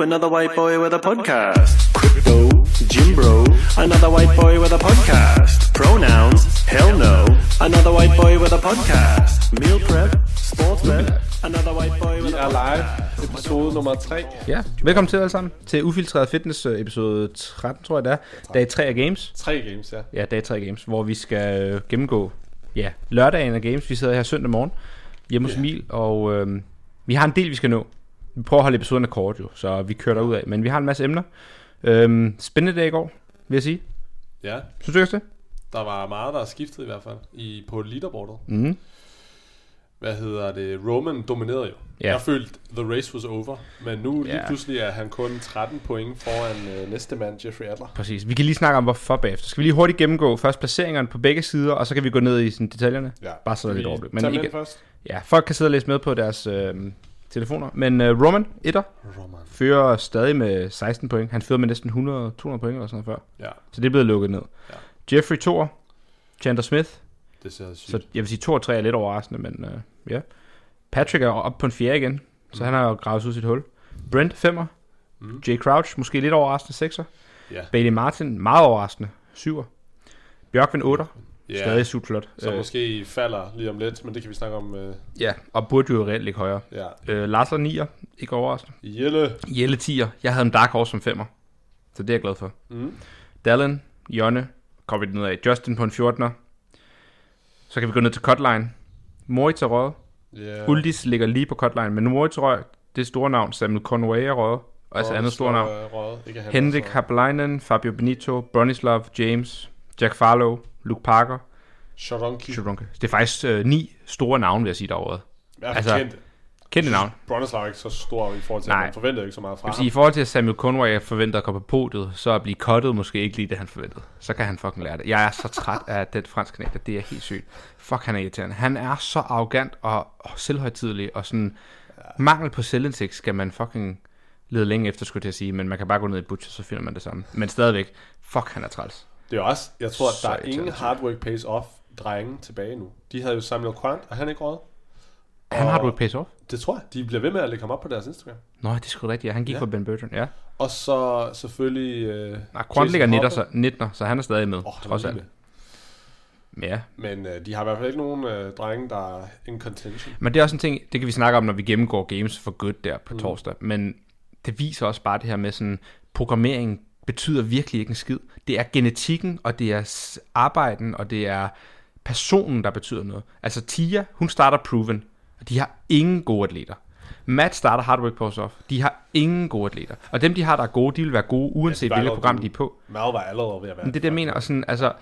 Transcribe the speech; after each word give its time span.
Ooh, 0.00 0.02
another 0.02 0.28
white 0.28 0.54
boy 0.56 0.80
with 0.82 0.94
a 0.94 0.98
podcast. 0.98 1.92
Crypto, 1.92 2.64
Jim 2.88 3.14
Bro, 3.14 3.44
another 3.76 4.08
white 4.10 4.34
boy 4.40 4.58
with 4.60 4.72
a 4.72 4.78
podcast. 4.78 5.74
Pronouns, 5.74 6.42
hell 6.66 6.98
no, 6.98 7.24
another 7.60 7.92
white 7.92 8.16
boy 8.16 8.38
with 8.38 8.52
a 8.52 8.58
podcast. 8.58 9.52
Meal 9.60 9.78
prep, 9.88 10.16
sports 10.36 10.82
bet, 10.82 11.12
another 11.44 11.72
white 11.74 12.00
boy 12.02 12.16
Vi 12.16 12.22
with 12.22 12.34
a 12.34 12.38
er 12.38 12.50
live, 12.50 12.84
podcast. 13.16 13.30
episode 13.34 13.74
nummer 13.74 13.94
3. 13.94 14.24
Ja, 14.48 14.62
velkommen 14.82 15.08
til 15.08 15.16
alle 15.16 15.28
sammen 15.28 15.52
til 15.66 15.84
Ufiltreret 15.84 16.28
Fitness 16.28 16.66
øh, 16.66 16.80
episode 16.80 17.28
13, 17.34 17.84
tror 17.84 17.96
jeg 17.98 18.04
det 18.04 18.12
er. 18.12 18.16
Dag 18.54 18.68
3 18.68 18.84
af 18.84 18.94
Games. 18.94 19.32
3 19.36 19.60
games, 19.70 19.92
ja. 19.92 20.20
Ja, 20.20 20.24
dag 20.24 20.42
3 20.44 20.54
af 20.56 20.60
Games, 20.66 20.84
hvor 20.84 21.02
vi 21.02 21.14
skal 21.14 21.62
øh, 21.62 21.80
gennemgå 21.88 22.30
ja, 22.76 22.90
lørdagen 23.10 23.54
af 23.54 23.62
Games. 23.62 23.90
Vi 23.90 23.94
sidder 23.94 24.14
her 24.14 24.22
søndag 24.22 24.50
morgen 24.50 24.70
hjemme 25.30 25.48
hos. 25.48 25.56
Emil, 25.56 25.84
og 25.88 26.32
øh, 26.34 26.60
vi 27.06 27.14
har 27.14 27.24
en 27.24 27.32
del, 27.36 27.50
vi 27.50 27.54
skal 27.54 27.70
nå. 27.70 27.86
Vi 28.34 28.42
prøver 28.42 28.60
at 28.60 28.64
holde 28.64 28.76
episoderne 28.76 29.06
kort 29.06 29.40
jo, 29.40 29.48
så 29.54 29.82
vi 29.82 29.94
kører 29.94 30.14
derud 30.14 30.34
af. 30.34 30.44
Men 30.46 30.62
vi 30.64 30.68
har 30.68 30.78
en 30.78 30.84
masse 30.84 31.04
emner. 31.04 31.22
Øhm, 31.82 32.34
spændende 32.38 32.80
dag 32.80 32.86
i 32.86 32.90
går, 32.90 33.10
vil 33.48 33.56
jeg 33.56 33.62
sige. 33.62 33.82
Ja, 34.42 34.58
Synes 34.80 34.94
du 34.94 35.00
også 35.00 35.16
det? 35.16 35.24
der 35.72 35.80
var 35.80 36.06
meget, 36.06 36.34
der 36.34 36.40
er 36.40 36.44
skiftet 36.44 36.82
i 36.82 36.86
hvert 36.86 37.02
fald 37.02 37.16
i, 37.32 37.64
på 37.68 37.82
leaderboardet. 37.82 38.36
Mm. 38.46 38.76
Hvad 39.98 40.14
hedder 40.14 40.52
det? 40.52 40.80
Roman 40.86 41.22
dominerede 41.22 41.66
jo. 41.66 41.72
Ja. 42.00 42.12
Jeg 42.12 42.20
følte, 42.20 42.50
the 42.76 42.92
race 42.94 43.14
was 43.14 43.24
over. 43.24 43.56
Men 43.84 43.98
nu 43.98 44.22
lige 44.22 44.36
Ja. 44.36 44.46
pludselig 44.46 44.78
er 44.78 44.90
han 44.90 45.08
kun 45.08 45.30
13 45.42 45.80
point 45.84 46.22
foran 46.22 46.56
øh, 46.84 46.90
næste 46.90 47.16
mand, 47.16 47.44
Jeffrey 47.46 47.66
Adler. 47.66 47.86
Præcis. 47.94 48.28
Vi 48.28 48.34
kan 48.34 48.44
lige 48.44 48.54
snakke 48.54 48.76
om, 48.78 48.84
hvorfor 48.84 49.16
bagefter. 49.16 49.48
Skal 49.48 49.60
vi 49.60 49.64
lige 49.66 49.74
hurtigt 49.74 49.98
gennemgå 49.98 50.36
først 50.36 50.58
placeringerne 50.58 51.08
på 51.08 51.18
begge 51.18 51.42
sider, 51.42 51.72
og 51.72 51.86
så 51.86 51.94
kan 51.94 52.04
vi 52.04 52.10
gå 52.10 52.20
ned 52.20 52.40
i 52.40 52.50
sådan, 52.50 52.66
detaljerne? 52.66 53.12
Ja. 53.22 53.32
Bare 53.44 53.56
så 53.56 53.68
der 53.68 53.74
lidt 53.74 53.86
overblik. 53.86 54.12
Men 54.12 54.34
ikke, 54.34 54.48
først? 54.52 54.78
ja, 55.06 55.18
folk 55.24 55.44
kan 55.44 55.54
sidde 55.54 55.66
og 55.68 55.72
læse 55.72 55.86
med 55.86 55.98
på 55.98 56.14
deres 56.14 56.46
øh, 56.46 56.74
telefoner. 57.30 57.70
Men 57.74 58.00
øh, 58.00 58.22
Roman, 58.22 58.46
etter, 58.64 58.82
Roman. 59.18 59.40
fører 59.46 59.96
stadig 59.96 60.36
med 60.36 60.70
16 60.70 61.08
point. 61.08 61.30
Han 61.30 61.42
fører 61.42 61.58
med 61.58 61.68
næsten 61.68 61.88
100, 61.88 62.30
200 62.38 62.60
point 62.60 62.74
eller 62.74 62.86
sådan 62.86 63.04
noget 63.06 63.18
før. 63.38 63.46
Ja, 63.46 63.50
Så 63.72 63.80
det 63.80 63.86
er 63.86 63.90
blevet 63.90 64.06
lukket 64.06 64.30
ned. 64.30 64.42
Ja. 64.70 65.16
Jeffrey 65.16 65.36
Thor, 65.38 65.72
Chandler 66.42 66.62
Smith. 66.62 66.88
det 67.42 67.52
ser 67.52 67.74
sygt. 67.74 67.90
Så 67.90 67.96
jeg 68.14 68.20
vil 68.22 68.28
sige, 68.28 68.38
2 68.38 68.52
og 68.52 68.62
3 68.62 68.76
er 68.76 68.80
lidt 68.80 68.94
overraskende, 68.94 69.42
men 69.42 69.64
øh, 69.64 69.80
ja. 70.12 70.20
Patrick 70.90 71.22
er 71.22 71.28
op 71.28 71.58
på 71.58 71.66
en 71.66 71.72
fjerde 71.72 71.96
igen, 71.98 72.20
så 72.52 72.64
han 72.64 72.74
har 72.74 72.94
gravet 72.94 73.24
ud 73.26 73.32
sit 73.32 73.44
hul. 73.44 73.62
Brent, 74.12 74.34
5'er. 74.44 74.64
Mm. 75.18 75.42
Jay 75.48 75.58
Crouch, 75.58 75.94
måske 75.98 76.20
lidt 76.20 76.32
overraskende, 76.32 76.86
6'er. 76.86 77.02
Ja. 77.50 77.64
Bailey 77.72 77.90
Martin, 77.90 78.42
meget 78.42 78.66
overraskende, 78.66 79.08
7'er. 79.36 79.62
Bjørkvind, 80.52 80.82
8'er. 80.82 81.04
Ja, 81.52 81.62
Stadig 81.62 81.86
super 81.86 82.06
flot. 82.06 82.28
så 82.38 82.50
Øh, 82.50 82.56
måske 82.56 83.04
falder 83.04 83.52
lige 83.56 83.70
om 83.70 83.78
lidt, 83.78 84.04
men 84.04 84.14
det 84.14 84.22
kan 84.22 84.28
vi 84.30 84.34
snakke 84.34 84.56
om. 84.56 84.74
Øh, 84.74 84.94
Ja, 85.20 85.32
og 85.52 85.68
burde 85.68 85.92
jo 85.92 86.06
reelt 86.06 86.24
ligge 86.24 86.38
højere. 86.38 86.60
ja. 86.72 86.86
Øh, 87.08 87.28
Lars 87.28 87.52
er 87.52 87.56
9'er, 87.56 87.86
ikke 88.18 88.32
overraskende. 88.36 88.76
Jelle. 88.82 89.30
Jelle 89.48 89.76
10'er, 89.82 90.06
jeg 90.22 90.32
havde 90.34 90.46
en 90.46 90.50
Dark 90.52 90.70
Horse 90.70 90.90
som 90.90 91.00
5'er. 91.12 91.24
Så 91.94 92.02
det 92.02 92.10
er 92.10 92.14
jeg 92.14 92.20
glad 92.22 92.34
for. 92.34 92.52
Mm. 92.68 92.94
Dallin, 93.44 93.82
Jonne, 94.10 94.48
kommer 94.86 95.06
vi 95.06 95.12
ned 95.12 95.24
af. 95.24 95.38
Justin 95.46 95.76
på 95.76 95.84
en 95.84 95.90
14'er. 95.90 96.28
Så 97.68 97.80
kan 97.80 97.88
vi 97.88 97.92
gå 97.92 98.00
ned 98.00 98.10
til 98.10 98.22
Cutline. 98.22 98.70
Moritz 99.26 99.62
er 99.62 99.66
røget. 99.66 99.92
Ja. 100.36 100.66
Uldis 100.68 101.06
ligger 101.06 101.26
lige 101.26 101.46
på 101.46 101.54
Cutline, 101.54 101.90
men 101.90 102.04
Moritz 102.04 102.38
røg. 102.38 102.62
Det 102.96 103.06
store 103.06 103.30
navn, 103.30 103.52
Samuel 103.52 103.82
Conway 103.82 104.18
er 104.22 104.32
røget. 104.32 104.60
Og 104.90 104.98
altså 104.98 105.14
andet 105.14 105.32
store 105.32 105.52
navn. 105.52 105.68
Han, 106.36 106.52
Henrik 106.52 106.74
altså. 106.82 106.92
Hablainen, 106.92 107.60
Fabio 107.60 107.92
Benito, 107.92 108.40
Bronislav, 108.40 109.04
James, 109.18 109.70
Jack 110.00 110.14
Farlow, 110.14 110.58
Luke 110.84 111.02
Parker. 111.02 111.38
Chudrunke. 111.96 112.86
Det 112.94 113.04
er 113.04 113.08
faktisk 113.08 113.44
øh, 113.44 113.64
ni 113.64 113.96
store 114.06 114.38
navne, 114.38 114.62
vil 114.64 114.68
jeg 114.68 114.76
sige, 114.76 114.88
derovre. 114.88 115.20
Ja, 115.62 115.66
Altså, 115.72 115.76
altså, 115.94 115.98
kendte. 115.98 116.16
Kendte 116.70 116.92
navn. 116.92 117.10
Bronislav 117.26 117.62
er 117.62 117.66
ikke 117.66 117.78
så 117.78 117.88
stor 117.90 118.34
i 118.34 118.40
forhold 118.40 118.62
til, 118.62 118.70
Nej. 118.70 118.78
at 118.80 118.86
man 118.86 118.94
forventer 118.94 119.22
ikke 119.22 119.32
så 119.34 119.40
meget 119.40 119.58
fra 119.58 119.66
Jeg 119.68 119.72
ham. 119.72 119.76
sige, 119.76 119.86
i 119.86 119.90
forhold 119.90 120.12
til 120.12 120.20
at 120.20 120.28
Samuel 120.28 120.56
Conway 120.56 121.00
forventer 121.00 121.38
at 121.38 121.44
komme 121.44 121.60
på 121.60 121.66
podiet, 121.66 122.12
så 122.14 122.30
at 122.30 122.42
blive 122.42 122.54
cuttet 122.56 122.94
måske 122.96 123.20
ikke 123.20 123.36
lige 123.36 123.46
det, 123.48 123.58
han 123.58 123.66
forventede. 123.66 124.02
Så 124.18 124.34
kan 124.34 124.46
han 124.46 124.58
fucking 124.58 124.84
lære 124.84 124.96
det. 124.96 125.06
Jeg 125.06 125.24
er 125.24 125.30
så 125.30 125.48
træt 125.48 125.80
af 125.86 126.06
den 126.06 126.26
franske 126.26 126.56
knæk, 126.56 126.86
det 126.86 126.96
er 126.96 127.00
helt 127.00 127.22
sygt. 127.22 127.44
Fuck, 127.78 128.04
han 128.04 128.14
er 128.14 128.20
irriterende. 128.20 128.54
Han 128.54 128.76
er 128.76 128.96
så 128.96 129.18
arrogant 129.18 129.72
og, 129.82 130.06
og 130.18 130.30
selvhøjtidlig, 130.36 131.16
og 131.16 131.26
sådan 131.26 131.56
mangel 132.18 132.50
på 132.50 132.62
selvindsigt 132.62 133.14
skal 133.14 133.34
man 133.34 133.52
fucking 133.52 134.00
lede 134.48 134.64
længe 134.64 134.88
efter, 134.88 135.04
skulle 135.04 135.20
jeg 135.20 135.22
til 135.22 135.28
at 135.28 135.34
sige, 135.34 135.52
men 135.52 135.68
man 135.68 135.78
kan 135.78 135.88
bare 135.88 135.98
gå 135.98 136.06
ned 136.06 136.18
i 136.18 136.22
butcher, 136.22 136.50
så 136.50 136.62
finder 136.62 136.82
man 136.84 136.94
det 136.94 137.02
samme. 137.02 137.24
Men 137.32 137.48
stadigvæk, 137.48 137.92
fuck, 138.22 138.48
han 138.52 138.64
er 138.64 138.68
træls. 138.68 139.06
Det 139.30 139.36
er 139.36 139.40
også, 139.42 139.70
jeg 139.80 139.92
tror, 139.92 140.06
at 140.08 140.14
der 140.22 140.30
er 140.30 140.52
ingen 140.52 140.68
hard 140.72 141.02
work 141.02 141.20
pays 141.20 141.44
off 141.44 141.66
drenge 141.96 142.38
tilbage 142.42 142.76
nu. 142.76 142.88
De 143.12 143.22
havde 143.22 143.34
jo 143.34 143.40
Samuel 143.40 143.74
Quant, 143.82 144.02
og 144.08 144.16
han 144.16 144.28
er 144.28 144.30
ikke 144.30 144.44
råd. 144.44 144.58
Han 145.52 145.66
har 145.66 145.82
du 145.82 145.90
pace 145.90 146.18
off? 146.18 146.30
Det 146.50 146.60
tror 146.60 146.74
jeg. 146.74 146.82
De 146.92 147.04
bliver 147.04 147.20
ved 147.20 147.30
med 147.30 147.40
at 147.40 147.48
lægge 147.50 147.62
ham 147.62 147.70
op 147.70 147.80
på 147.80 147.88
deres 147.88 148.06
Instagram. 148.06 148.36
Nå, 148.60 148.74
det 148.74 148.84
er 148.84 148.88
sgu 148.88 149.06
rigtigt. 149.06 149.32
Han 149.34 149.44
gik 149.44 149.54
Ja. 149.54 149.60
for 149.60 149.66
Ben 149.66 149.84
Bertrand, 149.84 150.12
ja. 150.14 150.26
Og 150.58 150.70
så 150.70 151.30
selvfølgelig... 151.32 152.06
Øh, 152.06 152.38
Nej, 152.54 152.64
Quant 152.74 152.90
ligger 152.90 153.06
Jason 153.06 153.10
19, 153.10 153.22
Hopper. 153.22 153.28
så, 153.28 153.46
19, 153.52 153.88
så 153.92 154.04
han 154.04 154.18
er 154.18 154.22
stadig 154.22 154.48
med, 154.48 154.58
oh, 154.58 154.72
trods 154.82 155.04
alt. 155.04 155.24
Ja. 156.62 156.80
Men 156.96 157.26
øh, 157.26 157.46
de 157.46 157.54
har 157.54 157.62
i 157.62 157.64
hvert 157.64 157.76
fald 157.78 157.86
ikke 157.86 157.98
nogen 157.98 158.24
øh, 158.24 158.54
drenge, 158.54 158.88
der 158.88 159.18
er 159.18 159.26
in 159.46 159.60
contention. 159.60 160.14
Men 160.20 160.34
det 160.34 160.40
er 160.40 160.44
også 160.44 160.56
en 160.56 160.60
ting, 160.60 160.80
det 160.92 161.00
kan 161.00 161.06
vi 161.06 161.12
snakke 161.12 161.36
om, 161.38 161.44
når 161.44 161.52
vi 161.52 161.62
gennemgår 161.62 162.04
games 162.04 162.38
for 162.38 162.50
good 162.50 162.72
der 162.84 162.98
på 162.98 163.14
mm. 163.14 163.20
torsdag. 163.20 163.54
Men 163.60 163.94
det 164.46 164.58
viser 164.58 164.86
også 164.86 165.02
bare 165.02 165.18
det 165.18 165.26
her 165.26 165.36
med 165.36 165.52
sådan, 165.52 165.78
programmering 166.12 166.80
betyder 167.10 167.42
virkelig 167.42 167.80
ikke 167.80 167.90
en 167.90 167.94
skid. 167.94 168.18
Det 168.48 168.58
er 168.58 168.64
genetikken, 168.72 169.38
og 169.42 169.58
det 169.58 169.72
er 169.72 170.18
arbejden, 170.34 170.94
og 170.94 171.10
det 171.10 171.26
er 171.26 171.48
personen, 172.04 172.64
der 172.64 172.70
betyder 172.70 173.02
noget. 173.02 173.22
Altså 173.42 173.60
Tia, 173.60 174.04
hun 174.12 174.28
starter 174.28 174.58
Proven, 174.58 175.04
og 175.40 175.48
de 175.48 175.58
har 175.58 175.70
ingen 175.88 176.22
gode 176.22 176.44
atleter. 176.44 176.74
Matt 177.26 177.54
starter 177.54 177.84
Hard 177.84 178.00
Work 178.00 178.14
Post 178.14 178.38
Off. 178.38 178.54
De 178.70 178.80
har 178.82 179.02
ingen 179.14 179.48
gode 179.48 179.66
atleter. 179.66 179.94
Og 180.10 180.20
dem, 180.20 180.34
de 180.34 180.42
har, 180.42 180.56
der 180.56 180.62
er 180.62 180.68
gode, 180.68 180.96
de 180.96 181.02
vil 181.02 181.12
være 181.12 181.22
gode, 181.22 181.56
uanset 181.56 181.90
var 181.90 181.96
hvilket 181.96 182.14
program 182.14 182.38
de 182.38 182.46
er 182.46 182.50
på. 182.50 182.76
Mal 182.88 183.00
var 183.00 183.20
allerede 183.20 183.62
ved 183.62 183.70
at 183.70 183.76
være... 183.76 183.86
Men 183.86 183.94
det 183.94 184.04
er 184.04 184.08
jeg 184.08 184.12
mener. 184.12 184.32
Og 184.32 184.42
sådan, 184.42 184.64
altså, 184.68 184.92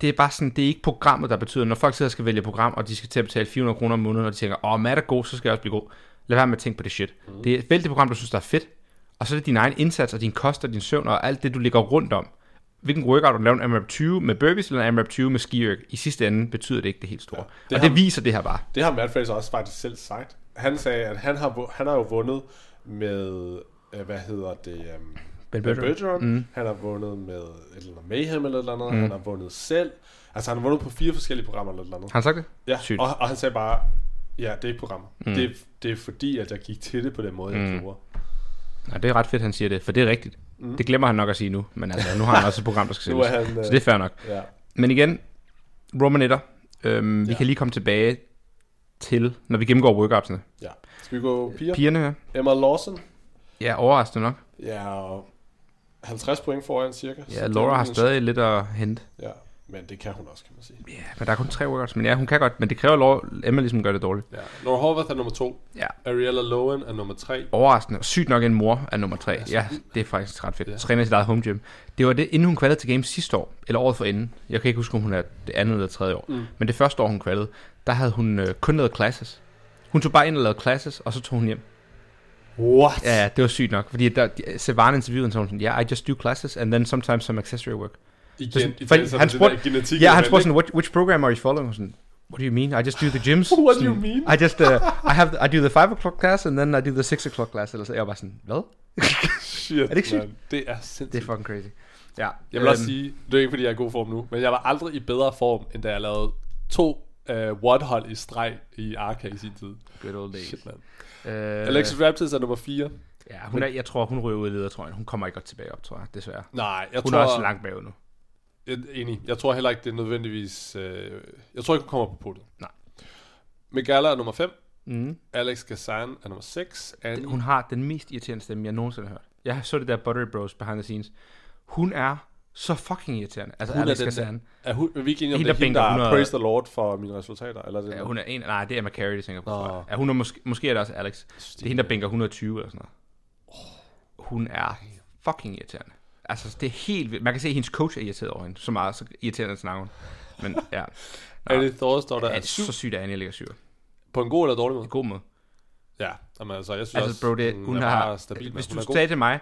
det 0.00 0.08
er 0.08 0.12
bare 0.12 0.30
sådan, 0.30 0.50
det 0.50 0.64
er 0.64 0.68
ikke 0.68 0.82
programmet, 0.82 1.30
der 1.30 1.36
betyder, 1.36 1.64
når 1.64 1.74
folk 1.74 1.94
sidder 1.94 2.08
og 2.08 2.12
skal 2.12 2.24
vælge 2.24 2.42
program, 2.42 2.74
og 2.76 2.88
de 2.88 2.96
skal 2.96 3.08
til 3.08 3.18
at 3.18 3.24
betale 3.24 3.46
400 3.46 3.78
kroner 3.78 3.92
om 3.92 4.00
måneden, 4.00 4.26
og 4.26 4.32
de 4.32 4.36
tænker, 4.36 4.64
åh, 4.64 4.80
Matt 4.80 4.98
er 4.98 5.02
god, 5.02 5.24
så 5.24 5.36
skal 5.36 5.48
jeg 5.48 5.52
også 5.52 5.62
blive 5.62 5.80
god. 5.80 5.90
Lad 6.26 6.38
være 6.38 6.46
med 6.46 6.56
at 6.56 6.62
tænke 6.62 6.76
på 6.76 6.82
det 6.82 6.92
shit. 6.92 7.14
Mm. 7.28 7.42
Det 7.42 7.54
er 7.54 7.62
vælg 7.68 7.82
det 7.82 7.90
program, 7.90 8.08
du 8.08 8.14
synes, 8.14 8.30
der 8.30 8.38
er 8.38 8.42
fedt, 8.42 8.68
og 9.24 9.28
så 9.28 9.34
er 9.34 9.38
det 9.38 9.46
din 9.46 9.56
egen 9.56 9.74
indsats, 9.76 10.14
og 10.14 10.20
din 10.20 10.32
kost, 10.32 10.64
og 10.64 10.72
din 10.72 10.80
søvn, 10.80 11.08
og 11.08 11.26
alt 11.26 11.42
det, 11.42 11.54
du 11.54 11.58
ligger 11.58 11.78
rundt 11.80 12.12
om. 12.12 12.28
Hvilken 12.80 13.04
workout 13.04 13.38
du 13.38 13.42
laver 13.42 13.56
en 13.56 13.62
AMRAP 13.62 13.88
20 13.88 14.20
med 14.20 14.34
burpees, 14.34 14.68
eller 14.68 14.82
en 14.82 14.88
AMRAP 14.88 15.08
20 15.08 15.30
med 15.30 15.38
ski 15.38 15.72
-erg. 15.72 15.84
I 15.90 15.96
sidste 15.96 16.26
ende 16.26 16.50
betyder 16.50 16.80
det 16.80 16.88
ikke 16.88 17.00
det 17.00 17.08
helt 17.08 17.22
store. 17.22 17.40
Ja, 17.40 17.44
det 17.68 17.74
og 17.76 17.80
har- 17.80 17.88
det 17.88 17.96
viser 17.96 18.22
det 18.22 18.32
her 18.32 18.40
bare. 18.42 18.58
Det 18.74 18.84
har 18.84 18.92
Matt 18.92 19.12
Fraser 19.12 19.34
også 19.34 19.50
faktisk 19.50 19.80
selv 19.80 19.96
sagt. 19.96 20.36
Han 20.56 20.78
sagde, 20.78 21.04
at 21.04 21.16
han 21.16 21.36
har, 21.36 21.70
han 21.72 21.86
har 21.86 21.94
jo 21.94 22.02
vundet 22.02 22.42
med... 22.84 23.58
Øh, 23.94 24.06
hvad 24.06 24.18
hedder 24.18 24.54
det? 24.64 24.74
Um, 24.74 25.16
Ben 25.50 25.62
Ben 25.62 25.62
Bertrand. 25.62 25.86
Bergeron. 25.96 26.24
Mm. 26.24 26.44
Han 26.52 26.66
har 26.66 26.72
vundet 26.72 27.18
med 27.18 27.34
et 27.36 27.42
eller 27.76 27.90
andet 27.92 28.08
Mayhem 28.08 28.44
eller 28.44 28.58
et 28.58 28.62
eller 28.62 28.72
andet. 28.72 28.92
Mm. 28.94 29.00
Han 29.00 29.10
har 29.10 29.18
vundet 29.18 29.52
selv. 29.52 29.90
Altså 30.34 30.50
han 30.50 30.58
har 30.58 30.62
vundet 30.68 30.80
på 30.80 30.90
fire 30.90 31.12
forskellige 31.12 31.46
programmer 31.46 31.72
eller 31.72 31.82
et 31.82 31.86
eller 31.86 31.96
andet. 31.96 32.12
Han 32.12 32.22
sagt 32.22 32.36
det? 32.36 32.44
Ja, 32.66 32.78
Sygt. 32.80 33.00
og, 33.00 33.06
og 33.20 33.28
han 33.28 33.36
sagde 33.36 33.52
bare, 33.54 33.80
ja, 34.38 34.52
det 34.56 34.64
er 34.64 34.68
ikke 34.68 34.80
programmer. 34.80 35.06
Mm. 35.26 35.34
Det, 35.34 35.44
er- 35.44 35.48
det 35.82 35.90
er 35.90 35.96
fordi, 35.96 36.38
at 36.38 36.50
jeg 36.50 36.58
gik 36.58 36.80
til 36.80 37.04
det 37.04 37.12
på 37.14 37.22
den 37.22 37.34
måde, 37.34 37.56
jeg 37.58 37.70
Mm. 37.72 37.78
gjorde. 37.80 37.98
Nej, 38.88 38.98
det 38.98 39.08
er 39.10 39.16
ret 39.16 39.26
fedt, 39.26 39.42
han 39.42 39.52
siger 39.52 39.68
det, 39.68 39.82
for 39.82 39.92
det 39.92 40.02
er 40.02 40.06
rigtigt. 40.06 40.38
Mm. 40.58 40.76
Det 40.76 40.86
glemmer 40.86 41.06
han 41.06 41.16
nok 41.16 41.28
at 41.28 41.36
sige 41.36 41.50
nu, 41.50 41.66
men 41.74 41.92
altså, 41.92 42.18
nu 42.18 42.24
har 42.24 42.34
han 42.36 42.46
også 42.46 42.60
et 42.60 42.64
program, 42.64 42.86
der 42.86 42.94
skal 42.94 43.04
sælges. 43.12 43.26
han, 43.28 43.58
øh, 43.58 43.64
Så 43.64 43.70
det 43.70 43.76
er 43.76 43.80
fair 43.80 43.96
nok. 43.98 44.12
Ja. 44.28 44.40
Men 44.74 44.90
igen, 44.90 45.18
Roman 46.02 46.22
Etter, 46.22 46.38
øhm, 46.84 47.26
vi 47.26 47.32
Ja. 47.32 47.36
kan 47.36 47.46
lige 47.46 47.56
komme 47.56 47.72
tilbage 47.72 48.16
til, 49.00 49.34
når 49.48 49.58
vi 49.58 49.64
gennemgår 49.64 49.94
workoutsene. 49.94 50.40
ja. 50.62 50.68
Skal 51.02 51.18
vi 51.18 51.22
gå 51.22 51.52
piger? 51.58 51.74
Pigerne 51.74 51.98
her, 51.98 52.12
Emma 52.34 52.54
Lawson. 52.54 52.98
ja, 53.60 53.74
overraskende 53.78 54.22
nok. 54.24 54.34
Ja, 54.62 54.88
og 54.88 55.26
50 56.04 56.40
point 56.40 56.64
foran 56.64 56.92
cirka. 56.92 57.22
Ja, 57.32 57.46
Laura 57.46 57.76
har 57.76 57.84
stadig 57.84 58.22
lidt 58.22 58.38
at 58.38 58.66
hente. 58.66 59.02
Ja, 59.22 59.30
men 59.68 59.84
det 59.88 59.98
kan 59.98 60.12
hun 60.12 60.26
også, 60.32 60.44
kan 60.44 60.52
man 60.56 60.62
sige. 60.62 60.78
Ja, 60.88 60.92
men 61.18 61.26
der 61.26 61.32
er 61.32 61.36
kun 61.36 61.48
tre 61.48 61.68
workouts. 61.68 61.96
Men 61.96 62.06
ja, 62.06 62.14
hun 62.14 62.26
kan 62.26 62.40
godt, 62.40 62.60
men 62.60 62.68
det 62.68 62.76
kræver, 62.78 62.92
at 62.92 62.98
Laura, 62.98 63.20
Emma 63.44 63.60
ligesom 63.60 63.82
gør 63.82 63.92
det 63.92 64.02
dårligt. 64.02 64.26
Ja. 64.32 64.38
Nora 64.64 64.76
Horvath 64.80 65.10
er 65.10 65.14
nummer 65.14 65.32
to. 65.32 65.60
Ja. 65.76 65.86
Ariella 66.06 66.42
Lowen 66.42 66.82
er 66.86 66.92
nummer 66.92 67.14
tre. 67.14 67.44
Overraskende. 67.52 68.04
Sygt 68.04 68.28
nok 68.28 68.42
en 68.42 68.54
mor 68.54 68.88
er 68.92 68.96
nummer 68.96 69.16
tre. 69.16 69.38
Ja, 69.50 69.66
det 69.94 70.00
er 70.00 70.04
faktisk 70.04 70.44
ret 70.44 70.54
fedt. 70.56 70.68
Ja. 70.68 70.76
Træner 70.76 71.04
sit 71.04 71.12
eget 71.12 71.26
home 71.26 71.42
gym. 71.42 71.58
Det 71.98 72.06
var 72.06 72.12
det, 72.12 72.28
inden 72.32 72.46
hun 72.46 72.56
kvalede 72.56 72.80
til 72.80 72.88
Games 72.88 73.08
sidste 73.08 73.36
år, 73.36 73.54
eller 73.68 73.80
året 73.80 73.96
for 73.96 74.04
inden. 74.04 74.34
Jeg 74.50 74.60
kan 74.60 74.68
ikke 74.68 74.76
huske, 74.78 74.94
om 74.94 75.00
hun 75.00 75.12
er 75.12 75.22
det 75.46 75.52
andet 75.54 75.74
eller 75.74 75.86
tredje 75.88 76.14
år. 76.14 76.24
Mm. 76.28 76.42
Men 76.58 76.68
det 76.68 76.74
første 76.76 77.02
år, 77.02 77.08
hun 77.08 77.20
kvalede, 77.20 77.48
der 77.86 77.92
havde 77.92 78.10
hun 78.10 78.38
øh, 78.38 78.54
kun 78.54 78.76
lavet 78.76 78.96
classes. 78.96 79.42
Hun 79.92 80.00
tog 80.00 80.12
bare 80.12 80.26
ind 80.28 80.36
og 80.36 80.42
lavede 80.42 80.60
classes, 80.60 81.00
og 81.00 81.12
så 81.12 81.20
tog 81.20 81.38
hun 81.38 81.46
hjem. 81.46 81.60
What? 82.58 83.02
Ja, 83.04 83.22
ja, 83.22 83.28
det 83.36 83.42
var 83.42 83.48
sygt 83.48 83.72
nok. 83.72 83.90
Fordi 83.90 84.08
der, 84.08 84.26
de- 84.26 84.58
Sevane 84.58 84.96
interviewede 84.96 85.24
hende, 85.24 85.32
så 85.32 85.38
hun 85.38 85.48
sådan, 85.48 85.60
yeah, 85.60 85.82
I 85.82 85.86
just 85.90 86.08
do 86.08 86.14
classes, 86.20 86.56
and 86.56 86.72
then 86.72 86.86
sometimes 86.86 87.24
some 87.24 87.40
accessory 87.40 87.74
work. 87.74 87.90
Igen, 88.38 88.52
Så, 88.52 88.72
i 88.78 88.86
fordi 88.86 89.16
han 89.16 89.28
spurgte, 89.28 89.58
genetik. 89.64 90.00
ja, 90.02 90.12
han 90.14 90.24
spurgte 90.24 90.42
sådan, 90.42 90.56
What, 90.56 90.70
which 90.74 90.92
program 90.92 91.24
are 91.24 91.32
you 91.32 91.38
following? 91.38 91.74
Sådan, 91.74 91.94
What 92.30 92.40
do 92.40 92.44
you 92.46 92.52
mean? 92.52 92.70
I 92.82 92.86
just 92.86 93.00
do 93.00 93.06
the 93.06 93.18
gyms. 93.24 93.52
What 93.58 93.74
do 93.76 93.80
Sådan, 93.80 93.86
you 93.88 93.94
mean? 94.00 94.18
I 94.40 94.42
just, 94.42 94.60
uh, 94.60 94.66
I 95.10 95.14
have, 95.14 95.30
I 95.44 95.48
do 95.56 95.60
the 95.60 95.70
5 95.70 95.92
o'clock 95.92 96.20
class, 96.20 96.46
and 96.46 96.56
then 96.56 96.74
I 96.74 96.80
do 96.88 96.94
the 96.94 97.02
6 97.02 97.26
o'clock 97.26 97.50
class. 97.50 97.72
Eller 97.72 97.84
så 97.84 97.92
jeg 97.92 98.00
var 98.00 98.06
bare 98.06 98.16
sådan, 98.16 98.40
hvad? 98.44 98.62
Shit, 99.40 99.80
Er 99.80 99.86
det 99.86 99.96
ikke 99.96 100.08
sygt? 100.08 100.18
man. 100.20 100.36
Det 100.50 100.64
er 100.66 100.76
sindssygt. 100.82 101.12
Det 101.12 101.20
er 101.22 101.26
fucking 101.26 101.46
crazy. 101.46 101.66
Ja. 102.18 102.28
Jeg 102.52 102.60
vil 102.60 102.68
også 102.68 102.84
sige, 102.84 103.14
det 103.26 103.34
er 103.34 103.38
ikke 103.38 103.50
fordi, 103.50 103.62
jeg 103.62 103.68
er 103.68 103.72
i 103.74 103.76
god 103.76 103.90
form 103.90 104.08
nu, 104.08 104.26
men 104.30 104.42
jeg 104.42 104.52
var 104.52 104.58
aldrig 104.58 104.94
i 104.94 105.00
bedre 105.00 105.32
form, 105.38 105.64
end 105.74 105.82
da 105.82 105.90
jeg 105.92 106.00
lavede 106.00 106.30
to 106.70 107.08
uh, 107.30 107.34
one-hold 107.62 108.10
i 108.10 108.14
streg 108.14 108.54
i 108.76 108.94
Arca 108.94 109.28
i 109.28 109.36
sin 109.36 109.50
tid. 109.58 109.74
Good 110.02 110.14
old 110.14 110.32
days. 110.32 110.46
Shit, 110.46 110.66
man. 110.66 110.74
Uh, 111.24 111.30
Alexis 111.68 112.00
Raptors 112.00 112.32
er 112.32 112.38
nummer 112.38 112.56
4. 112.56 112.88
Ja, 113.30 113.36
hun 113.48 113.62
er, 113.62 113.66
jeg 113.66 113.84
tror, 113.84 114.06
hun 114.06 114.18
ryger 114.20 114.38
ud 114.38 114.48
i 114.48 114.50
ledertrøjen. 114.50 114.94
Hun 114.94 115.04
kommer 115.04 115.26
ikke 115.26 115.34
godt 115.34 115.44
tilbage 115.44 115.72
op, 115.72 115.82
tror 115.82 115.96
jeg, 115.98 116.06
desværre. 116.14 116.42
Nej, 116.52 116.88
jeg 116.92 117.00
Hun 117.02 117.12
tror... 117.12 117.20
er 117.20 117.24
også 117.24 117.40
langt 117.42 117.62
bagud 117.62 117.82
nu. 117.82 117.90
Jeg 118.66 118.74
er 118.74 118.78
enig. 118.92 119.20
Jeg 119.26 119.38
tror 119.38 119.54
heller 119.54 119.70
ikke, 119.70 119.82
det 119.84 119.90
er 119.90 119.94
nødvendigvis... 119.94 120.76
Øh, 120.76 121.10
jeg 121.54 121.64
tror 121.64 121.74
ikke, 121.74 121.82
hun 121.82 121.88
kommer 121.88 122.06
på 122.06 122.14
podiet. 122.14 122.44
Nej. 122.60 122.70
Megala 123.70 124.08
er 124.08 124.16
nummer 124.16 124.32
5. 124.32 124.50
Mm. 124.84 125.18
Alex 125.32 125.66
Kazan 125.66 126.16
er 126.22 126.28
nummer 126.28 126.42
6. 126.42 126.96
Annie. 127.02 127.26
Hun 127.26 127.40
har 127.40 127.66
den 127.70 127.84
mest 127.84 128.10
irriterende 128.10 128.44
stemme, 128.44 128.64
jeg 128.64 128.72
nogensinde 128.72 129.08
har 129.08 129.14
hørt. 129.14 129.24
Jeg 129.44 129.60
så 129.62 129.78
det 129.78 129.88
der 129.88 129.96
Buttery 129.96 130.26
Bros 130.32 130.54
behind 130.54 130.76
the 130.76 130.82
scenes. 130.82 131.12
Hun 131.64 131.92
er 131.92 132.16
så 132.52 132.74
fucking 132.74 133.18
irriterende. 133.18 133.54
Altså, 133.58 133.74
Hun 133.74 133.82
er 133.82 133.86
Alex 133.86 133.98
den 133.98 134.06
Kazan. 134.06 134.42
Er 134.64 134.74
hun, 134.74 134.92
er 134.96 135.02
vi 135.02 135.10
ikke 135.10 135.24
enige 135.24 135.36
om, 135.36 135.42
det 135.42 135.50
er 135.50 135.54
hende, 135.54 135.74
der 135.74 135.82
er 135.82 135.88
100 135.88 136.10
praise 136.10 136.32
the 136.36 136.42
Lord 136.42 136.68
for 136.68 136.96
mine 136.96 137.14
resultater? 137.14 137.62
Eller 137.62 137.80
er 137.80 137.84
det 137.84 137.92
Ja, 137.92 138.02
hun 138.02 138.18
er 138.18 138.22
en, 138.22 138.40
nej, 138.40 138.64
det 138.64 138.78
er 138.78 138.82
McCary, 138.82 139.16
det 139.16 139.24
tænker 139.24 139.42
på. 139.42 139.50
Jeg. 139.50 139.84
Ja, 139.90 139.96
hun 139.96 140.08
er 140.08 140.12
måske, 140.14 140.40
måske 140.44 140.68
er 140.68 140.74
det 140.74 140.80
også 140.80 140.92
Alex. 140.92 141.24
Det 141.26 141.62
er 141.62 141.68
hende, 141.68 141.82
der 141.82 141.88
bænker 141.88 142.06
120 142.06 142.58
eller 142.58 142.70
sådan 142.70 142.78
noget. 142.78 142.90
Hun 144.18 144.48
er 144.50 144.78
fucking 145.20 145.56
irriterende. 145.56 145.92
Altså, 146.28 146.56
det 146.60 146.66
er 146.66 146.70
helt 146.70 147.10
vildt. 147.10 147.24
Man 147.24 147.32
kan 147.34 147.40
se, 147.40 147.48
at 147.48 147.54
hendes 147.54 147.68
coach 147.70 147.98
er 147.98 148.02
irriteret 148.02 148.30
over 148.30 148.44
hende. 148.44 148.60
Så 148.60 148.70
meget, 148.70 148.94
så 148.96 149.04
irriterende 149.22 149.56
snakker 149.56 149.78
hun. 149.78 149.88
Men 150.42 150.56
ja, 150.72 150.84
Annie 151.46 151.72
Thor 151.72 152.00
står 152.00 152.20
der 152.20 152.28
er 152.28 152.38
det 152.40 152.48
så 152.48 152.72
sygt, 152.72 152.94
at 152.94 153.00
Annie 153.02 153.16
ligger 153.16 153.32
syv. 153.32 153.46
på 154.12 154.22
en 154.22 154.30
god 154.30 154.46
eller 154.46 154.56
dårlig 154.56 154.74
måde. 154.74 154.84
En 154.84 154.90
god 154.90 155.04
måde. 155.04 155.20
Ja, 156.00 156.10
jamen, 156.40 156.56
altså, 156.56 156.74
jeg 156.74 156.86
synes 156.86 156.94
Altså, 156.94 157.10
også, 157.10 157.20
bro, 157.26 157.34
det, 157.34 157.54
hun, 157.54 157.64
hun 157.64 157.76
har, 157.76 158.16
stabil. 158.16 158.52
hvis 158.52 158.66
du 158.66 158.82
sagde 158.92 159.08
til 159.08 159.18
mig, 159.18 159.40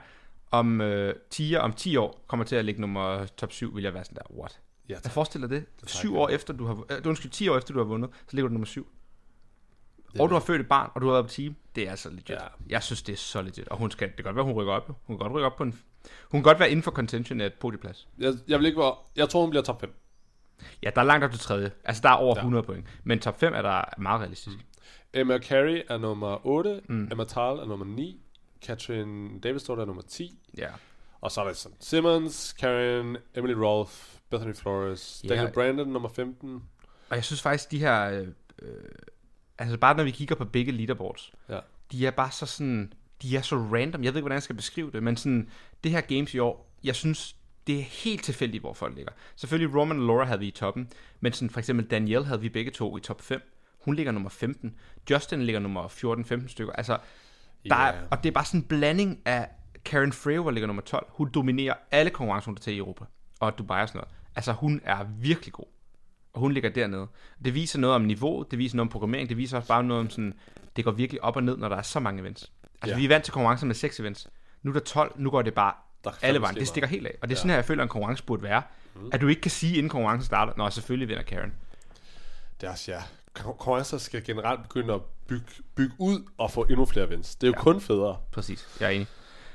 om 0.51 0.81
øh, 0.81 1.15
10, 1.31 1.57
om 1.57 1.73
10 1.73 1.97
år 1.97 2.25
kommer 2.27 2.45
til 2.45 2.57
at 2.57 2.65
ligge 2.65 2.81
nummer 2.81 3.27
top 3.27 3.53
7, 3.53 3.75
vil 3.75 3.85
jeg 3.85 3.95
være 3.95 4.05
sådan 4.05 4.17
der, 4.17 4.35
what? 4.39 4.61
Ja, 4.89 4.95
Jeg 4.95 5.03
tak. 5.03 5.13
forestiller 5.13 5.49
det. 5.49 5.65
tager 5.79 5.89
7 5.89 6.13
jeg 6.13 6.21
år 6.21 6.29
efter 6.29 6.53
du 6.55 6.67
har, 6.67 6.75
øh, 6.91 6.99
undskyld, 7.07 7.31
10 7.31 7.49
år 7.49 7.57
efter 7.59 7.73
du 7.75 7.81
har 7.81 7.85
vundet, 7.87 8.11
så 8.13 8.37
ligger 8.37 8.49
du 8.49 8.53
nummer 8.53 8.67
7. 8.67 8.89
Det 10.13 10.21
Og 10.21 10.29
du 10.29 10.35
har 10.35 10.41
født 10.41 10.61
et 10.61 10.69
barn, 10.69 10.91
og 10.95 11.01
du 11.01 11.07
har 11.07 11.13
været 11.13 11.25
på 11.27 11.31
team. 11.33 11.57
Det 11.75 11.87
er 11.87 11.91
altså 11.91 12.11
legit. 12.11 12.31
Ja. 12.31 12.39
Jeg 12.69 12.83
synes, 12.83 13.03
det 13.03 13.13
er 13.13 13.17
så 13.17 13.43
legit. 13.43 13.69
Og 13.69 13.77
hun 13.79 13.91
skal, 13.91 14.09
det 14.09 14.17
kan 14.17 14.25
godt 14.25 14.37
være, 14.37 14.45
hun 14.45 14.55
rykker 14.55 14.73
op. 14.73 14.87
Hun 15.07 15.17
kan 15.17 15.19
godt 15.19 15.33
rykke 15.33 15.47
op 15.47 15.57
på 15.57 15.63
en... 15.63 15.79
Hun 16.31 16.39
kan 16.39 16.43
godt 16.43 16.59
være 16.59 16.71
inden 16.71 16.83
for 16.83 16.91
contention 16.91 17.41
af 17.41 17.47
et 17.47 17.55
podieplads. 17.55 18.09
Jeg, 18.19 18.35
jeg, 18.49 18.59
vil 18.59 18.67
ikke 18.67 18.79
være, 18.79 18.95
jeg 19.17 19.29
tror, 19.29 19.41
hun 19.41 19.51
bliver 19.51 19.63
top 19.63 19.81
5. 19.81 19.95
Ja, 20.83 20.91
der 20.95 21.01
er 21.01 21.05
langt 21.05 21.25
op 21.25 21.31
til 21.31 21.41
tredje. 21.41 21.71
Altså, 21.85 22.03
der 22.03 22.09
er 22.09 22.15
over 22.15 22.35
Ja. 22.37 22.41
100 22.41 22.63
point. 22.65 22.87
Men 23.05 23.19
top 23.21 23.41
5 23.41 23.55
er 23.55 23.63
der 23.63 23.83
meget 23.99 24.21
realistisk. 24.21 24.57
Emma 25.15 25.39
Carey 25.39 25.83
er 25.89 25.99
nummer 25.99 26.47
8. 26.47 26.81
Mm. 26.89 27.09
Emma 27.13 27.25
Tal 27.25 27.59
er 27.59 27.65
nummer 27.67 27.87
9. 27.87 28.21
Catherine 28.65 29.41
Davis 29.41 29.69
er 29.69 29.85
nummer 29.85 30.03
10. 30.03 30.39
Ja. 30.59 30.69
Og 31.21 31.31
så 31.31 31.41
er 31.41 31.45
der 31.45 31.53
sådan 31.53 31.77
Simmons, 31.81 32.53
Karen, 32.53 33.17
Emily 33.35 33.53
Rolfe, 33.53 34.19
Bethany 34.31 34.55
Flores, 34.55 35.21
Ja. 35.25 35.29
Daniel 35.29 35.53
Brandon 35.53 35.89
nummer 35.89 36.09
15. 36.09 36.63
Og 37.11 37.17
jeg 37.17 37.25
synes 37.25 37.43
faktisk, 37.43 37.71
de 37.71 37.79
her... 37.79 38.11
Øh, 38.11 38.29
øh, 38.63 38.69
altså, 39.59 39.79
bare 39.79 39.97
når 39.97 40.05
vi 40.05 40.11
kigger 40.11 40.35
på 40.35 40.45
begge 40.45 40.73
leaderboards, 40.73 41.33
Ja. 41.49 41.59
de 41.93 42.07
er 42.07 42.11
bare 42.11 42.31
så 42.31 42.47
sådan... 42.47 42.93
De 43.23 43.37
er 43.37 43.43
så 43.43 43.57
random. 43.57 44.05
Jeg 44.05 44.13
ved 44.13 44.19
ikke, 44.19 44.23
hvordan 44.23 44.35
jeg 44.37 44.43
skal 44.43 44.57
beskrive 44.57 44.91
det, 44.93 45.03
men 45.03 45.17
sådan... 45.17 45.49
Det 45.85 45.91
her 45.93 46.01
games 46.01 46.35
i 46.35 46.39
år, 46.39 46.73
jeg 46.85 46.95
synes, 46.95 47.37
det 47.67 47.79
er 47.79 47.83
helt 47.83 48.25
tilfældigt, 48.25 48.63
hvor 48.63 48.73
folk 48.75 48.97
ligger. 48.97 49.13
Selvfølgelig 49.37 49.77
Roman 49.81 49.99
og 50.01 50.07
Laura 50.07 50.25
havde 50.25 50.39
vi 50.41 50.47
i 50.47 50.51
toppen, 50.51 50.89
men 51.21 51.33
sådan 51.33 51.51
for 51.51 51.59
eksempel 51.59 51.87
Danielle 51.87 52.27
havde 52.27 52.41
vi 52.41 52.49
begge 52.49 52.71
to 52.71 52.97
i 52.97 53.01
top 53.01 53.21
5. 53.23 53.43
Hun 53.85 53.95
ligger 53.95 54.13
nummer 54.13 54.31
15. 54.31 54.75
Justin 55.11 55.43
ligger 55.43 55.61
nummer 55.61 55.89
14-15 56.45 56.49
stykker. 56.49 56.73
Altså, 56.73 56.99
der 57.69 57.75
er, 57.75 57.95
Ja. 57.97 58.01
og 58.11 58.23
det 58.23 58.29
er 58.29 58.33
bare 58.33 58.45
sådan 58.45 58.61
en 58.61 58.67
blanding 58.67 59.21
af 59.25 59.49
Karen 59.85 60.13
Frewer 60.13 60.51
ligger 60.51 60.67
nummer 60.67 60.83
12. 60.83 61.07
Hun 61.11 61.31
dominerer 61.35 61.75
alle 61.91 62.11
konkurrencer, 62.11 62.47
hun 62.51 62.57
er 62.57 62.61
til 62.61 62.73
i 62.75 62.79
Europa. 62.79 63.05
Og 63.41 63.59
Dubai 63.59 63.83
og 63.83 63.89
sådan 63.89 63.99
noget. 63.99 64.15
Altså, 64.37 64.53
hun 64.53 64.81
er 64.85 65.05
virkelig 65.05 65.53
god. 65.53 65.67
Og 66.33 66.41
hun 66.41 66.53
ligger 66.53 66.71
dernede. 66.71 67.07
Det 67.45 67.55
viser 67.55 67.79
noget 67.79 67.97
om 67.97 68.03
niveau, 68.03 68.45
det 68.51 68.59
viser 68.59 68.77
noget 68.77 68.87
om 68.89 68.93
programmering, 68.93 69.29
det 69.29 69.37
viser 69.37 69.57
også 69.57 69.69
bare 69.69 69.85
noget 69.85 70.01
om 70.01 70.11
sådan, 70.11 70.35
det 70.77 70.85
går 70.85 70.91
virkelig 70.91 71.25
op 71.25 71.37
og 71.37 71.43
ned, 71.43 71.57
når 71.57 71.69
der 71.69 71.77
er 71.77 71.83
så 71.83 72.01
mange 72.01 72.21
events. 72.21 72.53
Altså, 72.83 72.95
Ja. 72.95 72.97
vi 72.97 73.05
er 73.05 73.09
vant 73.09 73.25
til 73.25 73.33
konkurrencer 73.33 73.67
med 73.67 73.75
6 73.75 74.01
events. 74.01 74.29
Nu 74.63 74.71
er 74.71 74.73
der 74.73 74.81
12, 74.81 75.13
nu 75.17 75.31
går 75.31 75.43
det 75.43 75.55
bare 75.55 75.73
Der 76.05 76.11
er 76.11 76.15
alle 76.23 76.41
vejen. 76.41 76.57
Det 76.57 76.69
stikker 76.69 76.89
helt 76.89 77.07
af. 77.07 77.15
Og 77.23 77.29
det 77.29 77.35
er 77.35 77.37
Ja. 77.37 77.39
sådan 77.39 77.51
her, 77.51 77.57
jeg 77.57 77.65
føler, 77.65 77.83
en 77.83 77.89
konkurrence 77.89 78.25
burde 78.25 78.43
være. 78.43 78.63
Mm. 78.95 79.11
At 79.13 79.21
du 79.21 79.29
ikke 79.29 79.41
kan 79.41 79.51
sige, 79.51 79.77
inden 79.77 79.91
konkurrencen 79.91 80.27
starter, 80.27 80.53
Nå, 80.57 80.71
selvfølgelig 80.71 81.09
vinder 81.09 81.23
Karen. 81.23 81.53
Det 82.61 82.67
er 82.67 82.71
også, 82.71 82.93
ja. 82.93 82.99
Kon- 83.39 83.43
Konkurrencer 83.43 83.99
skal 83.99 84.25
generelt 84.25 84.63
begynde 84.63 84.95
at 84.95 85.01
bygge, 85.27 85.45
bygge 85.75 85.95
ud 85.99 86.29
og 86.39 86.51
få 86.51 86.65
endnu 86.65 86.85
flere 86.87 87.07
events. 87.07 87.35
Det 87.35 87.47
er 87.47 87.49
jo. 87.49 87.55
Ja. 87.57 87.63
kun 87.63 87.81
federe. 87.81 88.17
Præcis, 88.33 88.77
jeg 88.81 88.87
er 88.87 88.91
enig. 88.91 89.07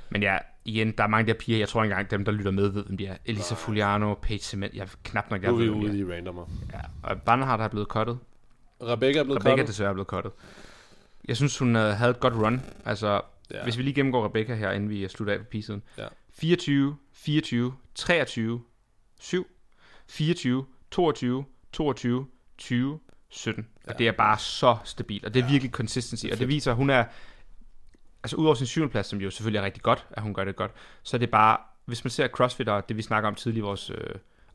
Men 0.09 0.21
ja, 0.23 0.37
igen, 0.67 0.91
der 0.91 1.03
er 1.03 1.07
mange 1.07 1.27
der 1.27 1.33
piger, 1.39 1.57
jeg 1.57 1.69
tror 1.69 1.83
engang, 1.83 2.11
dem 2.11 2.25
der 2.25 2.31
lytter 2.31 2.51
med, 2.51 2.67
ved, 2.67 2.83
hvem 2.85 2.97
de 2.97 3.05
er. 3.07 3.17
Elisa 3.25 3.55
Fuliano, 3.55 4.13
Paige 4.13 4.43
Cement, 4.43 4.73
jeg 4.73 4.81
er 4.81 4.87
knap 5.03 5.31
nok, 5.31 5.41
Nu 5.41 5.47
er 5.55 5.57
vi 5.59 5.69
ude 5.69 5.89
er. 5.89 5.93
i 6.07 6.13
randomer. 6.15 6.45
Ja, 6.73 6.79
og 7.03 7.21
Barnhart 7.21 7.59
er 7.61 7.67
blevet 7.67 7.87
cuttet. 7.87 8.19
Rebecca 8.81 9.19
er 9.19 9.23
blevet 9.23 9.39
Rebecca 9.39 9.49
er 9.51 9.55
cuttet. 9.57 9.67
desværre 9.67 9.93
blevet 9.93 10.07
cuttet. 10.07 10.31
Jeg 11.27 11.37
synes, 11.37 11.57
hun 11.57 11.75
uh, 11.75 11.81
havde 11.81 12.11
et 12.11 12.19
godt 12.19 12.33
run. 12.33 12.61
Altså, 12.85 13.21
Ja. 13.51 13.63
hvis 13.63 13.77
vi 13.77 13.83
lige 13.83 13.93
gennemgår 13.93 14.25
Rebecca 14.25 14.55
her, 14.55 14.71
inden 14.71 14.89
vi 14.89 15.07
slutter 15.07 15.33
af 15.33 15.39
på 15.39 15.45
p-siden. 15.51 15.83
Ja. 15.97 16.07
24, 16.33 16.97
24, 17.13 17.73
23, 17.95 18.61
7, 19.19 19.47
24, 20.07 20.65
22, 20.91 21.45
22, 21.73 22.27
20, 22.57 22.99
17. 23.29 23.67
Ja. 23.87 23.91
Og 23.91 23.99
det 23.99 24.07
er 24.07 24.11
bare 24.11 24.37
så 24.39 24.77
stabilt, 24.83 25.25
og 25.25 25.33
det 25.33 25.39
er 25.41 25.45
ja. 25.45 25.51
virkelig 25.51 25.71
consistency, 25.71 26.25
og 26.31 26.39
det 26.39 26.47
viser, 26.47 26.71
at 26.71 26.77
hun 26.77 26.89
er, 26.89 27.03
altså 28.23 28.35
udover 28.35 28.55
sin 28.55 28.67
syvende 28.67 28.91
plads, 28.91 29.07
som 29.07 29.19
jo 29.21 29.29
selvfølgelig 29.29 29.59
er 29.59 29.63
rigtig 29.65 29.83
godt, 29.83 30.05
at 30.11 30.23
hun 30.23 30.33
gør 30.33 30.43
det 30.43 30.55
godt, 30.55 30.71
så 31.03 31.17
er 31.17 31.19
det 31.19 31.31
bare, 31.31 31.57
hvis 31.85 32.03
man 32.03 32.11
ser 32.11 32.27
CrossFit, 32.27 32.69
og 32.69 32.89
det 32.89 32.97
vi 32.97 33.01
snakker 33.01 33.27
om 33.29 33.35
tidligere 33.35 33.65
i 33.65 33.67
vores 33.67 33.89
øh, 33.89 33.97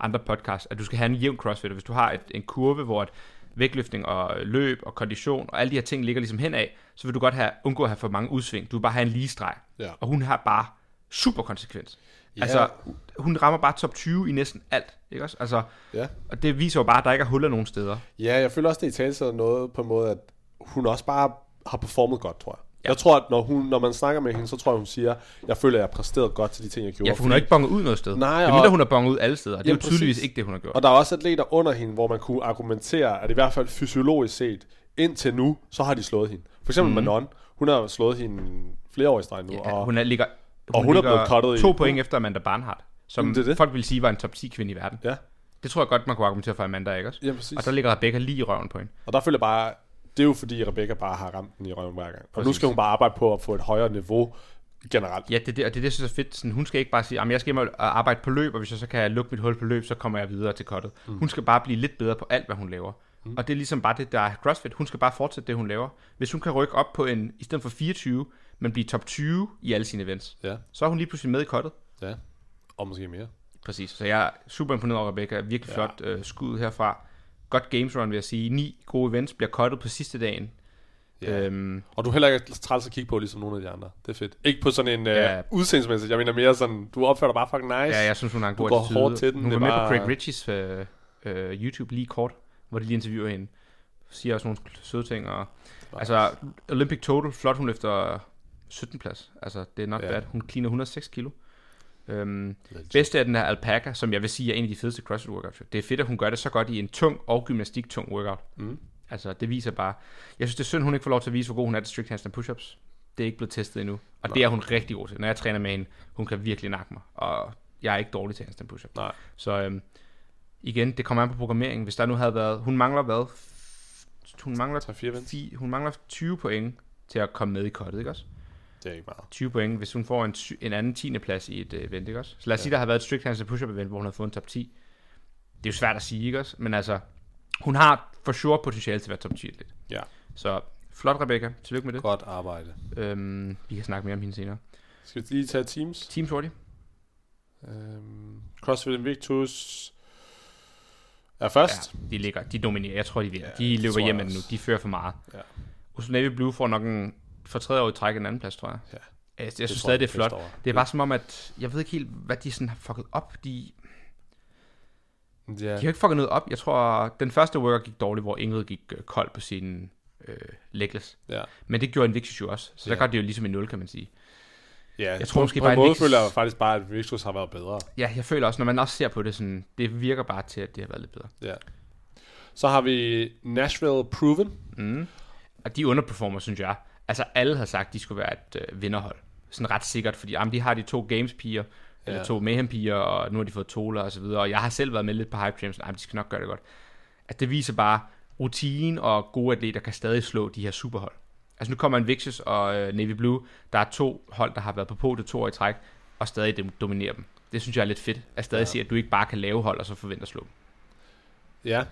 andre 0.00 0.18
podcast, 0.18 0.66
at 0.70 0.78
du 0.78 0.84
skal 0.84 0.98
have 0.98 1.06
en 1.06 1.14
jævn 1.14 1.36
CrossFit, 1.36 1.72
hvis 1.72 1.84
du 1.84 1.92
har 1.92 2.12
et, 2.12 2.20
en 2.30 2.42
kurve, 2.42 2.84
hvor 2.84 3.02
at 3.02 3.08
vægtløftning 3.54 4.06
og 4.06 4.36
løb 4.42 4.78
og 4.82 4.94
kondition 4.94 5.46
og 5.48 5.60
alle 5.60 5.70
de 5.70 5.74
her 5.76 5.82
ting 5.82 6.04
ligger 6.04 6.20
ligesom 6.20 6.38
henad, 6.38 6.66
så 6.94 7.06
vil 7.06 7.14
du 7.14 7.18
godt 7.20 7.34
have, 7.34 7.50
undgå 7.64 7.82
at 7.82 7.88
have 7.88 7.96
for 7.96 8.08
mange 8.08 8.30
udsving. 8.30 8.70
Du 8.70 8.76
vil 8.76 8.82
bare 8.82 8.92
have 8.92 9.02
en 9.02 9.08
lige 9.08 9.28
streg. 9.28 9.54
Ja. 9.78 9.90
Og 10.00 10.08
hun 10.08 10.22
har 10.22 10.42
bare 10.44 10.66
super 11.10 11.42
konsekvens. 11.42 11.98
Ja. 12.36 12.42
Altså, 12.42 12.68
hun 13.18 13.36
rammer 13.36 13.58
bare 13.58 13.72
top 13.72 13.94
20 13.94 14.28
i 14.28 14.32
næsten 14.32 14.62
alt, 14.70 14.96
ikke 15.10 15.24
også? 15.24 15.36
Altså, 15.40 15.62
Ja. 15.94 16.06
og 16.30 16.42
det 16.42 16.58
viser 16.58 16.80
jo 16.80 16.84
bare, 16.84 16.98
at 16.98 17.04
der 17.04 17.12
ikke 17.12 17.22
er 17.22 17.26
huller 17.26 17.48
nogen 17.48 17.66
steder. 17.66 17.96
Ja, 18.18 18.38
jeg 18.38 18.52
føler 18.52 18.68
også, 18.68 18.80
det 18.80 18.86
i 18.86 19.12
tale 19.12 19.36
noget 19.36 19.72
på 19.72 19.82
en 19.82 19.88
måde, 19.88 20.10
at 20.10 20.18
hun 20.60 20.86
også 20.86 21.04
bare 21.04 21.32
har 21.66 21.76
performet 21.78 22.20
godt, 22.20 22.40
tror 22.40 22.52
jeg. 22.58 22.71
Ja. 22.84 22.88
Jeg 22.88 22.96
tror, 22.98 23.16
at 23.16 23.22
når, 23.30 23.42
hun, 23.42 23.66
når 23.66 23.78
man 23.78 23.92
snakker 23.92 24.20
med 24.20 24.32
hende, 24.32 24.46
så 24.48 24.56
tror 24.56 24.72
jeg, 24.72 24.76
hun 24.76 24.86
siger, 24.86 25.14
jeg 25.48 25.56
føler, 25.56 25.78
at 25.78 25.80
jeg 25.80 25.88
har 25.88 25.96
præsteret 25.96 26.34
godt 26.34 26.50
til 26.50 26.64
de 26.64 26.68
ting, 26.68 26.86
jeg 26.86 26.94
gjorde. 26.94 27.10
Ja, 27.10 27.14
for 27.14 27.22
hun 27.22 27.30
har 27.30 27.36
ikke 27.36 27.48
bonget 27.48 27.68
ud 27.68 27.82
noget 27.82 27.98
sted. 27.98 28.16
Nej, 28.16 28.40
det 28.40 28.42
er 28.44 28.48
og- 28.48 28.54
mindre, 28.54 28.70
hun 28.70 28.80
har 28.80 28.84
bonget 28.84 29.10
ud 29.12 29.18
alle 29.20 29.36
steder. 29.36 29.58
Det 29.58 29.66
er 29.70 29.74
jo 29.74 29.80
tydeligvis 29.80 30.16
præcis. 30.16 30.22
ikke 30.22 30.36
det, 30.36 30.44
hun 30.44 30.54
har 30.54 30.58
gjort. 30.60 30.74
Og 30.74 30.82
der 30.82 30.88
er 30.88 30.92
også 30.92 31.14
atleter 31.14 31.54
under 31.54 31.72
hende, 31.72 31.94
hvor 31.94 32.08
man 32.08 32.18
kunne 32.18 32.44
argumentere, 32.44 33.22
at 33.22 33.30
i 33.30 33.34
hvert 33.34 33.52
fald 33.52 33.68
fysiologisk 33.68 34.36
set, 34.36 34.66
indtil 34.96 35.34
nu, 35.34 35.56
så 35.70 35.82
har 35.82 35.94
de 35.94 36.02
slået 36.02 36.30
hende. 36.30 36.42
For 36.64 36.72
eksempel 36.72 36.88
mm. 36.90 36.94
Manon, 36.94 37.28
hun 37.56 37.68
har 37.68 37.86
slået 37.86 38.16
hende 38.16 38.42
flere 38.94 39.08
år 39.10 39.20
i 39.20 39.22
streg 39.22 39.42
nu. 39.44 39.52
Ja, 39.52 39.72
og 39.72 39.84
hun 39.84 39.98
er, 39.98 40.02
ligger, 40.02 40.24
hun, 40.24 40.74
og 40.74 40.84
hun 40.84 40.90
er 40.96 41.00
ligger 41.02 41.10
blevet 41.12 41.28
cuttet 41.28 41.58
i- 41.58 41.62
to 41.62 41.72
point 41.72 42.00
efter 42.00 42.16
Amanda 42.16 42.38
Barnhart, 42.38 42.80
som 43.08 43.24
Jamen, 43.24 43.34
det 43.34 43.40
er 43.40 43.44
det. 43.44 43.56
folk 43.56 43.72
vil 43.72 43.84
sige 43.84 44.02
var 44.02 44.08
en 44.10 44.16
top 44.16 44.34
10 44.34 44.48
kvinde 44.48 44.72
i 44.72 44.76
verden. 44.76 44.98
Ja, 45.04 45.14
Det 45.62 45.70
tror 45.70 45.82
jeg 45.82 45.88
godt, 45.88 46.06
man 46.06 46.16
kunne 46.16 46.26
argumentere 46.26 46.54
for 46.54 46.64
Amanda, 46.64 46.94
ikke 46.94 47.08
også? 47.08 47.20
ja, 47.22 47.32
præcis. 47.32 47.58
Og 47.58 47.64
der 47.64 47.70
ligger 47.70 47.92
Rebecca 47.96 48.18
lige 48.18 48.38
i 48.38 48.42
røven 48.42 48.68
på 48.68 48.78
hende. 48.78 48.92
Og 49.06 49.12
der 49.12 49.20
føler 49.20 49.36
jeg 49.36 49.40
bare, 49.40 49.72
det 50.16 50.22
er 50.22 50.26
jo 50.26 50.32
fordi, 50.32 50.64
Rebecca 50.64 50.94
bare 50.94 51.16
har 51.16 51.30
ramt 51.34 51.58
den 51.58 51.66
i 51.66 51.72
røven 51.72 51.94
hver 51.94 52.04
gang. 52.04 52.14
Og 52.22 52.28
nu 52.36 52.42
Præcis. 52.42 52.56
skal 52.56 52.66
hun 52.66 52.76
bare 52.76 52.86
arbejde 52.88 53.14
på 53.16 53.34
at 53.34 53.40
få 53.40 53.54
et 53.54 53.60
højere 53.60 53.92
niveau 53.92 54.34
generelt. 54.90 55.30
Ja, 55.30 55.38
det 55.38 55.48
er 55.48 55.52
det, 55.52 55.64
og 55.64 55.70
det, 55.74 55.76
er 55.76 55.80
det 55.80 55.84
jeg 55.84 55.92
synes 55.92 56.10
er 56.12 56.14
fedt. 56.14 56.34
Sådan, 56.36 56.50
hun 56.52 56.66
skal 56.66 56.78
ikke 56.78 56.90
bare 56.90 57.04
sige, 57.04 57.20
at 57.20 57.28
jeg 57.30 57.40
skal 57.40 57.54
hjem 57.54 57.68
og 57.78 57.98
arbejde 57.98 58.20
på 58.22 58.30
løb, 58.30 58.54
og 58.54 58.58
hvis 58.60 58.70
jeg 58.70 58.78
så 58.78 58.86
kan 58.86 59.12
lukke 59.12 59.30
mit 59.30 59.40
hul 59.40 59.58
på 59.58 59.64
løb, 59.64 59.84
så 59.84 59.94
kommer 59.94 60.18
jeg 60.18 60.28
videre 60.30 60.52
til 60.52 60.66
kottet. 60.66 60.90
Mm. 61.06 61.18
Hun 61.18 61.28
skal 61.28 61.42
bare 61.42 61.60
blive 61.60 61.78
lidt 61.80 61.98
bedre 61.98 62.14
på 62.16 62.26
alt, 62.30 62.46
hvad 62.46 62.56
hun 62.56 62.70
laver. 62.70 62.92
Mm. 63.24 63.34
Og 63.36 63.46
det 63.48 63.52
er 63.54 63.56
ligesom 63.56 63.82
bare 63.82 63.94
det, 63.98 64.12
der 64.12 64.20
er 64.20 64.34
CrossFit. 64.42 64.74
Hun 64.74 64.86
skal 64.86 64.98
bare 65.00 65.12
fortsætte 65.16 65.46
det, 65.46 65.56
hun 65.56 65.68
laver. 65.68 65.88
Hvis 66.18 66.32
hun 66.32 66.40
kan 66.40 66.52
rykke 66.52 66.74
op 66.74 66.92
på 66.92 67.04
en, 67.06 67.32
i 67.38 67.44
stedet 67.44 67.62
for 67.62 67.68
24, 67.68 68.26
men 68.58 68.72
blive 68.72 68.84
top 68.84 69.06
20 69.06 69.48
i 69.62 69.72
alle 69.72 69.84
sine 69.84 70.02
events, 70.02 70.36
Ja, 70.42 70.56
så 70.72 70.84
er 70.84 70.88
hun 70.88 70.98
lige 70.98 71.06
pludselig 71.08 71.30
med 71.32 71.40
i 71.40 71.44
kottet. 71.44 71.72
ja. 72.02 72.14
Og 72.76 72.88
måske 72.88 73.08
mere. 73.08 73.26
Præcis. 73.64 73.90
Så 73.90 74.04
jeg 74.06 74.22
er 74.26 74.30
super 74.48 74.74
imponeret 74.74 75.00
over 75.00 75.08
Rebecca. 75.10 75.40
Virkelig 75.40 75.68
Ja. 75.68 75.74
flot 75.74 76.00
øh, 76.04 76.24
skud 76.24 76.58
herfra. 76.58 77.06
Godt 77.52 77.70
games 77.70 77.96
run, 77.96 78.10
vil 78.10 78.16
jeg 78.16 78.24
sige. 78.24 78.50
Ni 78.50 78.76
gode 78.86 79.10
events 79.10 79.34
bliver 79.34 79.50
kottet 79.50 79.80
på 79.80 79.88
sidste 79.88 80.18
dagen. 80.18 80.50
Ja. 81.22 81.40
Øhm, 81.46 81.82
Og 81.96 82.04
du 82.04 82.10
er 82.10 82.12
heller 82.12 82.28
ikke 82.28 82.46
træls 82.52 82.86
at 82.86 82.92
kigge 82.92 83.08
på, 83.08 83.18
ligesom 83.18 83.40
nogle 83.40 83.56
af 83.56 83.62
de 83.62 83.68
andre. 83.68 83.90
Det 84.06 84.12
er 84.12 84.16
fedt. 84.18 84.36
Ikke 84.44 84.60
på 84.60 84.70
sådan 84.70 85.00
en 85.00 85.06
Ja. 85.06 85.38
uh, 85.38 85.44
udseendemæssigt. 85.50 86.10
Jeg 86.10 86.18
mener 86.18 86.32
mere 86.32 86.54
sådan, 86.54 86.88
du 86.94 87.06
opfører 87.06 87.30
dig 87.30 87.34
bare 87.34 87.48
fucking 87.50 87.68
nice. 87.68 87.98
Ja, 87.98 88.04
jeg 88.06 88.16
synes, 88.16 88.32
hun 88.32 88.42
har 88.42 88.48
en 88.48 88.54
Du 88.56 88.62
god 88.62 88.68
går 88.68 88.80
attitude. 88.80 89.00
hårdt 89.00 89.16
til 89.18 89.32
den, 89.32 89.42
Hun 89.42 89.50
det 89.50 89.60
var 89.60 89.66
med 89.66 89.68
bare- 89.74 89.88
på 89.88 89.94
Craig 89.96 90.08
Richies 90.08 90.48
øh, 90.48 90.86
øh, 91.24 91.62
YouTube 91.64 91.94
lige 91.94 92.06
kort, 92.06 92.32
hvor 92.68 92.78
de 92.78 92.84
lige 92.84 92.94
interviewer 92.94 93.28
hende. 93.28 93.46
Siger 94.10 94.34
også 94.34 94.46
nogle 94.48 94.58
søde 94.82 95.02
ting. 95.02 95.28
Og, 95.28 95.46
altså, 95.98 96.30
Olympic 96.70 97.00
Total, 97.00 97.32
flot 97.32 97.56
hun 97.56 97.70
efter 97.70 98.18
17. 98.68 98.98
plads. 98.98 99.32
Altså, 99.42 99.64
det 99.76 99.82
er 99.82 99.86
not 99.86 100.02
ja. 100.02 100.08
bad. 100.08 100.22
Hun 100.32 100.42
cleaner 100.50 100.66
106 100.68 101.08
kilo. 101.08 101.30
Øhm, 102.08 102.56
bedste 102.92 103.18
er 103.18 103.24
den 103.24 103.34
her 103.34 103.42
alpaca, 103.42 103.94
som 103.94 104.12
jeg 104.12 104.22
vil 104.22 104.30
sige 104.30 104.52
er 104.52 104.56
en 104.56 104.64
af 104.64 104.68
de 104.68 104.76
fedeste 104.76 105.02
CrossFit 105.02 105.30
workouts. 105.30 105.62
Det 105.72 105.78
er 105.78 105.82
fedt, 105.82 106.00
at 106.00 106.06
hun 106.06 106.18
gør 106.18 106.30
det 106.30 106.38
så 106.38 106.50
godt 106.50 106.70
i 106.70 106.78
en 106.78 106.88
tung 106.88 107.20
og 107.26 107.44
gymnastik-tung 107.44 108.12
workout. 108.12 108.38
Mm. 108.56 108.78
Altså, 109.10 109.32
det 109.32 109.48
viser 109.48 109.70
bare... 109.70 109.94
Jeg 110.38 110.48
synes, 110.48 110.56
det 110.56 110.64
er 110.64 110.66
synd, 110.66 110.82
hun 110.82 110.94
ikke 110.94 111.04
får 111.04 111.10
lov 111.10 111.20
til 111.20 111.30
at 111.30 111.34
vise, 111.34 111.48
hvor 111.48 111.54
god 111.54 111.66
hun 111.66 111.74
er 111.74 111.80
til 111.80 111.88
strict 111.88 112.08
handstand 112.08 112.38
push-ups. 112.38 112.76
Det 113.18 113.24
er 113.24 113.26
ikke 113.26 113.38
blevet 113.38 113.50
testet 113.50 113.80
endnu. 113.80 113.94
Og 114.22 114.28
Nej. 114.28 114.34
det 114.34 114.42
er 114.42 114.48
hun 114.48 114.60
rigtig 114.60 114.96
god 114.96 115.08
til. 115.08 115.20
Når 115.20 115.26
jeg 115.26 115.36
træner 115.36 115.58
med 115.58 115.70
hende, 115.70 115.86
hun 116.12 116.26
kan 116.26 116.44
virkelig 116.44 116.70
nakke 116.70 116.94
mig. 116.94 117.02
Og 117.14 117.52
jeg 117.82 117.94
er 117.94 117.98
ikke 117.98 118.10
dårlig 118.10 118.36
til 118.36 118.44
handstand 118.44 118.72
push-ups. 118.72 118.96
Nej. 118.96 119.12
Så 119.36 119.62
øhm, 119.62 119.82
igen, 120.62 120.92
det 120.92 121.04
kommer 121.04 121.22
an 121.22 121.28
på 121.28 121.36
programmeringen. 121.36 121.82
Hvis 121.84 121.96
der 121.96 122.06
nu 122.06 122.14
havde 122.14 122.34
været... 122.34 122.60
Hun 122.60 122.76
mangler 122.76 123.02
hvad? 123.02 123.26
Hun 124.42 124.56
mangler, 124.56 124.80
3-4 124.80 125.06
events. 125.06 125.30
fi, 125.30 125.54
hun 125.54 125.70
mangler 125.70 125.92
20 126.08 126.36
point 126.36 126.74
til 127.08 127.18
at 127.18 127.32
komme 127.32 127.54
med 127.54 127.64
i 127.64 127.68
kottet, 127.68 127.98
ikke 127.98 128.10
også? 128.10 128.24
Det 128.82 128.90
er 128.90 128.94
ikke 128.94 129.06
meget. 129.06 129.30
20 129.30 129.50
point, 129.50 129.78
hvis 129.78 129.92
hun 129.92 130.04
får 130.04 130.24
en, 130.24 130.34
en 130.60 130.72
anden 130.72 130.94
10. 130.94 131.18
plads 131.18 131.48
i 131.48 131.60
et 131.60 131.72
uh, 131.72 131.80
event, 131.80 132.08
ikke 132.08 132.20
også? 132.20 132.36
Så 132.38 132.50
lad 132.50 132.54
os 132.54 132.60
ja. 132.60 132.62
sige, 132.62 132.70
der 132.70 132.78
har 132.78 132.86
været 132.86 132.96
et 132.96 133.02
strict 133.02 133.24
handstand 133.24 133.48
push-up 133.48 133.70
event, 133.70 133.88
hvor 133.88 133.96
hun 133.96 134.06
har 134.06 134.12
fået 134.12 134.26
en 134.26 134.30
top 134.30 134.46
10. 134.46 134.72
Det 135.56 135.68
er 135.68 135.72
jo 135.72 135.78
svært 135.78 135.96
at 135.96 136.02
sige, 136.02 136.26
ikke 136.26 136.40
også? 136.40 136.56
Men 136.58 136.74
altså, 136.74 136.98
hun 137.60 137.74
har 137.74 138.14
for 138.24 138.32
sure 138.32 138.58
potentiale 138.64 138.98
til 138.98 139.04
at 139.04 139.08
være 139.08 139.18
top 139.18 139.36
10 139.36 139.46
lidt. 139.46 139.74
Ja. 139.90 140.00
Så 140.34 140.60
flot, 140.92 141.20
Rebecca. 141.20 141.52
Tillykke 141.64 141.86
med 141.86 141.92
det. 141.92 142.02
Godt 142.02 142.22
arbejde. 142.26 142.74
Øhm, 142.96 143.56
vi 143.68 143.74
kan 143.74 143.84
snakke 143.84 144.06
mere 144.06 144.14
om 144.14 144.20
hende 144.20 144.34
senere. 144.34 144.56
Skal 145.04 145.22
vi 145.22 145.26
lige 145.30 145.46
tage 145.46 145.64
teams? 145.64 146.06
Team 146.06 146.26
Shorty. 146.26 146.48
Øhm, 147.68 148.40
CrossFit 148.62 148.94
Invictus 148.94 149.92
er 151.40 151.48
først. 151.48 151.94
Ja, 151.94 151.98
de 152.10 152.18
ligger, 152.18 152.42
de 152.42 152.58
dominerer. 152.58 152.94
Jeg 152.94 153.06
tror, 153.06 153.22
de 153.22 153.30
vinder. 153.30 153.48
Ja, 153.58 153.64
de 153.64 153.76
løber 153.76 153.98
hjem 153.98 154.16
med 154.16 154.24
nu. 154.24 154.40
De 154.50 154.58
fører 154.58 154.78
for 154.78 154.88
meget. 154.88 155.14
Ja. 155.34 155.40
Uso 155.98 156.12
Navy 156.12 156.26
Blue 156.26 156.52
får 156.52 156.66
nok 156.66 156.82
en, 156.82 157.14
for 157.52 157.58
tredje 157.58 157.82
år 157.82 157.88
i 157.88 157.92
træk 157.92 158.16
en 158.16 158.26
anden 158.26 158.40
plads, 158.40 158.56
tror 158.56 158.68
jeg. 158.68 158.78
Ja. 158.92 158.98
Jeg, 159.38 159.44
jeg 159.44 159.58
Det 159.58 159.68
synes 159.68 159.80
stadig, 159.80 160.00
det 160.00 160.08
er 160.08 160.12
flot. 160.12 160.32
over. 160.32 160.44
Det 160.64 160.70
er 160.70 160.74
bare 160.74 160.86
som 160.86 161.00
om, 161.00 161.12
at 161.12 161.52
jeg 161.60 161.72
ved 161.72 161.78
ikke 161.78 161.90
helt, 161.90 162.08
hvad 162.10 162.36
de 162.36 162.52
sådan 162.52 162.68
har 162.68 162.76
fucket 162.76 163.04
op. 163.12 163.34
De, 163.44 163.70
Ja. 165.48 165.54
de 165.54 165.68
har 165.68 165.78
ikke 165.88 165.98
fucket 165.98 166.16
noget 166.16 166.28
op. 166.30 166.50
Jeg 166.50 166.58
tror, 166.58 167.08
den 167.20 167.30
første 167.30 167.58
worker 167.58 167.84
gik 167.84 168.00
dårligt, 168.00 168.24
hvor 168.24 168.36
Ingrid 168.36 168.64
gik 168.64 168.80
øh, 168.92 169.02
kold 169.02 169.30
på 169.34 169.40
sin 169.40 169.90
øh, 170.28 170.36
legless. 170.72 171.18
ja. 171.28 171.42
Men 171.66 171.80
det 171.80 171.92
gjorde 171.92 172.06
Invictus 172.08 172.40
jo 172.40 172.48
også. 172.50 172.72
Så 172.76 172.90
der 172.90 172.96
Ja. 172.96 172.98
går 172.98 173.06
det 173.06 173.18
jo 173.18 173.22
ligesom 173.22 173.44
i 173.44 173.48
nul, 173.48 173.68
kan 173.68 173.78
man 173.78 173.88
sige. 173.88 174.10
ja. 174.98 175.16
Jeg 175.18 175.28
tror 175.28 175.40
på, 175.40 175.44
måske 175.44 175.60
på 175.60 175.64
bare, 175.64 175.72
en 175.72 175.78
måde 175.78 175.90
Invictus- 175.90 176.02
føler 176.04 176.20
jeg 176.20 176.32
faktisk 176.32 176.56
bare, 176.56 176.76
at 176.76 176.82
Invictus 176.82 177.22
har 177.22 177.32
været 177.32 177.50
bedre. 177.50 177.78
Ja, 177.98 178.12
jeg 178.16 178.24
føler 178.24 178.46
også, 178.46 178.58
når 178.60 178.64
man 178.66 178.78
også 178.78 178.96
ser 178.96 179.08
på 179.08 179.22
det, 179.22 179.34
sådan, 179.34 179.64
det 179.78 180.00
virker 180.00 180.22
bare 180.22 180.42
til, 180.42 180.60
at 180.60 180.76
det 180.76 180.84
har 180.84 180.88
været 180.88 181.00
lidt 181.00 181.12
bedre. 181.12 181.28
Ja. 181.42 181.54
Så 182.54 182.68
har 182.68 182.80
vi 182.80 183.28
Nashville 183.42 184.04
Proven. 184.04 184.52
Mm. 184.76 185.06
Og 185.64 185.76
de 185.76 185.86
underperformer, 185.86 186.38
synes 186.38 186.60
jeg. 186.60 186.76
Altså, 187.12 187.24
alle 187.34 187.56
har 187.56 187.64
sagt, 187.64 187.86
at 187.88 187.92
de 187.92 187.98
skulle 187.98 188.18
være 188.18 188.32
et 188.32 188.62
øh, 188.72 188.82
vinderhold. 188.82 189.16
Sådan 189.50 189.70
ret 189.70 189.84
sikkert, 189.84 190.16
fordi 190.16 190.32
jamen, 190.32 190.52
de 190.52 190.60
har 190.60 190.74
de 190.74 190.82
to 190.82 191.06
Games-piger, 191.08 191.64
eller 192.06 192.18
Ja. 192.18 192.24
to 192.24 192.40
Mayhem-piger, 192.40 192.94
og 192.94 193.32
nu 193.32 193.38
har 193.38 193.44
de 193.44 193.52
fået 193.52 193.66
Tola 193.66 194.00
og 194.00 194.12
så 194.12 194.20
videre. 194.20 194.40
Og 194.40 194.50
jeg 194.50 194.58
har 194.58 194.68
selv 194.68 194.92
været 194.92 195.04
med 195.04 195.14
lidt 195.14 195.30
på 195.30 195.36
hype 195.36 195.56
trains, 195.60 195.78
jamen, 195.78 195.94
de 195.94 196.00
skal 196.00 196.16
nok 196.16 196.28
gøre 196.28 196.40
det 196.40 196.48
godt. 196.48 196.60
At 197.28 197.40
det 197.40 197.50
viser 197.50 197.72
bare, 197.72 198.00
rutine 198.40 199.02
og 199.02 199.28
gode 199.32 199.56
atleter 199.56 199.80
kan 199.80 199.92
stadig 199.92 200.22
slå 200.24 200.48
de 200.48 200.62
her 200.62 200.70
superhold. 200.70 201.12
Altså 201.60 201.70
nu 201.72 201.76
kommer 201.76 201.98
Invictus 201.98 202.40
og 202.40 202.76
øh, 202.76 202.94
Navy 202.94 203.10
Blue, 203.10 203.40
der 203.72 203.78
er 203.78 203.84
to 203.90 204.28
hold, 204.32 204.54
der 204.54 204.60
har 204.60 204.72
været 204.72 204.88
på 204.88 204.94
podiet 204.94 205.26
to 205.26 205.42
år 205.42 205.48
i 205.48 205.50
træk, 205.50 205.74
og 206.18 206.28
stadig 206.28 206.56
dem 206.56 206.68
dominerer 206.80 207.12
dem. 207.12 207.24
Det 207.52 207.62
synes 207.62 207.76
jeg 207.76 207.82
er 207.82 207.86
lidt 207.86 207.98
fedt, 207.98 208.20
at 208.36 208.44
stadig. 208.44 208.60
Ja. 208.60 208.64
se, 208.64 208.80
at 208.80 208.90
du 208.90 208.94
ikke 208.94 209.08
bare 209.08 209.26
kan 209.26 209.38
lave 209.38 209.62
hold, 209.62 209.78
og 209.80 209.86
så 209.86 209.94
forvente 209.94 210.22
at 210.22 210.28
slå 210.28 210.40
dem. 210.40 210.48
Ja, 211.64 211.84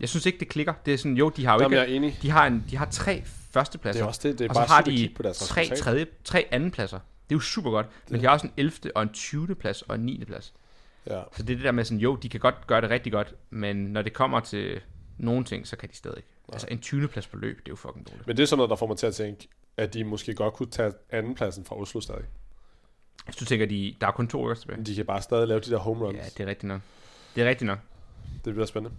Jeg 0.00 0.08
synes 0.08 0.26
ikke, 0.26 0.38
det 0.38 0.48
klikker. 0.48 0.74
Det 0.86 0.94
er 0.94 0.98
sådan, 0.98 1.16
jo, 1.16 1.28
de 1.28 1.44
har 1.46 1.54
jo 1.54 1.60
Jamen, 1.62 1.72
ikke... 1.78 1.82
jeg 1.82 1.92
er 1.92 1.96
enig. 1.96 2.18
De 2.22 2.30
har, 2.30 2.46
en, 2.46 2.64
de 2.70 2.76
har 2.76 2.84
tre 2.90 3.24
Det 3.54 3.60
førstepladser. 3.60 4.02
er 4.02 4.06
også 4.06 4.20
det. 4.28 4.38
Det 4.38 4.44
er 4.44 4.48
og 4.48 4.54
så 4.54 4.60
bare 4.60 4.68
har 4.68 4.82
de 4.82 5.12
på 5.16 5.22
deres 5.22 5.38
tre, 5.38 5.68
tredje, 5.76 6.06
tre 6.24 6.48
andenpladser. 6.50 6.98
Det 6.98 7.34
er 7.34 7.36
jo 7.36 7.40
super 7.40 7.70
godt. 7.70 7.86
Men 8.08 8.20
de 8.20 8.24
har 8.26 8.32
også 8.32 8.46
en 8.46 8.52
11. 8.56 8.72
og 8.94 9.02
en 9.02 9.08
20. 9.08 9.54
plads 9.54 9.82
og 9.82 9.94
en 9.94 10.00
9. 10.00 10.24
plads. 10.24 10.54
Ja. 11.06 11.22
Så 11.36 11.42
det 11.42 11.52
er 11.52 11.56
det 11.56 11.64
der 11.64 11.72
med 11.72 11.84
sådan, 11.84 11.98
jo, 11.98 12.16
de 12.16 12.28
kan 12.28 12.40
godt 12.40 12.66
gøre 12.66 12.80
det 12.80 12.90
rigtig 12.90 13.12
godt, 13.12 13.34
men 13.50 13.76
når 13.76 14.02
det 14.02 14.12
kommer 14.12 14.40
til 14.40 14.80
nogle 15.18 15.44
ting, 15.44 15.66
så 15.66 15.76
kan 15.76 15.88
de 15.88 15.96
stadig 15.96 16.16
ikke. 16.16 16.28
Altså 16.52 16.66
en 16.70 16.80
20. 16.80 17.08
plads 17.08 17.26
på 17.26 17.36
løb, 17.36 17.56
det 17.56 17.64
er 17.64 17.72
jo 17.72 17.76
fucking 17.76 18.06
dårligt. 18.06 18.26
Men 18.26 18.36
det 18.36 18.42
er 18.42 18.46
sådan 18.46 18.56
noget, 18.58 18.70
der 18.70 18.76
får 18.76 18.86
mig 18.86 18.96
til 18.96 19.06
at 19.06 19.14
tænke, 19.14 19.48
at 19.76 19.94
de 19.94 20.04
måske 20.04 20.34
godt 20.34 20.54
kunne 20.54 20.70
tage 20.70 20.92
andenpladsen 21.10 21.64
fra 21.64 21.80
Oslo 21.80 22.00
stadig. 22.00 22.24
Hvis 23.24 23.36
du 23.36 23.44
tænker, 23.44 23.66
de, 23.66 23.94
der 24.00 24.06
er 24.06 24.10
kun 24.10 24.28
to 24.28 24.54
tilbage. 24.54 24.84
De 24.84 24.94
kan 24.94 25.06
bare 25.06 25.22
stadig 25.22 25.48
lave 25.48 25.60
de 25.60 25.70
der 25.70 25.78
home 25.78 26.04
runs. 26.04 26.16
Ja, 26.16 26.24
det 26.24 26.40
er 26.40 26.46
rigtigt 26.46 26.68
nok. 26.68 26.80
Det 27.34 27.44
er 27.44 27.48
rigtigt 27.48 27.66
nok. 27.66 27.78
Det 28.44 28.54
bliver 28.54 28.66
spændende. 28.66 28.96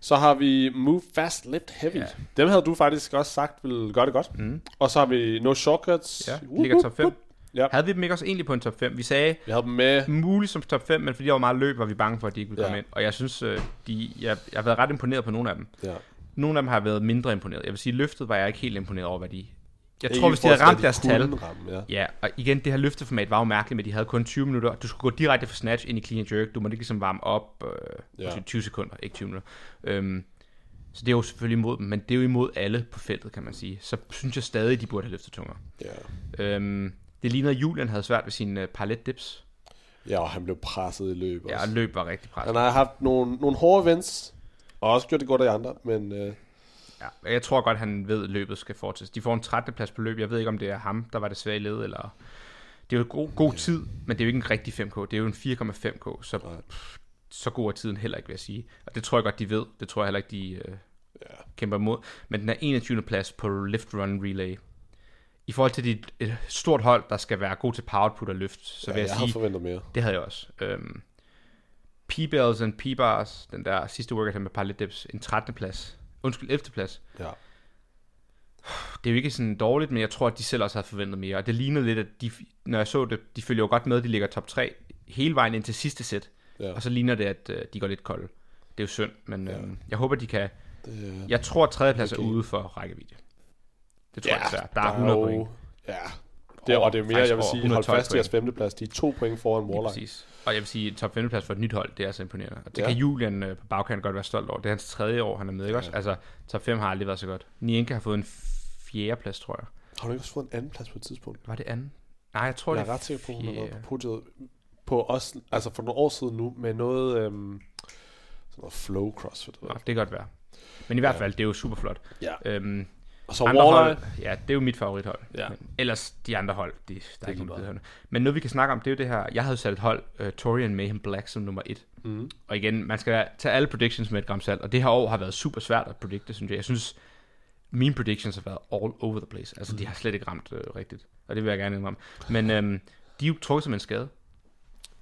Så 0.00 0.16
har 0.16 0.34
vi 0.34 0.70
Move 0.74 1.02
Fast, 1.14 1.46
Lift 1.46 1.70
Heavy. 1.70 1.94
Ja. 1.96 2.04
Dem 2.36 2.48
havde 2.48 2.62
du 2.62 2.74
faktisk 2.74 3.12
også 3.12 3.32
sagt 3.32 3.58
ville 3.64 3.92
gøre 3.92 4.06
det 4.06 4.12
godt. 4.14 4.38
Mm. 4.38 4.60
Og 4.78 4.90
så 4.90 4.98
har 4.98 5.06
vi 5.06 5.38
No 5.38 5.54
Shortcuts. 5.54 6.28
Ja, 6.28 6.38
ligger 6.62 6.82
top 6.82 6.96
5. 6.96 7.04
whoop. 7.04 7.14
Ja. 7.54 7.66
Havde 7.72 7.86
vi 7.86 7.92
dem 7.92 8.02
ikke 8.02 8.12
også 8.14 8.24
egentlig 8.24 8.46
på 8.46 8.52
en 8.52 8.60
top 8.60 8.78
5? 8.78 8.96
Vi 8.96 9.02
sagde, 9.02 9.36
Vi 9.46 9.52
havde 9.52 9.62
dem 9.64 9.72
med. 9.72 10.08
muligt 10.08 10.52
som 10.52 10.62
top 10.62 10.86
5, 10.86 11.00
men 11.00 11.14
fordi 11.14 11.26
der 11.26 11.32
var 11.32 11.38
meget 11.38 11.56
løb, 11.56 11.78
var 11.78 11.84
vi 11.84 11.94
bange 11.94 12.20
for, 12.20 12.26
at 12.26 12.34
de 12.34 12.40
ikke 12.40 12.50
ville 12.50 12.62
Ja. 12.62 12.68
komme 12.68 12.78
ind. 12.78 12.86
Og 12.90 13.02
jeg 13.02 13.14
synes, 13.14 13.42
øh, 13.42 13.60
de, 13.86 14.10
jeg, 14.20 14.36
jeg 14.52 14.58
har 14.58 14.62
været 14.62 14.78
ret 14.78 14.90
imponeret 14.90 15.24
på 15.24 15.30
nogle 15.30 15.50
af 15.50 15.56
dem. 15.56 15.66
Ja. 15.84 15.94
Nogle 16.34 16.58
af 16.58 16.62
dem 16.62 16.68
har 16.68 16.80
været 16.80 17.02
mindre 17.02 17.32
imponeret. 17.32 17.62
Jeg 17.64 17.70
vil 17.72 17.78
sige, 17.78 17.92
løftet 17.92 18.28
var 18.28 18.36
jeg 18.36 18.46
ikke 18.46 18.58
helt 18.58 18.76
imponeret 18.76 19.06
over, 19.06 19.18
hvad 19.18 19.28
de... 19.28 19.46
Jeg 20.02 20.10
tror, 20.20 20.28
hvis 20.28 20.40
de 20.40 20.48
havde 20.48 20.62
ramt 20.62 20.82
deres 20.82 20.98
de 20.98 21.08
tal... 21.08 21.22
Ramme, 21.34 21.72
ja. 21.72 21.80
Ja, 21.88 22.06
og 22.22 22.30
igen, 22.36 22.58
det 22.58 22.72
her 22.72 22.76
løfteformat 22.76 23.30
var 23.30 23.38
jo 23.38 23.44
mærkeligt, 23.44 23.76
men 23.76 23.84
de 23.84 23.92
havde 23.92 24.04
kun 24.04 24.24
20 24.24 24.46
minutter. 24.46 24.74
Du 24.74 24.88
skulle 24.88 25.10
gå 25.10 25.16
direkte 25.16 25.46
fra 25.46 25.54
snatch 25.54 25.88
ind 25.88 25.98
i 25.98 26.02
clean 26.02 26.20
and 26.20 26.32
jerk. 26.32 26.48
Du 26.54 26.60
måtte 26.60 26.74
ikke 26.74 26.80
ligesom 26.82 27.00
varme 27.00 27.24
op 27.24 27.64
øh, 27.66 27.70
Ja. 28.24 28.34
ja. 28.34 28.40
20 28.40 28.62
sekunder, 28.62 28.94
ikke 29.02 29.14
20 29.14 29.26
minutter. 29.28 29.48
Øhm, 29.84 30.24
så 30.92 31.00
det 31.00 31.08
er 31.08 31.16
jo 31.16 31.22
selvfølgelig 31.22 31.56
imod 31.58 31.76
dem, 31.76 31.86
men 31.86 31.98
det 32.08 32.10
er 32.14 32.16
jo 32.16 32.22
imod 32.24 32.50
alle 32.56 32.86
på 32.92 32.98
feltet, 32.98 33.32
kan 33.32 33.42
man 33.42 33.54
sige. 33.54 33.78
Så 33.82 33.96
synes 34.10 34.36
jeg 34.36 34.42
stadig, 34.44 34.80
de 34.80 34.86
burde 34.86 35.04
have 35.04 35.10
løftet 35.10 35.32
tungere. 35.32 35.56
ja. 36.38 36.44
Øhm, 36.44 36.92
det 37.22 37.32
ligner, 37.32 37.50
at 37.50 37.56
Julian 37.56 37.88
havde 37.88 38.02
svært 38.02 38.24
ved 38.24 38.32
sine 38.32 38.62
uh, 38.62 38.68
parlet 38.68 39.06
dips. 39.06 39.44
Ja, 40.08 40.18
og 40.20 40.30
han 40.30 40.44
blev 40.44 40.56
presset 40.62 41.10
i 41.10 41.14
løb 41.18 41.44
Ja, 41.48 41.54
også. 41.54 41.66
og 41.68 41.74
løb 41.74 41.94
var 41.94 42.06
rigtig 42.06 42.30
presset. 42.30 42.46
Han 42.56 42.64
har 42.64 42.70
haft 42.70 42.90
nogle, 43.02 43.36
nogle 43.36 43.56
hårde 43.56 43.84
events, 43.84 44.34
og 44.80 44.92
også 44.92 45.06
gjort 45.08 45.20
det 45.20 45.28
godt 45.28 45.40
af 45.42 45.54
andre, 45.54 45.74
men 45.84 46.12
øh, 46.12 46.32
Ja, 47.00 47.32
jeg 47.32 47.42
tror 47.42 47.60
godt, 47.60 47.78
han 47.78 48.08
ved, 48.08 48.24
at 48.24 48.30
løbet 48.30 48.58
skal 48.58 48.74
fortsættes. 48.74 49.10
De 49.10 49.20
får 49.20 49.34
en 49.34 49.40
13. 49.40 49.74
plads 49.74 49.90
på 49.90 50.02
løb. 50.02 50.18
Jeg 50.18 50.30
ved 50.30 50.38
ikke, 50.38 50.48
om 50.48 50.58
det 50.58 50.70
er 50.70 50.78
ham, 50.78 51.06
der 51.12 51.18
var 51.18 51.28
det 51.28 51.36
svage 51.36 51.58
led, 51.58 51.84
eller... 51.84 52.16
Det 52.90 52.96
er 52.96 53.00
jo 53.00 53.06
god, 53.08 53.28
god 53.36 53.52
tid, 53.52 53.86
men 54.06 54.18
det 54.18 54.20
er 54.20 54.24
jo 54.24 54.28
ikke 54.28 54.36
en 54.36 54.50
rigtig 54.50 54.74
5K. 54.74 55.00
Det 55.00 55.12
er 55.12 55.18
jo 55.18 55.26
en 55.26 55.32
4,5K, 55.32 56.22
så 56.22 56.38
pff, 56.68 56.96
så 57.30 57.50
god 57.50 57.68
er 57.68 57.72
tiden 57.72 57.96
heller 57.96 58.16
ikke, 58.16 58.26
vil 58.26 58.32
jeg 58.32 58.40
sige. 58.40 58.66
Og 58.86 58.94
det 58.94 59.04
tror 59.04 59.18
jeg 59.18 59.24
godt, 59.24 59.38
de 59.38 59.50
ved. 59.50 59.66
Det 59.80 59.88
tror 59.88 60.02
jeg 60.02 60.06
heller 60.06 60.18
ikke, 60.18 60.30
de 60.30 60.52
øh, 60.52 60.76
ja. 61.22 61.34
kæmper 61.56 61.76
imod. 61.76 61.98
Men 62.28 62.40
den 62.40 62.48
er 62.48 62.54
21. 62.60 63.02
plads 63.02 63.32
på 63.32 63.64
lift 63.64 63.94
run 63.94 64.24
relay. 64.24 64.58
I 65.46 65.52
forhold 65.52 65.70
til 65.70 65.84
dit, 65.84 66.14
et 66.20 66.36
stort 66.48 66.82
hold, 66.82 67.04
der 67.10 67.16
skal 67.16 67.40
være 67.40 67.54
god 67.54 67.72
til 67.72 67.82
power 67.82 68.02
output 68.02 68.28
og 68.28 68.34
løft, 68.34 68.66
så 68.66 68.90
ja, 68.90 68.94
vil 68.94 69.00
jeg, 69.00 69.08
jeg 69.08 69.18
sige, 69.18 69.32
forventet 69.32 69.62
mere. 69.62 69.80
det 69.94 70.02
havde 70.02 70.14
jeg 70.14 70.24
også. 70.24 70.46
Øhm, 70.60 71.02
P-bells 72.12 72.62
and 72.62 72.72
P-bars, 72.72 73.48
den 73.50 73.64
der 73.64 73.86
sidste 73.86 74.14
workout 74.14 74.42
med 74.42 74.50
parallel 74.50 74.78
dips, 74.78 75.06
en 75.14 75.20
13. 75.20 75.54
plads. 75.54 75.98
Undskyld, 76.22 76.50
11. 76.50 76.64
plads. 76.72 77.02
Ja. 77.18 77.28
Det 79.04 79.10
er 79.10 79.14
jo 79.14 79.16
ikke 79.16 79.30
sådan 79.30 79.56
dårligt, 79.56 79.90
men 79.90 80.00
jeg 80.00 80.10
tror, 80.10 80.26
at 80.26 80.38
de 80.38 80.42
selv 80.42 80.62
også 80.62 80.78
havde 80.78 80.86
forventet 80.86 81.18
mere. 81.18 81.36
Og 81.36 81.46
det 81.46 81.54
lignede 81.54 81.84
lidt, 81.86 81.98
at 81.98 82.06
de, 82.20 82.30
når 82.64 82.78
jeg 82.78 82.86
så 82.88 83.04
det, 83.04 83.20
de 83.36 83.42
følger 83.42 83.62
jo 83.62 83.68
godt 83.68 83.86
med, 83.86 84.02
de 84.02 84.08
ligger 84.08 84.26
top 84.26 84.46
3 84.46 84.74
hele 85.08 85.34
vejen 85.34 85.54
ind 85.54 85.62
til 85.62 85.74
sidste 85.74 86.04
sæt. 86.04 86.30
ja. 86.60 86.72
Og 86.72 86.82
så 86.82 86.90
ligner 86.90 87.14
det, 87.14 87.24
at 87.24 87.50
øh, 87.50 87.62
de 87.72 87.80
går 87.80 87.86
lidt 87.86 88.04
kolde. 88.04 88.22
Det 88.78 88.80
er 88.80 88.82
jo 88.82 88.86
synd, 88.86 89.10
men 89.26 89.48
Ja. 89.48 89.58
øhm, 89.58 89.78
jeg 89.88 89.98
håber, 89.98 90.14
de 90.14 90.26
kan... 90.26 90.48
Det, 90.84 91.24
Jeg 91.28 91.40
tror, 91.40 91.64
at 91.64 91.70
tredjeplads 91.70 92.12
Okay. 92.12 92.22
er 92.22 92.26
ude 92.26 92.42
for 92.42 92.58
rækkevidde. 92.62 93.14
Det 94.14 94.22
tror 94.22 94.30
ja, 94.30 94.36
jeg 94.36 94.44
desværre. 94.44 94.66
Der 94.74 94.80
er 94.80 94.92
100 94.92 95.18
jo- 95.18 95.24
point. 95.24 95.48
Ja. 95.88 95.96
Det, 96.66 96.76
og 96.76 96.92
det 96.92 96.98
er 96.98 97.04
mere, 97.04 97.18
jeg 97.18 97.36
vil 97.36 97.44
sige, 97.44 97.60
hold 97.60 97.62
112 97.62 97.98
fast 97.98 98.12
i 98.12 98.16
jeres 98.16 98.28
femteplads. 98.28 98.74
De 98.74 98.84
er 98.84 98.88
to 98.88 99.14
point 99.18 99.40
foran 99.40 99.64
Warlock. 99.64 99.86
præcis. 99.94 100.26
Og 100.46 100.54
jeg 100.54 100.60
vil 100.60 100.66
sige, 100.66 100.90
top 100.90 101.14
5. 101.14 101.28
plads 101.28 101.44
for 101.46 101.52
et 101.52 101.58
nyt 101.58 101.72
hold, 101.72 101.90
det 101.96 102.02
er 102.02 102.06
altså 102.06 102.22
imponerende. 102.22 102.56
Og 102.66 102.70
det 102.76 102.78
Ja. 102.78 102.82
ja. 102.82 102.88
kan 102.88 102.98
Julian 102.98 103.42
øh, 103.42 103.56
på 103.56 103.66
bagkanten 103.66 104.02
godt 104.02 104.14
være 104.14 104.24
stolt 104.24 104.50
over. 104.50 104.58
Det 104.60 104.66
er 104.66 104.70
hans 104.70 104.88
tredje 104.90 105.22
år, 105.22 105.38
han 105.38 105.48
er 105.48 105.52
med, 105.52 105.64
ikke 105.66 105.72
Ja. 105.72 105.78
også? 105.78 105.90
Altså, 105.94 106.16
top 106.48 106.62
5 106.62 106.78
har 106.78 106.88
aldrig 106.88 107.06
været 107.06 107.18
så 107.18 107.26
godt. 107.26 107.46
Nienke 107.60 107.92
har 107.94 108.00
fået 108.00 108.14
en 108.18 108.24
fjerde 108.92 109.20
plads, 109.22 109.40
tror 109.40 109.56
jeg. 109.60 109.66
Har 110.00 110.06
du 110.08 110.12
ikke 110.12 110.22
også 110.22 110.32
fået 110.32 110.44
en 110.44 110.50
anden 110.52 110.70
plads 110.70 110.88
på 110.90 110.98
et 110.98 111.02
tidspunkt? 111.02 111.48
Var 111.48 111.54
det 111.54 111.66
anden? 111.66 111.92
Nej, 112.34 112.42
jeg 112.42 112.56
tror, 112.56 112.74
jeg 112.74 112.84
det 112.84 112.90
er 112.90 112.94
ret 112.94 113.04
sikker 113.04 113.24
på, 113.26 113.32
at 113.32 113.36
hun 113.36 113.46
har 113.46 113.52
været 113.54 113.70
på 113.82 113.88
podiet 113.88 114.20
på 114.86 115.02
os, 115.08 115.34
altså 115.52 115.70
for 115.74 115.82
nogle 115.82 115.98
år 115.98 116.08
siden 116.08 116.36
nu, 116.36 116.54
med 116.58 116.74
noget, 116.74 117.18
øhm, 117.18 117.60
sådan 118.50 118.60
noget 118.62 118.72
flow 118.72 119.12
crossfit. 119.16 119.62
Nå, 119.62 119.68
det 119.68 119.84
kan 119.86 119.94
godt 119.96 120.12
være. 120.12 120.26
Men 120.88 120.98
i 120.98 121.00
hvert 121.00 121.14
Ja. 121.14 121.20
fald, 121.20 121.32
det 121.32 121.40
er 121.40 121.44
jo 121.44 121.52
super 121.52 121.76
flot. 121.76 122.00
Ja. 122.22 122.34
Øhm, 122.44 122.86
Og 123.30 123.36
så 123.36 123.44
andre 123.44 123.62
hold, 123.62 123.96
ja, 124.18 124.30
det 124.42 124.50
er 124.50 124.54
jo 124.54 124.60
mit 124.60 124.76
favorithold. 124.76 125.18
Ja. 125.38 125.48
Men 125.48 125.58
ellers, 125.78 126.10
de 126.10 126.36
andre 126.36 126.54
hold, 126.54 126.74
de, 126.88 126.94
der 126.94 127.00
er 127.20 127.26
er 127.26 127.30
ikke 127.30 127.44
bedre. 127.44 127.74
Men 128.10 128.22
noget, 128.22 128.34
vi 128.34 128.40
kan 128.40 128.50
snakke 128.50 128.72
om, 128.72 128.80
det 128.80 128.86
er 128.86 128.90
jo 128.90 128.96
det 128.96 129.08
her. 129.08 129.26
Jeg 129.32 129.44
havde 129.44 129.56
sat 129.56 129.72
et 129.72 129.78
hold, 129.78 130.02
uh, 130.20 130.30
Torian 130.30 130.74
Mayhem 130.74 131.00
Black, 131.00 131.28
som 131.28 131.42
nummer 131.42 131.62
et. 131.66 131.86
Mm. 132.04 132.30
Og 132.48 132.56
igen, 132.56 132.84
man 132.86 132.98
skal 132.98 133.28
tage 133.38 133.52
alle 133.54 133.68
predictions 133.68 134.10
med 134.10 134.20
et 134.20 134.26
gram 134.26 134.40
salt. 134.40 134.60
Og 134.60 134.72
det 134.72 134.82
her 134.82 134.88
år 134.90 135.08
har 135.08 135.16
været 135.16 135.34
super 135.34 135.60
svært 135.60 135.88
at 135.88 135.96
predikte, 135.96 136.34
synes 136.34 136.50
jeg. 136.50 136.56
Jeg 136.56 136.64
synes, 136.64 136.96
mine 137.70 137.94
predictions 137.94 138.34
har 138.36 138.42
været 138.46 138.58
all 138.72 138.92
over 139.00 139.18
the 139.18 139.26
place. 139.26 139.54
Altså, 139.58 139.72
Mm. 139.74 139.78
de 139.78 139.86
har 139.86 139.94
slet 139.94 140.14
ikke 140.14 140.26
ramt 140.28 140.48
øh, 140.52 140.60
rigtigt. 140.76 141.06
Og 141.28 141.36
det 141.36 141.44
vil 141.44 141.50
jeg 141.50 141.58
gerne 141.58 141.76
indrømme. 141.76 141.96
Men 142.30 142.50
øhm, 142.50 142.80
de 143.20 143.24
er 143.24 143.28
jo 143.28 143.34
trukket 143.42 143.64
som 143.64 143.74
en 143.74 143.80
skade. 143.80 144.08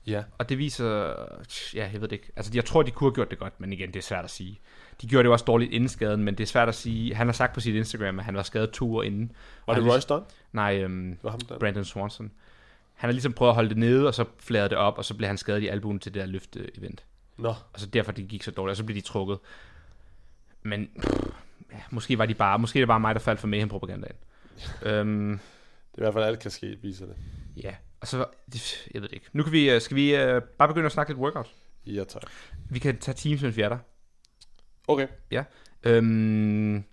Ja. 0.06 0.22
Og 0.38 0.48
det 0.48 0.58
viser, 0.58 1.14
ja, 1.74 1.90
jeg 1.92 2.00
ved 2.00 2.08
det 2.08 2.12
ikke. 2.12 2.30
Altså, 2.36 2.52
jeg 2.54 2.64
tror, 2.64 2.82
de 2.82 2.90
kunne 2.90 3.10
have 3.10 3.14
gjort 3.14 3.30
det 3.30 3.38
godt, 3.38 3.60
men 3.60 3.72
igen, 3.72 3.88
det 3.88 3.96
er 3.96 4.02
svært 4.02 4.24
at 4.24 4.30
sige. 4.30 4.60
De 5.00 5.06
gjorde 5.06 5.22
det 5.22 5.26
jo 5.28 5.32
også 5.32 5.44
dårligt 5.44 5.72
inden 5.72 5.88
skaden, 5.88 6.24
men 6.24 6.34
det 6.34 6.42
er 6.42 6.46
svært 6.46 6.68
at 6.68 6.74
sige. 6.74 7.14
Han 7.14 7.26
har 7.26 7.32
sagt 7.32 7.54
på 7.54 7.60
sit 7.60 7.74
Instagram, 7.74 8.18
at 8.18 8.24
han 8.24 8.34
var 8.36 8.42
skadet 8.42 8.70
to 8.70 8.86
uger 8.88 9.02
inden. 9.02 9.32
Var 9.66 9.74
det 9.74 9.92
Royce 9.92 10.08
Dunn? 10.08 10.24
Nej, 10.52 10.82
øhm, 10.82 11.10
Det 11.10 11.18
var 11.24 11.30
ham 11.30 11.40
der. 11.40 11.58
Brandon 11.58 11.84
Swanson. 11.84 12.30
Han 12.94 13.08
har 13.08 13.12
ligesom 13.12 13.32
prøvet 13.32 13.50
at 13.50 13.54
holde 13.54 13.68
det 13.68 13.78
nede, 13.78 14.06
og 14.06 14.14
så 14.14 14.24
fladede 14.38 14.68
det 14.68 14.78
op, 14.78 14.98
og 14.98 15.04
så 15.04 15.14
blev 15.14 15.26
han 15.26 15.38
skadet 15.38 15.62
i 15.62 15.66
albuen 15.68 15.98
til 15.98 16.14
det 16.14 16.20
der 16.20 16.26
løfte-event. 16.26 17.04
Nå, 17.36 17.48
Og 17.48 17.80
så 17.80 17.86
derfor 17.86 18.12
det 18.12 18.28
gik 18.28 18.42
så 18.42 18.50
dårligt, 18.50 18.70
og 18.72 18.76
så 18.76 18.84
blev 18.84 18.96
de 18.96 19.00
trukket. 19.00 19.38
Men 20.62 20.88
pff, 21.02 21.20
ja, 21.72 21.78
måske 21.90 22.18
var 22.18 22.26
de 22.26 22.34
bare, 22.34 22.58
måske 22.58 22.78
er 22.78 22.80
det 22.80 22.88
bare 22.88 23.00
mig, 23.00 23.14
der 23.14 23.20
faldt 23.20 23.40
for 23.40 23.46
Mayhem 23.48 23.68
propagandaen. 23.68 24.16
øhm, 24.82 25.40
det 25.92 25.94
er 25.94 25.98
i 25.98 26.04
hvert 26.04 26.12
fald 26.14 26.24
alt 26.24 26.38
kan 26.40 26.50
ske, 26.50 26.76
viser 26.82 27.06
det. 27.06 27.16
ja, 27.56 27.74
og 28.00 28.06
så, 28.08 28.26
jeg 28.94 29.02
ved 29.02 29.08
det 29.08 29.14
ikke. 29.14 29.26
Nu 29.32 29.42
kan 29.42 29.52
vi, 29.52 29.70
øh, 29.70 29.80
skal 29.80 29.94
vi 29.96 30.14
øh, 30.16 30.42
bare 30.42 30.68
begynde 30.68 30.86
at 30.86 30.92
snakke 30.92 31.12
lidt 31.12 31.20
workout. 31.20 31.50
Ja, 31.86 32.04
tak. 32.04 32.22
Vi 32.70 32.78
kan 32.78 32.98
tage 32.98 33.14
teams, 33.14 33.42
mens 33.42 33.56
vi 33.56 33.62
er 33.62 33.68
der. 33.68 33.78
Okay. 34.88 35.06
Øhm, 35.84 36.84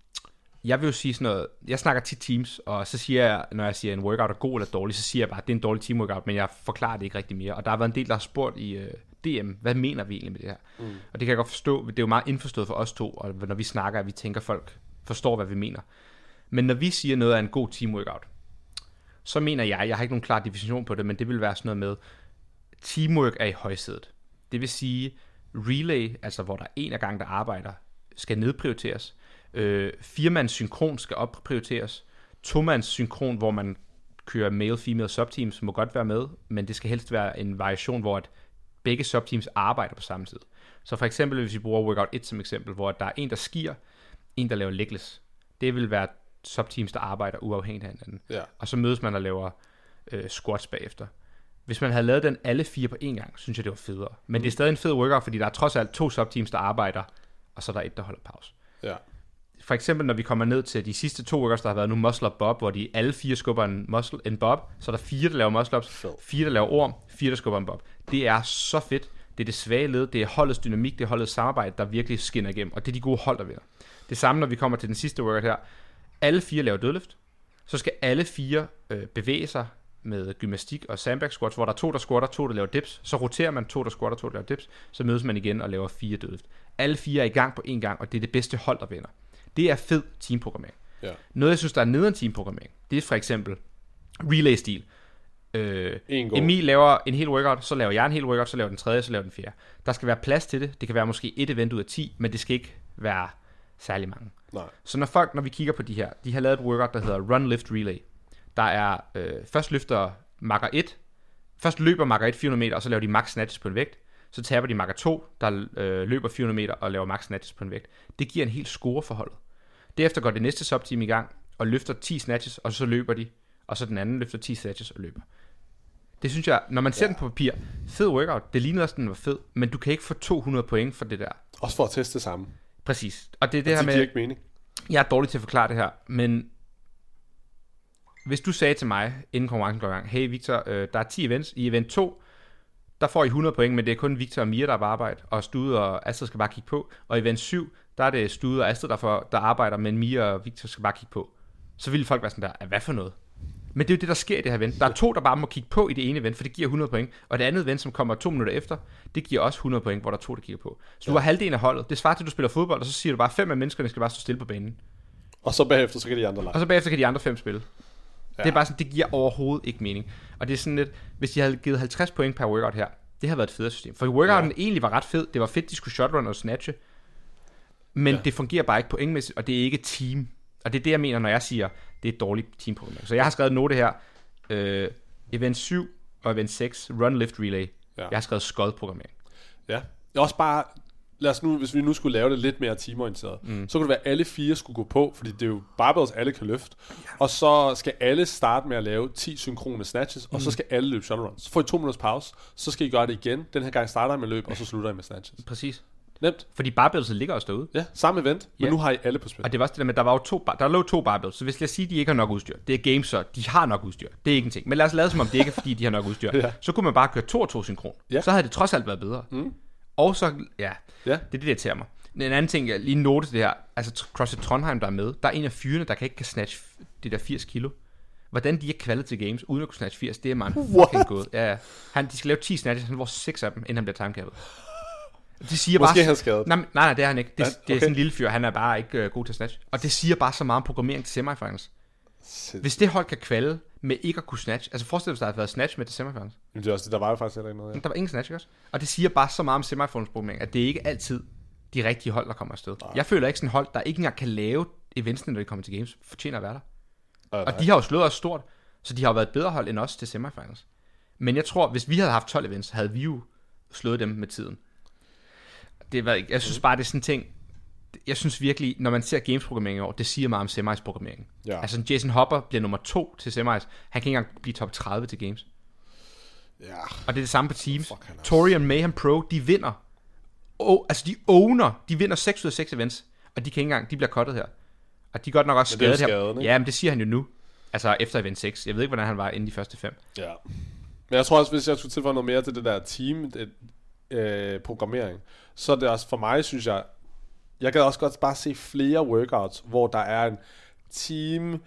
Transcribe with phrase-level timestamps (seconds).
[0.63, 3.63] jeg vil jo sige sådan noget, jeg snakker tit teams, og så siger jeg, når
[3.63, 5.53] jeg siger, at en workout er god eller dårlig, så siger jeg bare, at det
[5.53, 7.53] er en dårlig team workout, men jeg forklarer det ikke rigtig mere.
[7.53, 8.83] Og der har været en del, der har spurgt i uh,
[9.25, 10.57] DM, hvad mener vi egentlig med det her?
[10.79, 10.85] Mm.
[10.85, 13.35] Og det kan jeg godt forstå, det er jo meget indforstået for os to, og
[13.47, 15.79] når vi snakker, at vi tænker, at folk forstår, hvad vi mener.
[16.49, 18.23] Men når vi siger noget er en god team workout,
[19.23, 21.55] så mener jeg, jeg har ikke nogen klar definition på det, men det vil være
[21.55, 21.95] sådan noget med,
[22.81, 24.11] teamwork er i højsædet.
[24.51, 25.17] Det vil sige,
[25.55, 27.71] relay, altså hvor der er en af gangen, der arbejder,
[28.15, 29.15] skal nedprioriteres.
[29.53, 32.05] Øh, firmands synkron skal opprioriteres.
[32.43, 33.77] Tomands synkron, hvor man
[34.25, 38.17] kører male-female subteams, må godt være med, men det skal helst være en variation, hvor
[38.17, 38.29] at
[38.83, 40.39] begge subteams arbejder på samme tid.
[40.83, 43.35] Så for eksempel, hvis vi bruger workout 1 som eksempel, hvor der er en, der
[43.35, 43.73] skier,
[44.35, 45.21] en, der laver legless.
[45.61, 46.07] Det vil være
[46.43, 48.21] subteams, der arbejder uafhængigt af hinanden.
[48.29, 48.41] Ja.
[48.59, 49.49] Og så mødes man og laver
[50.11, 51.07] øh, squats bagefter.
[51.65, 54.13] Hvis man havde lavet den alle fire på én gang, synes jeg, det var federe.
[54.27, 54.43] Men mm.
[54.43, 57.03] det er stadig en fed workout, fordi der er trods alt to subteams, der arbejder,
[57.63, 58.53] så er der et, der holder pause.
[58.83, 58.95] Ja.
[59.61, 61.95] For eksempel, når vi kommer ned til de sidste to workouts, der har været nu
[61.95, 65.03] muscle up bob, hvor de alle fire skubber en, muscle, en bob, så er der
[65.03, 66.11] fire, der laver muscle ups, Fed.
[66.21, 67.81] fire, der laver orm, fire, der skubber en bob.
[68.11, 69.09] Det er så fedt.
[69.37, 72.19] Det er det svage led, det er holdets dynamik, det er holdets samarbejde, der virkelig
[72.19, 73.61] skinner igennem, og det er de gode hold, der vinder.
[74.09, 75.55] Det samme, når vi kommer til den sidste workout her.
[76.21, 77.17] Alle fire laver dødløft,
[77.65, 79.67] så skal alle fire øh, bevæge sig
[80.05, 82.99] med gymnastik og sandbag squats, hvor der er to, der squatter, to, der laver dips.
[83.03, 84.69] Så roterer man to, der squatter, to, der laver dips.
[84.91, 86.45] Så mødes man igen og laver fire dødløft.
[86.77, 88.85] Alle fire er i gang på én gang, og det er det bedste hold, der
[88.85, 89.09] vinder.
[89.57, 90.75] Det er fed teamprogrammering.
[91.03, 91.11] Ja.
[91.33, 93.55] Noget, jeg synes, der er nederen teamprogrammering, det er for eksempel
[94.23, 94.83] relay-stil.
[95.53, 95.99] Øh.
[96.09, 99.01] Emil laver en hel workout, så laver jeg en hel workout, så laver den tredje,
[99.01, 99.51] så laver den fjerde.
[99.85, 100.81] Der skal være plads til det.
[100.81, 103.29] Det kan være måske et event ud af 10, men det skal ikke være
[103.77, 104.29] særlig mange.
[104.53, 104.63] Nej.
[104.83, 106.99] Så når folk, når vi kigger på de her, de har lavet et workout, der
[106.99, 107.97] hedder Run Lift Relay.
[108.57, 110.97] Der er, øh, først løfter marker 1,
[111.57, 113.97] først løber marker 1 400 meter, og så laver de max snatches på en vægt.
[114.31, 117.63] Så taber de marker 2, der øh, løber 400 meter og laver max snatches på
[117.63, 117.87] en vægt.
[118.19, 119.35] Det giver en helt score for holdet.
[119.97, 123.27] Derefter går det næste subteam i gang og løfter 10 snatches, og så løber de.
[123.67, 125.19] Og så den anden løfter 10 snatches og løber.
[126.21, 127.07] Det synes jeg, når man ser ja.
[127.07, 127.51] den på papir,
[127.87, 130.95] fed workout, det ligner også, den var fed, men du kan ikke få 200 point
[130.95, 131.29] for det der.
[131.61, 132.47] Også for at teste det samme.
[132.85, 133.29] Præcis.
[133.39, 134.39] Og det er det Det, her det giver med, ikke mening.
[134.89, 136.49] jeg er dårlig til at forklare det her, men
[138.25, 141.03] hvis du sagde til mig, inden konkurrencen går i gang, hey Victor, øh, der er
[141.03, 142.21] 10 events, i event 2,
[143.01, 144.83] der får I 100 point, men det er kun Victor og Mia, der er på
[144.85, 146.89] arbejde, og Stude og Astrid skal bare kigge på.
[147.07, 149.97] Og i event 7, der er det Stude og Astrid, der, får, der arbejder, men
[149.97, 151.29] Mia og Victor skal bare kigge på.
[151.77, 153.13] Så ville folk være sådan der, "Ah, hvad for noget?
[153.73, 154.79] Men det er jo det, der sker i det her event.
[154.79, 156.67] Der er to, der bare må kigge på i det ene event, for det giver
[156.67, 157.09] 100 point.
[157.29, 158.77] Og det andet event, som kommer to minutter efter,
[159.15, 160.79] det giver også 100 point, hvor der er to, der kigger på.
[160.99, 161.89] Så du har halvdelen af holdet.
[161.89, 163.89] Det svarer til, at du spiller fodbold, og så siger du bare, fem af menneskerne
[163.89, 164.77] skal bare stå stille på banen.
[165.43, 166.53] Og så bagefter, så kan de andre lege.
[166.53, 167.61] Og så bagefter kan de andre fem spille.
[168.37, 168.43] Ja.
[168.43, 170.11] Det er bare sådan, det giver overhovedet ikke mening.
[170.39, 172.87] Og det er sådan lidt, hvis de havde givet 50 point per workout her,
[173.21, 173.95] det havde været et federe system.
[173.95, 174.61] For workouten ja.
[174.63, 175.27] egentlig var ret fed.
[175.33, 176.73] Det var fedt, de skulle shotrun og snatche.
[177.93, 178.21] Men ja.
[178.25, 180.27] Det fungerer bare ikke pointmæssigt, og det er ikke team.
[180.65, 181.69] Og det er det, jeg mener, når jeg siger,
[182.03, 182.95] det er et dårligt teamprogram.
[183.03, 183.91] Så jeg har skrevet en note her.
[184.49, 184.89] Øh,
[185.31, 185.87] event 7
[186.23, 187.67] og event 6, run, lift, relay.
[187.97, 188.07] Ja.
[188.09, 189.11] Jeg har skrevet skodprogrammering.
[189.67, 189.75] Ja.
[190.13, 190.63] Det er også bare,
[191.19, 193.69] lad os nu, hvis vi nu skulle lave det lidt mere teamorienteret, mm.
[193.69, 196.11] så kunne det være, at alle fire skulle gå på, fordi det er jo barbells,
[196.11, 196.75] alle kan løfte.
[196.89, 196.95] Ja.
[197.19, 200.35] Og så skal alle starte med at lave 10 synkrone snatches, mm.
[200.35, 201.41] og så skal alle løbe shuttle runs.
[201.43, 203.45] Så får I to minutters pause, så skal I gøre det igen.
[203.53, 205.39] Den her gang starter I med løb, og så slutter I med snatches.
[205.47, 205.83] Præcis.
[206.21, 206.47] Nemt.
[206.55, 207.67] Fordi barbellset ligger også derude.
[207.73, 208.69] Ja, samme event, men Ja.
[208.71, 209.45] nu har I alle på spil.
[209.45, 211.01] Og det var også det der med, der var jo to, bar- der lå to
[211.01, 213.23] barbells, så hvis jeg siger, at de ikke har nok udstyr, det er games, så
[213.35, 214.07] de har nok udstyr.
[214.25, 214.69] Det er ikke en ting.
[214.69, 216.31] Men lad os lade som om, det ikke er, fordi de har nok udstyr.
[216.37, 216.51] Ja.
[216.61, 217.91] Så kunne man bare køre to og to synkron.
[218.11, 218.21] Ja.
[218.21, 219.23] Så havde det trods alt været bedre.
[219.29, 219.53] Mm.
[219.97, 220.71] Og så, ja,
[221.05, 221.11] Ja.
[221.11, 221.85] det er det, der irriterer mig.
[222.15, 225.29] En anden ting, jeg lige note det her, altså CrossFit Trondheim, der er med, der
[225.29, 226.61] er en af fyrene, der kan ikke kan snatch
[227.03, 227.69] det der 80 kilo.
[228.29, 231.05] Hvordan de er kvalet til games, uden at kunne snatch 80, det er mig fucking
[231.07, 231.25] god.
[231.33, 231.57] Ja.
[231.93, 234.33] Han, de skal lave 10 snatches, han får 6 af dem, inden han bliver timecappet.
[235.49, 236.47] Det siger Måske bare, han skadet.
[236.47, 237.31] Nej, nej, nej, det er han ikke.
[237.37, 237.57] Det, Ja, okay.
[237.67, 239.59] det er sådan en lille fyr, han er bare ikke øh, god til snatch.
[239.71, 241.71] Og det siger bare så meget om programmering til semifinals.
[242.25, 242.63] Sindssygt.
[242.63, 245.25] Hvis det hold kan kvalde med ikke at kunne snatch, altså forestil dig, hvis der
[245.25, 246.33] havde været snatch med til semifinals.
[246.53, 247.75] Men det er også det, der var jo faktisk heller ikke noget.
[247.75, 247.79] Ja.
[247.79, 248.47] Der var ingen snatch, ikke også?
[248.71, 251.23] Og det siger bare så meget om semifinals programmering, at det er ikke altid
[251.73, 252.75] de rigtige hold, der kommer afsted.
[252.81, 252.91] Nej.
[252.95, 255.63] Jeg føler ikke sådan et hold, der ikke engang kan lave eventsene, når de kommer
[255.63, 256.59] til games, fortjener at være der.
[257.31, 258.41] Og, Og de har jo slået os stort,
[258.83, 260.65] så de har jo været et bedre hold end os til semifinals.
[261.17, 263.21] Men jeg tror, hvis vi havde haft 12 events, havde vi jo
[263.71, 264.57] slået dem med tiden.
[265.91, 267.25] Det var, jeg synes bare, det er sådan en ting,
[268.07, 271.27] jeg synes virkelig, når man ser gamesprogrammering i år, det siger meget om semis programmering.
[271.45, 271.61] Ja.
[271.61, 273.67] Altså Jason Hopper bliver nummer to til semis.
[273.89, 275.45] Han kan ikke engang blive top 30 til games.
[276.59, 276.81] ja.
[276.83, 277.89] Og det er det samme på teams.
[277.89, 279.81] Han er- Torian Mayhem Pro, de vinder.
[280.59, 283.05] Oh, altså de owner, de vinder 6 ud af 6 events,
[283.35, 284.45] og de kan ikke engang, de bliver cuttet her.
[285.13, 286.07] Og de er godt nok også jo skadet her.
[286.41, 287.27] Ja, men det siger han jo nu.
[287.73, 288.67] Altså efter event 6.
[288.67, 289.95] Jeg ved ikke, hvordan han var inden de første fem.
[290.17, 290.31] Ja.
[291.09, 293.49] Men jeg tror også, hvis jeg skulle tilføje noget mere til det der team det,
[294.11, 295.19] øh, programmering,
[295.55, 296.83] så er det også for mig, synes jeg,
[297.61, 300.37] jeg kan også godt bare se flere workouts, hvor der er en
[300.91, 301.61] team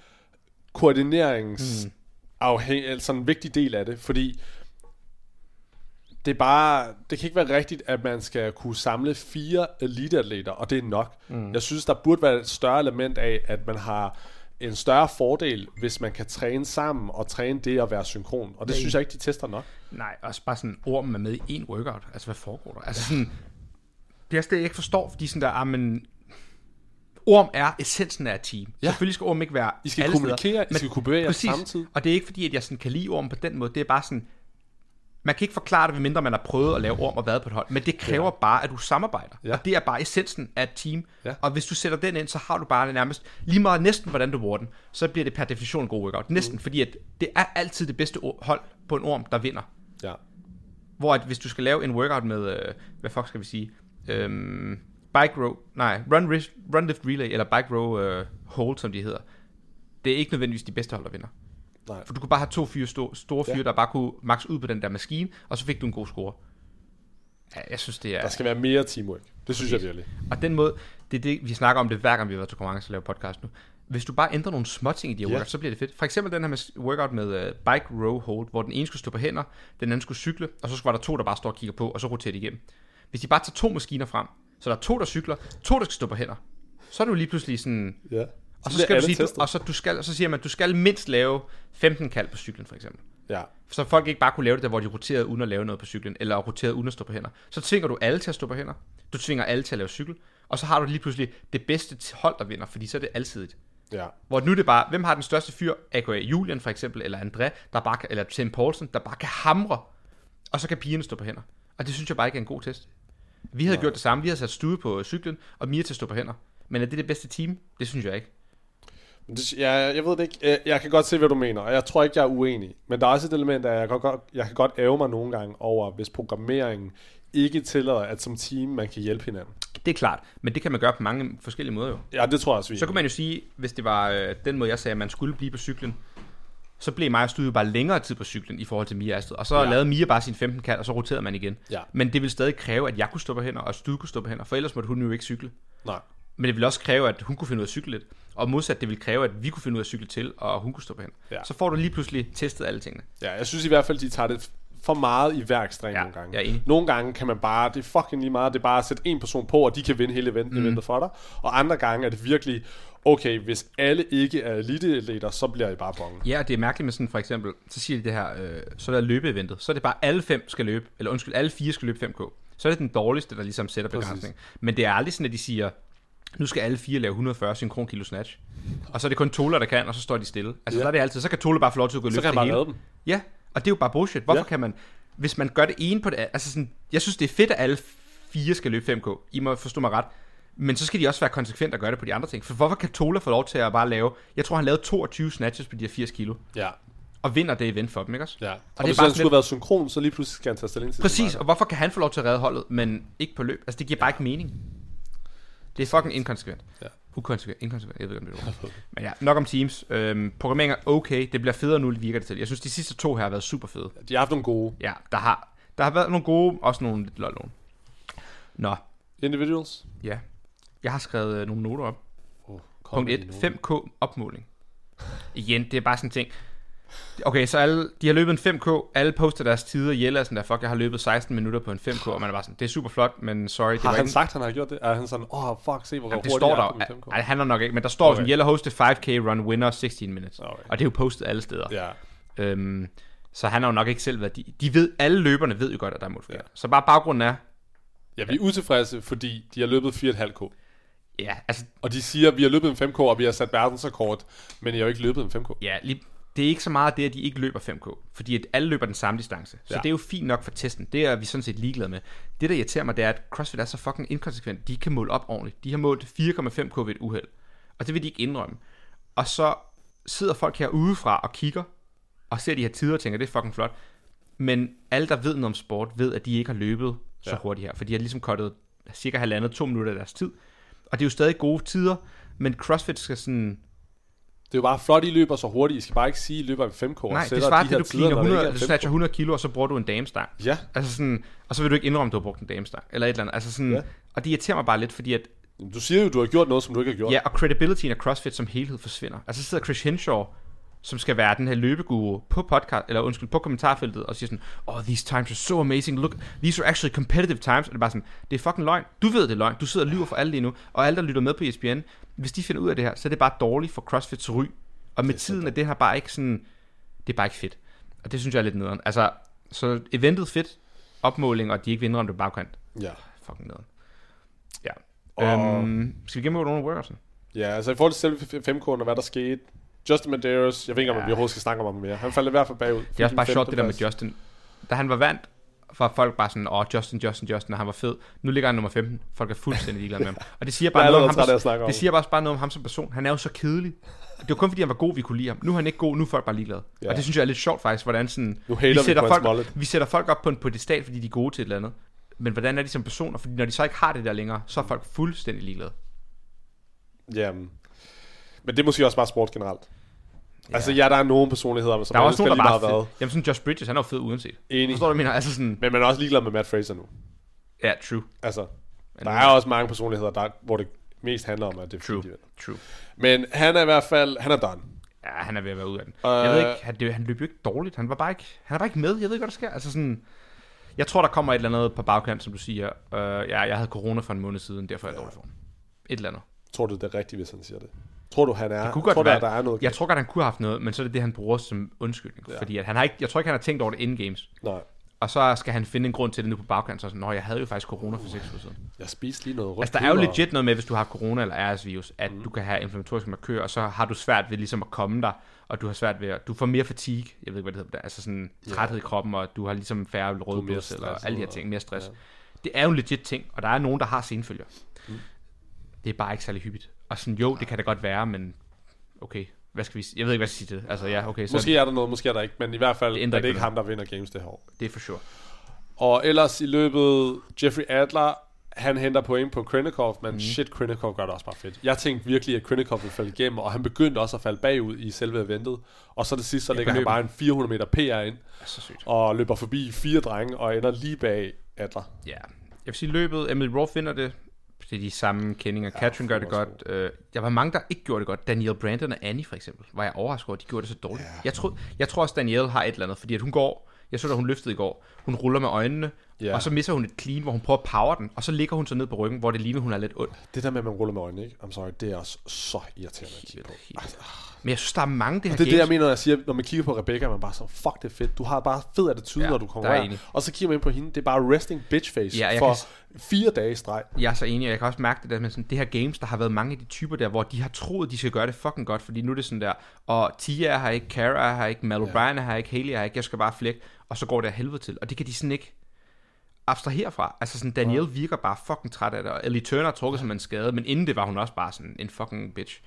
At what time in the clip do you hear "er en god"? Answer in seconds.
112.36-112.62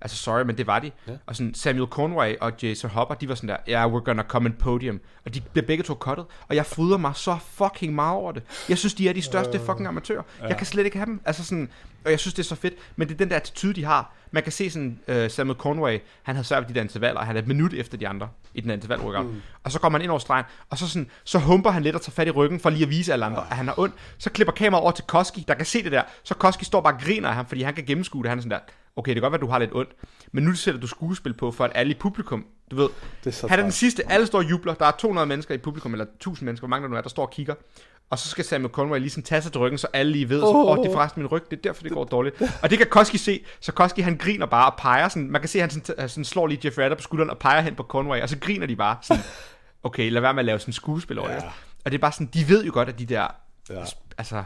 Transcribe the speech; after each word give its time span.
Altså 0.00 0.16
sorry, 0.16 0.42
men 0.42 0.58
det 0.58 0.66
var 0.66 0.78
de. 0.78 0.90
Ja. 1.08 1.12
Og 1.26 1.36
sådan 1.36 1.54
Samuel 1.54 1.88
Conway 1.88 2.34
og 2.40 2.52
Jason 2.62 2.90
Hopper, 2.90 3.14
de 3.14 3.28
var 3.28 3.34
sådan 3.34 3.48
der, 3.48 3.56
ja, 3.66 3.72
yeah, 3.72 3.94
we're 3.94 4.04
gonna 4.04 4.22
come 4.22 4.48
in 4.48 4.54
podium. 4.54 5.00
Og 5.24 5.34
de 5.34 5.40
blev 5.40 5.64
begge 5.64 5.84
to 5.84 5.94
cuttet. 5.94 6.26
Og 6.48 6.56
jeg 6.56 6.66
fryder 6.66 6.96
mig 6.96 7.16
så 7.16 7.38
fucking 7.50 7.94
meget 7.94 8.14
over 8.14 8.32
det. 8.32 8.42
Jeg 8.68 8.78
synes, 8.78 8.94
de 8.94 9.08
er 9.08 9.12
de 9.12 9.22
største 9.22 9.60
fucking 9.60 9.86
amatører. 9.86 10.22
Ja. 10.40 10.46
Jeg 10.46 10.56
kan 10.56 10.66
slet 10.66 10.84
ikke 10.84 10.96
have 10.96 11.06
dem. 11.06 11.20
Altså 11.24 11.44
sådan, 11.44 11.70
og 12.04 12.10
jeg 12.10 12.20
synes, 12.20 12.34
det 12.34 12.42
er 12.42 12.46
så 12.46 12.54
fedt. 12.54 12.74
Men 12.96 13.08
det 13.08 13.14
er 13.14 13.18
den 13.18 13.30
der 13.30 13.36
attitude, 13.36 13.74
de 13.74 13.84
har. 13.84 14.14
Man 14.36 14.42
kan 14.42 14.52
se 14.52 14.70
sådan, 14.70 15.00
uh, 15.08 15.30
Samuel 15.30 15.58
Conway, 15.58 15.98
han 16.22 16.34
havde 16.34 16.46
svært 16.46 16.62
ved 16.62 16.68
de 16.68 16.74
der 16.74 16.80
intervaller, 16.80 17.20
og 17.20 17.26
han 17.26 17.36
er 17.36 17.40
et 17.40 17.46
minut 17.46 17.74
efter 17.74 17.98
de 17.98 18.08
andre 18.08 18.28
i 18.54 18.60
den 18.60 18.70
interval 18.70 19.00
workout. 19.00 19.26
Mm. 19.26 19.42
Og 19.64 19.72
så 19.72 19.80
kommer 19.80 19.98
han 19.98 20.04
ind 20.04 20.10
over 20.10 20.18
stregen, 20.18 20.44
og 20.70 20.78
så, 20.78 20.88
sådan, 20.88 21.10
så 21.24 21.38
humper 21.38 21.70
han 21.70 21.82
lidt 21.82 21.94
og 21.94 22.02
tager 22.02 22.12
fat 22.12 22.26
i 22.26 22.30
ryggen, 22.30 22.60
for 22.60 22.70
lige 22.70 22.82
at 22.82 22.90
vise 22.90 23.12
alle 23.12 23.24
andre, 23.24 23.44
at 23.50 23.56
han 23.56 23.68
er 23.68 23.78
ond. 23.78 23.92
Så 24.18 24.30
klipper 24.30 24.52
kameraet 24.52 24.82
over 24.82 24.92
til 24.92 25.04
Koski, 25.04 25.44
der 25.48 25.54
kan 25.54 25.66
se 25.66 25.82
det 25.82 25.92
der. 25.92 26.02
Så 26.22 26.34
Koski 26.34 26.64
står 26.64 26.80
bare 26.80 26.94
og 26.94 27.00
griner 27.00 27.28
af 27.28 27.34
ham, 27.34 27.46
fordi 27.46 27.62
han 27.62 27.74
kan 27.74 27.84
gennemskue 27.84 28.22
det. 28.22 28.28
Han 28.28 28.38
er 28.38 28.42
sådan 28.42 28.50
der, 28.50 28.64
okay, 28.96 29.10
det 29.10 29.16
kan 29.16 29.22
godt 29.22 29.32
være, 29.32 29.40
du 29.40 29.50
har 29.50 29.58
lidt 29.58 29.74
ondt, 29.74 29.90
men 30.32 30.44
nu 30.44 30.54
sætter 30.54 30.80
du 30.80 30.86
skuespil 30.86 31.34
på, 31.34 31.52
for 31.52 31.64
at 31.64 31.72
alle 31.74 31.90
i 31.90 31.96
publikum, 31.98 32.46
du 32.70 32.76
ved, 32.76 32.88
Det 33.24 33.42
er 33.42 33.48
han 33.48 33.58
er 33.58 33.62
den 33.62 33.72
sidste, 33.72 34.12
alle 34.12 34.26
står 34.26 34.38
og 34.38 34.50
jubler, 34.50 34.74
der 34.74 34.86
er 34.86 34.90
200 34.90 35.26
mennesker 35.26 35.54
i 35.54 35.58
publikum, 35.58 35.92
eller 35.92 36.04
1000 36.04 36.46
mennesker, 36.46 36.66
hvor 36.66 36.68
mange 36.68 36.84
der 36.84 36.90
nu 36.90 36.96
er, 36.96 37.00
der 37.00 37.08
står 37.08 37.22
og 37.22 37.30
kigger, 37.30 37.54
og 38.10 38.18
så 38.18 38.28
skal 38.28 38.44
Samuel 38.44 38.72
Conway 38.72 38.98
lige 39.00 39.10
sådan 39.10 39.22
tage 39.24 39.42
sig 39.42 39.52
til 39.52 39.58
ryggen, 39.58 39.78
så 39.78 39.86
alle 39.92 40.12
lige 40.12 40.28
ved, 40.28 40.42
åh, 40.42 40.56
oh, 40.56 40.66
oh, 40.70 40.76
det 40.84 40.86
er 40.86 40.92
forresten 40.92 41.22
min 41.22 41.26
ryg, 41.32 41.42
det 41.50 41.56
er 41.56 41.62
derfor, 41.62 41.82
det 41.82 41.92
går 41.92 42.04
dårligt. 42.04 42.42
Og 42.62 42.70
det 42.70 42.78
kan 42.78 42.86
Koski 42.86 43.18
se, 43.18 43.44
så 43.60 43.72
Koski 43.72 44.00
han 44.00 44.16
griner 44.16 44.46
bare 44.46 44.70
og 44.72 44.78
peger 44.78 45.08
sådan, 45.08 45.30
man 45.30 45.40
kan 45.40 45.48
se, 45.48 45.58
at 45.62 45.72
han 45.72 45.84
sådan, 45.86 46.08
sådan 46.08 46.24
slår 46.24 46.46
lige 46.46 46.60
Jeff 46.64 46.78
Radder 46.78 46.96
på 46.96 47.02
skulderen 47.02 47.30
og 47.30 47.38
peger 47.38 47.60
hen 47.60 47.74
på 47.74 47.82
Conway, 47.82 48.20
og 48.22 48.28
så 48.28 48.38
griner 48.38 48.66
de 48.66 48.76
bare 48.76 48.96
sådan, 49.02 49.22
okay, 49.82 50.10
lad 50.10 50.20
være 50.20 50.34
med 50.34 50.40
at 50.40 50.44
lave 50.44 50.58
sådan 50.58 50.72
skuespil 50.72 51.18
over 51.18 51.30
Ja. 51.30 51.36
det. 51.36 51.44
Og 51.84 51.90
det 51.92 51.98
er 51.98 52.00
bare 52.00 52.12
sådan, 52.12 52.26
de 52.26 52.48
ved 52.48 52.64
jo 52.64 52.72
godt, 52.72 52.88
at 52.88 52.98
de 52.98 53.06
der, 53.06 53.26
Ja. 53.70 53.84
altså, 54.18 54.44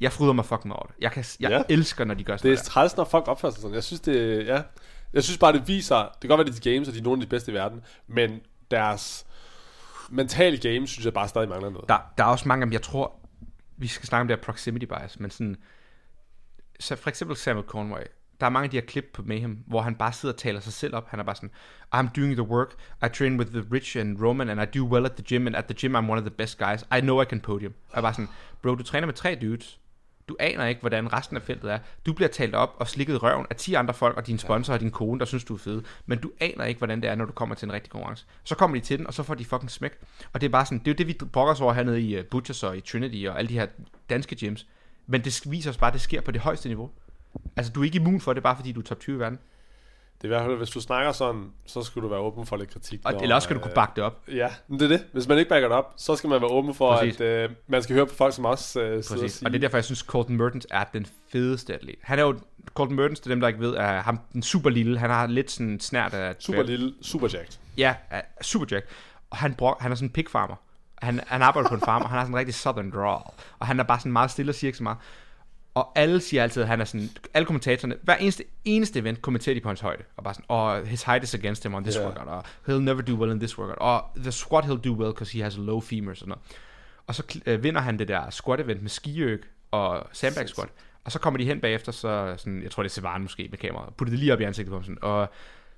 jeg 0.00 0.12
fryder 0.12 0.32
mig 0.32 0.44
fucking 0.44 0.72
over 0.74 0.86
det. 0.86 0.94
Jeg, 1.00 1.12
kan, 1.12 1.24
jeg 1.40 1.50
Ja. 1.50 1.62
elsker, 1.68 2.04
når 2.04 2.14
de 2.14 2.24
gør 2.24 2.36
sådan 2.36 2.50
Det 2.50 2.58
er 2.60 2.62
træls, 2.64 2.96
når 2.96 3.04
folk 3.04 3.28
opfører 3.28 3.52
sig 3.52 3.62
sådan. 3.62 3.74
Jeg 3.74 3.84
synes, 3.84 4.00
det 4.00 4.46
ja. 4.46 4.62
Jeg 5.12 5.24
synes 5.24 5.38
bare, 5.38 5.52
det 5.52 5.68
viser, 5.68 5.96
det 5.96 6.20
kan 6.20 6.28
godt 6.28 6.38
være, 6.38 6.46
det 6.46 6.56
er 6.56 6.60
de 6.60 6.70
games, 6.72 6.88
og 6.88 6.94
de 6.94 6.98
er 6.98 7.02
nogle 7.02 7.20
af 7.22 7.26
de 7.26 7.30
bedste 7.30 7.50
i 7.50 7.54
verden, 7.54 7.80
men 8.08 8.40
deres 8.70 9.26
mental 10.10 10.60
game, 10.60 10.86
synes 10.86 11.04
jeg 11.04 11.14
bare 11.14 11.28
stadig 11.28 11.48
mangler 11.48 11.70
noget. 11.70 11.88
der, 11.88 11.98
der 12.18 12.24
er 12.24 12.28
også 12.28 12.48
mange 12.48 12.72
jeg 12.72 12.82
tror, 12.82 13.12
vi 13.76 13.86
skal 13.86 14.06
snakke 14.06 14.20
om 14.20 14.28
det 14.28 14.36
her 14.36 14.42
proximity 14.42 14.86
bias, 14.86 15.20
men 15.20 15.30
sådan, 15.30 15.56
så 16.80 16.96
for 16.96 17.08
eksempel 17.08 17.36
Samuel 17.36 17.66
Conway, 17.66 18.02
der 18.40 18.46
er 18.46 18.50
mange 18.50 18.64
af 18.64 18.70
de 18.70 18.76
her 18.76 18.86
klip 18.86 19.04
på 19.14 19.22
Mayhem, 19.22 19.64
hvor 19.66 19.80
han 19.80 19.94
bare 19.94 20.12
sidder 20.12 20.32
og 20.32 20.38
taler 20.38 20.60
sig 20.60 20.72
selv 20.72 20.96
op. 20.96 21.08
Han 21.08 21.20
er 21.20 21.24
bare 21.24 21.36
sådan, 21.36 21.50
I'm 21.94 22.08
doing 22.16 22.36
the 22.36 22.42
work, 22.42 22.72
I 23.06 23.08
train 23.08 23.38
with 23.38 23.50
the 23.50 23.64
rich 23.72 23.96
and 23.96 24.22
Roman, 24.22 24.48
and 24.48 24.62
I 24.62 24.78
do 24.78 24.86
well 24.86 25.06
at 25.06 25.12
the 25.12 25.24
gym, 25.28 25.46
and 25.46 25.56
at 25.56 25.64
the 25.64 25.74
gym 25.80 25.96
I'm 25.96 26.10
one 26.10 26.18
of 26.18 26.22
the 26.22 26.30
best 26.30 26.58
guys. 26.58 26.84
I 26.98 27.00
know 27.00 27.22
I 27.22 27.24
can 27.24 27.40
podium. 27.40 27.72
Og 27.72 27.92
jeg 27.92 27.98
er 27.98 28.02
bare 28.02 28.12
sådan, 28.12 28.28
bro, 28.62 28.74
du 28.74 28.82
træner 28.82 29.06
med 29.06 29.14
tre 29.14 29.38
dudes. 29.42 29.80
Du 30.28 30.36
aner 30.40 30.66
ikke, 30.66 30.80
hvordan 30.80 31.12
resten 31.12 31.36
af 31.36 31.42
feltet 31.42 31.72
er. 31.72 31.78
Du 32.06 32.12
bliver 32.12 32.28
talt 32.28 32.54
op 32.54 32.76
og 32.78 32.88
slikket 32.88 33.22
røven 33.22 33.46
af 33.50 33.56
10 33.56 33.74
andre 33.74 33.94
folk, 33.94 34.16
og 34.16 34.26
din 34.26 34.38
sponsor 34.38 34.72
og 34.72 34.80
din 34.80 34.90
kone, 34.90 35.20
der 35.20 35.24
synes, 35.24 35.44
du 35.44 35.54
er 35.54 35.58
fed. 35.58 35.82
Men 36.06 36.18
du 36.18 36.30
aner 36.40 36.64
ikke, 36.64 36.78
hvordan 36.78 37.02
det 37.02 37.10
er, 37.10 37.14
når 37.14 37.24
du 37.24 37.32
kommer 37.32 37.54
til 37.54 37.66
en 37.66 37.72
rigtig 37.72 37.90
konkurrence. 37.90 38.26
Så 38.44 38.54
kommer 38.54 38.76
de 38.76 38.84
til 38.84 38.98
den, 38.98 39.06
og 39.06 39.14
så 39.14 39.22
får 39.22 39.34
de 39.34 39.44
fucking 39.44 39.70
smæk. 39.70 39.92
Og 40.32 40.40
det 40.40 40.46
er 40.46 40.50
bare 40.50 40.66
sådan, 40.66 40.78
det 40.78 40.88
er 40.88 40.90
jo 40.90 40.96
det, 40.96 41.06
vi 41.06 41.18
brokker 41.32 41.52
os 41.52 41.60
over 41.60 41.72
hernede 41.72 42.02
i 42.02 42.18
uh, 42.18 42.24
Butchers 42.24 42.62
og 42.62 42.76
i 42.76 42.80
Trinity 42.80 43.26
og 43.28 43.38
alle 43.38 43.48
de 43.48 43.54
her 43.54 43.66
danske 44.10 44.36
gyms. 44.36 44.66
Men 45.06 45.24
det 45.24 45.42
viser 45.50 45.70
os 45.70 45.76
bare, 45.76 45.88
at 45.88 45.94
det 45.94 46.00
sker 46.00 46.20
på 46.20 46.30
det 46.30 46.40
højeste 46.40 46.68
niveau. 46.68 46.90
Altså, 47.56 47.72
du 47.72 47.80
er 47.80 47.84
ikke 47.84 47.98
immun 47.98 48.20
for 48.20 48.32
det, 48.32 48.42
bare 48.42 48.56
fordi 48.56 48.72
du 48.72 48.80
er 48.80 48.84
top 48.84 49.00
20 49.00 49.16
i 49.16 49.18
verden. 49.18 49.38
Det 50.22 50.30
er 50.30 50.34
i 50.34 50.38
hvert 50.38 50.46
fald, 50.46 50.56
hvis 50.56 50.70
du 50.70 50.80
snakker 50.80 51.12
sådan, 51.12 51.50
så 51.66 51.82
skal 51.82 52.02
du 52.02 52.08
være 52.08 52.20
åben 52.20 52.46
for 52.46 52.56
lidt 52.56 52.72
kritik. 52.72 53.00
Og, 53.04 53.12
når, 53.12 53.20
eller 53.20 53.34
også 53.34 53.46
skal 53.46 53.56
du 53.56 53.60
kunne 53.60 53.70
øh, 53.70 53.74
bakke 53.74 53.92
det 53.96 54.04
op. 54.04 54.20
Ja, 54.32 54.48
men 54.68 54.78
det 54.80 54.84
er 54.92 54.96
det. 54.96 55.06
Hvis 55.12 55.28
man 55.28 55.38
ikke 55.38 55.48
backer 55.48 55.68
det 55.68 55.76
op, 55.76 55.92
så 55.96 56.16
skal 56.16 56.30
man 56.30 56.40
være 56.40 56.50
åben 56.50 56.74
for, 56.74 56.96
Præcis. 56.96 57.20
at 57.20 57.26
øh, 57.44 57.50
man 57.66 57.82
skal 57.82 57.94
høre 57.94 58.06
på 58.06 58.14
folk, 58.14 58.34
som 58.34 58.44
også 58.44 58.80
øh, 58.80 59.04
sidder 59.04 59.16
og 59.16 59.20
Præcis. 59.20 59.32
siger. 59.38 59.48
Og 59.48 59.52
det 59.52 59.58
er 59.58 59.60
derfor, 59.60 59.76
jeg 59.76 59.84
synes, 59.84 59.98
Colton 59.98 60.36
Mertens 60.36 60.66
er 60.70 60.84
den 60.84 61.06
fedeste 61.32 61.74
atlet. 61.74 61.94
Han 62.02 62.18
er 62.18 62.22
jo, 62.22 62.38
Colton 62.74 62.96
Mertens, 62.96 63.20
til 63.20 63.30
dem, 63.30 63.40
der 63.40 63.48
ikke 63.48 63.60
ved, 63.60 63.74
er 63.74 64.02
ham 64.02 64.20
den 64.32 64.42
super 64.42 64.70
lille. 64.70 64.98
Han 64.98 65.10
har 65.10 65.26
lidt 65.26 65.50
sådan 65.50 65.80
snært 65.80 66.14
af... 66.14 66.34
Super 66.38 66.62
lille, 66.62 66.94
super 67.02 67.28
jacked. 67.32 67.58
Ja, 67.76 67.94
er 68.10 68.22
super 68.42 68.66
jack. 68.70 68.86
Og 69.30 69.36
han, 69.36 69.54
brok, 69.54 69.80
han 69.80 69.92
er 69.92 69.96
sådan 69.96 70.08
en 70.08 70.12
pigfarmer. 70.12 70.56
Han, 71.02 71.20
han 71.26 71.42
arbejder 71.42 71.68
på 71.68 71.74
en 71.74 71.80
farm, 71.80 72.02
og 72.02 72.08
han 72.08 72.18
har 72.18 72.24
sådan 72.24 72.34
en 72.34 72.38
rigtig 72.38 72.54
southern 72.54 72.90
drawl. 72.90 73.22
Og 73.58 73.66
han 73.66 73.80
er 73.80 73.84
bare 73.84 73.98
sådan 73.98 74.12
meget 74.12 74.30
stille 74.30 74.50
og 74.50 74.54
siger 74.54 74.68
ikke 74.68 74.78
så 74.78 74.82
meget. 74.82 74.98
Og 75.74 75.92
alle 75.98 76.20
siger 76.20 76.42
altid, 76.42 76.62
at 76.62 76.68
han 76.68 76.80
er 76.80 76.84
sådan, 76.84 77.08
alle 77.34 77.46
kommentatorerne, 77.46 77.96
hver 78.02 78.16
eneste, 78.16 78.44
eneste 78.64 78.98
event 78.98 79.22
kommenterer 79.22 79.54
de 79.54 79.60
på 79.60 79.68
hans 79.68 79.80
højde. 79.80 80.02
Og 80.16 80.24
bare 80.24 80.34
sådan, 80.34 80.44
oh, 80.48 80.84
his 80.84 81.02
height 81.02 81.24
is 81.24 81.34
against 81.34 81.62
him 81.64 81.74
on 81.74 81.82
this 81.84 81.96
Ja. 81.96 82.06
workout. 82.06 82.28
Og 82.28 82.44
he'll 82.68 82.80
never 82.80 83.02
do 83.02 83.14
well 83.14 83.32
in 83.32 83.38
this 83.38 83.58
workout. 83.58 83.78
Og 83.78 84.04
the 84.16 84.32
squat 84.32 84.64
he'll 84.64 84.80
do 84.80 84.92
well, 84.92 85.12
because 85.12 85.32
he 85.38 85.42
has 85.42 85.56
a 85.56 85.60
low 85.60 85.80
femur. 85.80 86.10
og 86.10 86.16
Sådan 86.16 86.28
noget. 86.28 86.42
Og 87.06 87.14
så 87.14 87.40
øh, 87.46 87.62
vinder 87.62 87.80
han 87.80 87.98
det 87.98 88.08
der 88.08 88.30
squat 88.30 88.60
event 88.60 88.82
med 88.82 88.90
skiøg 88.90 89.42
og 89.70 90.06
sandbag 90.12 90.48
squat. 90.48 90.68
Og 91.04 91.12
så 91.12 91.18
kommer 91.18 91.38
de 91.38 91.44
hen 91.44 91.60
bagefter, 91.60 91.92
så 91.92 92.34
sådan, 92.36 92.62
jeg 92.62 92.70
tror 92.70 92.82
det 92.82 92.90
er 92.90 92.92
Sevan 92.92 93.22
måske 93.22 93.48
med 93.50 93.58
kameraet, 93.58 93.94
putter 93.94 94.10
det 94.12 94.18
lige 94.18 94.32
op 94.32 94.40
i 94.40 94.44
ansigtet 94.44 94.70
på 94.70 94.76
ham 94.76 94.84
sådan, 94.84 94.98
og 95.02 95.28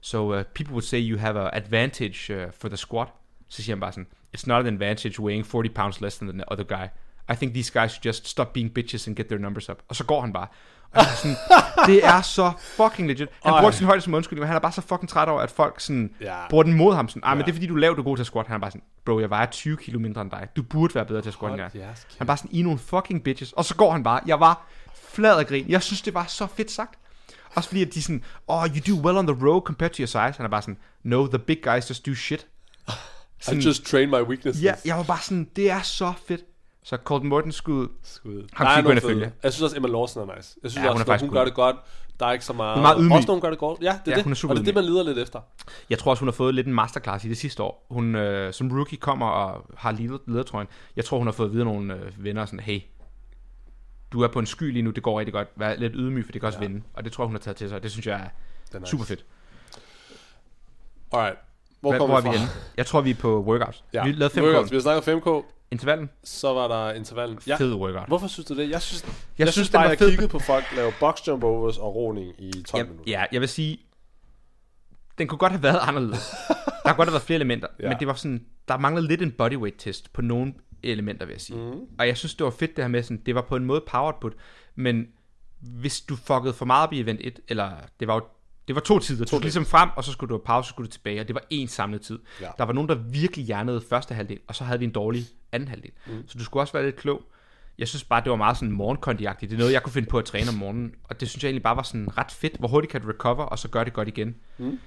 so 0.00 0.36
uh, 0.38 0.42
people 0.54 0.72
would 0.72 0.82
say 0.84 1.10
you 1.10 1.18
have 1.18 1.40
an 1.40 1.50
advantage 1.52 2.36
uh, 2.46 2.52
for 2.52 2.68
the 2.68 2.76
squat. 2.76 3.08
Så 3.48 3.62
siger 3.62 3.76
han 3.76 3.80
bare 3.80 3.92
sådan, 3.92 4.06
it's 4.36 4.42
not 4.46 4.66
an 4.66 4.74
advantage 4.74 5.22
weighing 5.22 5.46
40 5.46 5.68
pounds 5.74 6.00
less 6.00 6.18
than 6.18 6.32
the 6.32 6.52
other 6.52 6.64
guy. 6.64 6.86
I 7.32 7.34
think 7.36 7.52
these 7.54 7.80
guys 7.80 7.90
should 7.90 8.04
just 8.06 8.28
stop 8.28 8.52
being 8.52 8.70
bitches 8.78 9.06
and 9.08 9.16
get 9.16 9.26
their 9.26 9.38
numbers 9.40 9.68
up. 9.68 9.78
Og 9.88 9.96
så 9.96 10.04
går 10.04 10.20
han 10.20 10.32
bare. 10.32 10.46
Og 10.92 11.04
sådan, 11.16 11.36
det 11.88 12.04
er 12.06 12.22
så 12.22 12.52
fucking 12.60 13.08
legit. 13.08 13.28
Han 13.44 13.52
Ej. 13.52 13.60
bruger 13.60 13.70
sin 13.70 13.86
højde 13.86 14.00
som 14.00 14.14
undskyldning, 14.14 14.40
men 14.40 14.46
han 14.46 14.56
er 14.56 14.60
bare 14.60 14.72
så 14.72 14.80
fucking 14.80 15.08
træt 15.08 15.28
over, 15.28 15.40
at 15.40 15.50
folk 15.50 15.80
sådan, 15.80 16.10
Ja. 16.20 16.48
bruger 16.50 16.62
den 16.64 16.72
mod 16.72 16.94
ham. 16.94 17.08
Sådan, 17.08 17.22
ah, 17.24 17.36
men 17.36 17.40
Ja. 17.40 17.44
det 17.46 17.50
er 17.50 17.54
fordi, 17.54 17.66
du 17.66 17.74
er 17.74 17.78
lav, 17.78 17.94
du 17.94 18.00
er 18.00 18.04
god 18.04 18.16
til 18.16 18.22
at 18.22 18.26
squat. 18.26 18.46
Han 18.46 18.54
er 18.56 18.58
bare 18.60 18.70
sådan, 18.70 18.82
bro, 19.04 19.20
jeg 19.20 19.30
vejer 19.30 19.46
20 19.46 19.76
kilo 19.76 19.98
mindre 19.98 20.20
end 20.22 20.30
dig. 20.30 20.48
Du 20.56 20.62
burde 20.62 20.94
være 20.94 21.04
bedre 21.06 21.22
til 21.22 21.28
at 21.28 21.34
squat 21.34 21.52
end 21.52 21.60
jeg. 21.60 21.70
Hold 21.72 21.82
er." 21.82 21.86
jeres 21.86 22.00
kæft. 22.04 22.18
Han 22.18 22.24
er 22.24 22.26
bare 22.26 22.36
sådan, 22.36 22.50
I 22.52 22.62
nogle 22.62 22.78
fucking 22.78 23.22
bitches. 23.22 23.52
Og 23.52 23.64
så 23.64 23.74
går 23.74 23.92
han 23.92 24.02
bare. 24.02 24.20
Jeg 24.26 24.40
var 24.40 24.66
flad 24.94 25.38
af 25.38 25.46
grin. 25.46 25.64
Jeg 25.68 25.82
synes, 25.82 26.02
det 26.02 26.14
var 26.14 26.24
så 26.28 26.46
fedt 26.46 26.70
sagt. 26.70 26.98
Også 27.54 27.68
fordi, 27.68 27.82
at 27.82 27.94
de 27.94 28.02
sådan, 28.02 28.24
oh, 28.46 28.68
you 28.68 28.94
do 28.96 29.06
well 29.06 29.18
on 29.18 29.26
the 29.26 29.46
road 29.48 29.62
compared 29.62 29.90
to 29.92 29.98
your 30.00 30.06
size. 30.06 30.18
Han 30.36 30.44
er 30.44 30.48
bare 30.48 30.62
sådan, 30.62 30.78
no, 31.02 31.26
the 31.26 31.38
big 31.38 31.58
guys 31.62 31.88
just 31.90 32.06
do 32.06 32.14
shit. 32.14 32.46
I 33.52 33.54
just 33.54 33.84
train 33.86 34.10
my 34.10 34.20
weaknesses. 34.22 34.62
Ja, 34.62 34.74
jeg 34.84 34.96
var 34.96 35.02
bare 35.02 35.20
sådan, 35.22 35.48
det 35.56 35.70
er 35.70 35.80
så 35.82 36.12
fedt. 36.28 36.40
Så 36.86 36.96
Colton 36.96 37.28
Morton 37.28 37.52
skulle... 37.52 37.88
Skud. 38.02 38.48
Ham 38.52 38.84
Der 38.84 38.94
er 38.94 39.00
følge. 39.00 39.32
Jeg 39.42 39.52
synes 39.52 39.62
også, 39.62 39.76
Emma 39.76 39.88
Lawson 39.88 40.30
er 40.30 40.36
nice. 40.36 40.56
Jeg 40.62 40.70
synes 40.70 40.84
Ja, 40.84 40.90
også, 40.90 41.04
hun 41.04 41.12
er 41.14 41.18
hun 41.20 41.30
gør 41.30 41.44
det 41.44 41.54
godt. 41.54 41.76
Der 42.20 42.26
er 42.26 42.32
ikke 42.32 42.44
så 42.44 42.52
meget... 42.52 42.74
Hun 42.74 42.78
er 42.78 42.82
meget 42.88 42.98
ydmyg. 43.00 43.12
Også 43.16 43.32
hun 43.32 43.40
gør 43.40 43.50
det 43.50 43.58
godt. 43.58 43.80
Ja, 43.80 43.84
det 43.86 43.92
er 43.92 44.00
Ja, 44.06 44.14
det. 44.16 44.22
hun 44.22 44.32
er 44.32 44.36
super 44.36 44.52
og 44.52 44.56
det 44.56 44.62
er 44.62 44.64
det, 44.64 44.74
man 44.74 44.84
leder 44.84 45.02
lidt 45.02 45.18
efter. 45.18 45.40
Jeg 45.90 45.98
tror 45.98 46.10
også, 46.10 46.20
hun 46.20 46.26
har 46.28 46.32
fået 46.32 46.54
lidt 46.54 46.66
en 46.66 46.74
masterclass 46.74 47.24
i 47.24 47.28
det 47.28 47.36
sidste 47.36 47.62
år. 47.62 47.86
Hun 47.90 48.14
øh, 48.14 48.52
som 48.52 48.70
rookie 48.72 48.98
kommer 48.98 49.26
og 49.26 49.66
har 49.76 49.92
leder, 49.92 50.18
ledertrøjen. 50.26 50.68
Jeg 50.96 51.04
tror, 51.04 51.18
hun 51.18 51.26
har 51.26 51.32
fået 51.32 51.52
videre 51.52 51.64
nogle 51.64 51.94
øh, 51.94 52.24
venner 52.24 52.46
sådan, 52.46 52.60
hey, 52.60 52.80
du 54.12 54.22
er 54.22 54.28
på 54.28 54.38
en 54.38 54.46
sky 54.46 54.72
lige 54.72 54.82
nu, 54.82 54.90
det 54.90 55.02
går 55.02 55.18
rigtig 55.18 55.32
godt. 55.32 55.48
Vær 55.56 55.74
lidt 55.76 55.92
ydmyg, 55.96 56.24
for 56.24 56.32
det 56.32 56.40
kan 56.40 56.46
også 56.46 56.58
Ja. 56.62 56.66
vinde. 56.68 56.82
Og 56.94 57.04
det 57.04 57.12
tror 57.12 57.24
jeg, 57.24 57.26
hun 57.26 57.34
har 57.34 57.40
taget 57.40 57.56
til 57.56 57.68
sig. 57.68 57.82
Det 57.82 57.90
synes 57.92 58.06
jeg 58.06 58.14
er 58.20 58.28
Det 58.68 58.74
er 58.74 58.78
nice. 58.78 58.90
super 58.90 59.04
fedt. 59.04 59.24
Alright. 61.12 61.36
Hvor, 61.80 61.90
Hvor, 61.90 61.98
kommer 61.98 62.20
hvor 62.20 62.28
er 62.28 62.32
vi 62.32 62.38
henne? 62.38 62.52
Jeg 62.76 62.86
tror, 62.86 63.00
vi 63.00 63.10
er 63.10 63.14
på 63.14 63.40
workouts. 63.42 63.84
Ja. 63.92 64.04
Vi 64.04 64.12
lavede 64.12 64.34
5 64.34 64.44
Workouts. 64.44 64.70
Vi 64.70 64.76
har 64.76 64.80
snakket 64.82 65.04
5K. 65.08 65.55
Intervallen, 65.70 66.10
Så 66.24 66.54
var 66.54 66.68
der 66.68 66.92
intervallen. 66.92 67.38
Ja. 67.46 67.56
fed 67.56 67.74
workout. 67.74 68.08
Hvorfor 68.08 68.26
synes 68.26 68.46
du 68.46 68.56
det? 68.56 68.70
Jeg 68.70 68.82
synes, 68.82 69.02
jeg, 69.04 69.10
Jeg 69.38 69.46
synes, 69.46 69.54
synes 69.54 69.70
bare, 69.70 69.82
var 69.84 69.88
jeg 69.88 69.98
kiggede 69.98 70.28
på 70.28 70.38
folk 70.38 70.64
lave 70.76 70.92
box 71.00 71.26
jump 71.28 71.44
overs 71.44 71.78
og 71.78 71.94
roning 71.94 72.32
i 72.38 72.52
12 72.62 72.78
Jeg, 72.78 72.88
minutter. 72.88 73.12
ja, 73.12 73.24
jeg 73.32 73.40
vil 73.40 73.48
sige, 73.48 73.78
den 75.18 75.26
kunne 75.28 75.38
godt 75.38 75.52
have 75.52 75.62
været 75.62 75.78
anderledes. 75.82 76.18
Der 76.84 76.92
kunne 76.92 76.96
godt 76.96 77.08
have 77.08 77.12
været 77.12 77.22
flere 77.22 77.36
elementer, 77.36 77.68
Ja. 77.78 77.84
ja. 77.84 77.88
men 77.90 77.98
det 77.98 78.06
var 78.08 78.14
sådan, 78.14 78.46
der 78.68 78.78
manglede 78.78 79.06
lidt 79.06 79.22
en 79.22 79.32
bodyweight 79.32 79.78
test 79.80 80.12
på 80.12 80.22
nogle 80.22 80.54
elementer, 80.82 81.26
vil 81.26 81.32
jeg 81.32 81.40
sige. 81.40 81.58
Mm. 81.58 81.80
Og 81.98 82.06
jeg 82.06 82.16
synes, 82.16 82.34
det 82.34 82.44
var 82.44 82.50
fedt 82.50 82.76
det 82.76 82.84
her 82.84 82.88
med, 82.88 83.02
sådan, 83.02 83.22
det 83.26 83.34
var 83.34 83.40
på 83.42 83.56
en 83.56 83.64
måde 83.64 83.82
powered 83.90 84.14
put, 84.20 84.32
men 84.74 85.06
hvis 85.60 86.00
du 86.00 86.16
fuckede 86.16 86.54
for 86.54 86.64
meget 86.64 86.82
op 86.86 86.92
i 86.92 87.00
event 87.00 87.20
1, 87.22 87.40
eller 87.48 87.70
det 88.00 88.08
var 88.08 88.14
jo 88.14 88.22
det 88.68 88.74
var 88.74 88.80
to 88.80 88.98
tider. 88.98 89.24
Du 89.24 89.28
skulle 89.28 89.42
ligesom 89.42 89.64
frem, 89.64 89.88
og 89.96 90.04
så 90.04 90.12
skulle 90.12 90.28
du 90.28 90.34
have 90.34 90.44
pause, 90.44 90.66
så 90.66 90.72
skulle 90.72 90.86
du 90.86 90.92
tilbage, 90.92 91.20
og 91.20 91.28
det 91.28 91.34
var 91.34 91.42
en 91.50 91.68
samlet 91.68 92.00
tid. 92.00 92.18
Ja. 92.40 92.48
Der 92.58 92.64
var 92.64 92.72
nogen, 92.72 92.88
der 92.88 92.94
virkelig 92.94 93.44
hjernede 93.44 93.82
første 93.88 94.14
halvdel, 94.14 94.38
og 94.46 94.54
så 94.54 94.64
havde 94.64 94.78
de 94.78 94.84
en 94.84 94.90
dårlig 94.90 95.24
anden 95.52 95.68
halvdel. 95.68 95.90
Mm. 96.06 96.28
Så 96.28 96.38
du 96.38 96.44
skulle 96.44 96.62
også 96.62 96.72
være 96.72 96.84
lidt 96.84 96.96
klog. 96.96 97.22
Jeg 97.78 97.88
synes 97.88 98.04
bare, 98.04 98.20
det 98.20 98.30
var 98.30 98.36
meget 98.36 98.56
sådan 98.56 98.72
morgenkondiagtigt. 98.72 99.50
Det 99.50 99.56
er 99.56 99.58
noget, 99.58 99.72
jeg 99.72 99.82
kunne 99.82 99.92
finde 99.92 100.08
på 100.08 100.18
at 100.18 100.24
træne 100.24 100.48
om 100.48 100.54
morgenen, 100.54 100.94
og 101.04 101.20
det 101.20 101.28
synes 101.28 101.44
jeg 101.44 101.48
egentlig 101.48 101.62
bare 101.62 101.76
var 101.76 101.82
sådan 101.82 102.18
ret 102.18 102.30
fedt. 102.30 102.56
Hvor 102.56 102.68
hurtigt 102.68 102.90
kan 102.90 103.00
du 103.00 103.08
recover, 103.08 103.44
og 103.44 103.58
så 103.58 103.68
gøre 103.68 103.84
det 103.84 103.92
godt 103.92 104.08
igen. 104.08 104.36
Mm. 104.58 104.78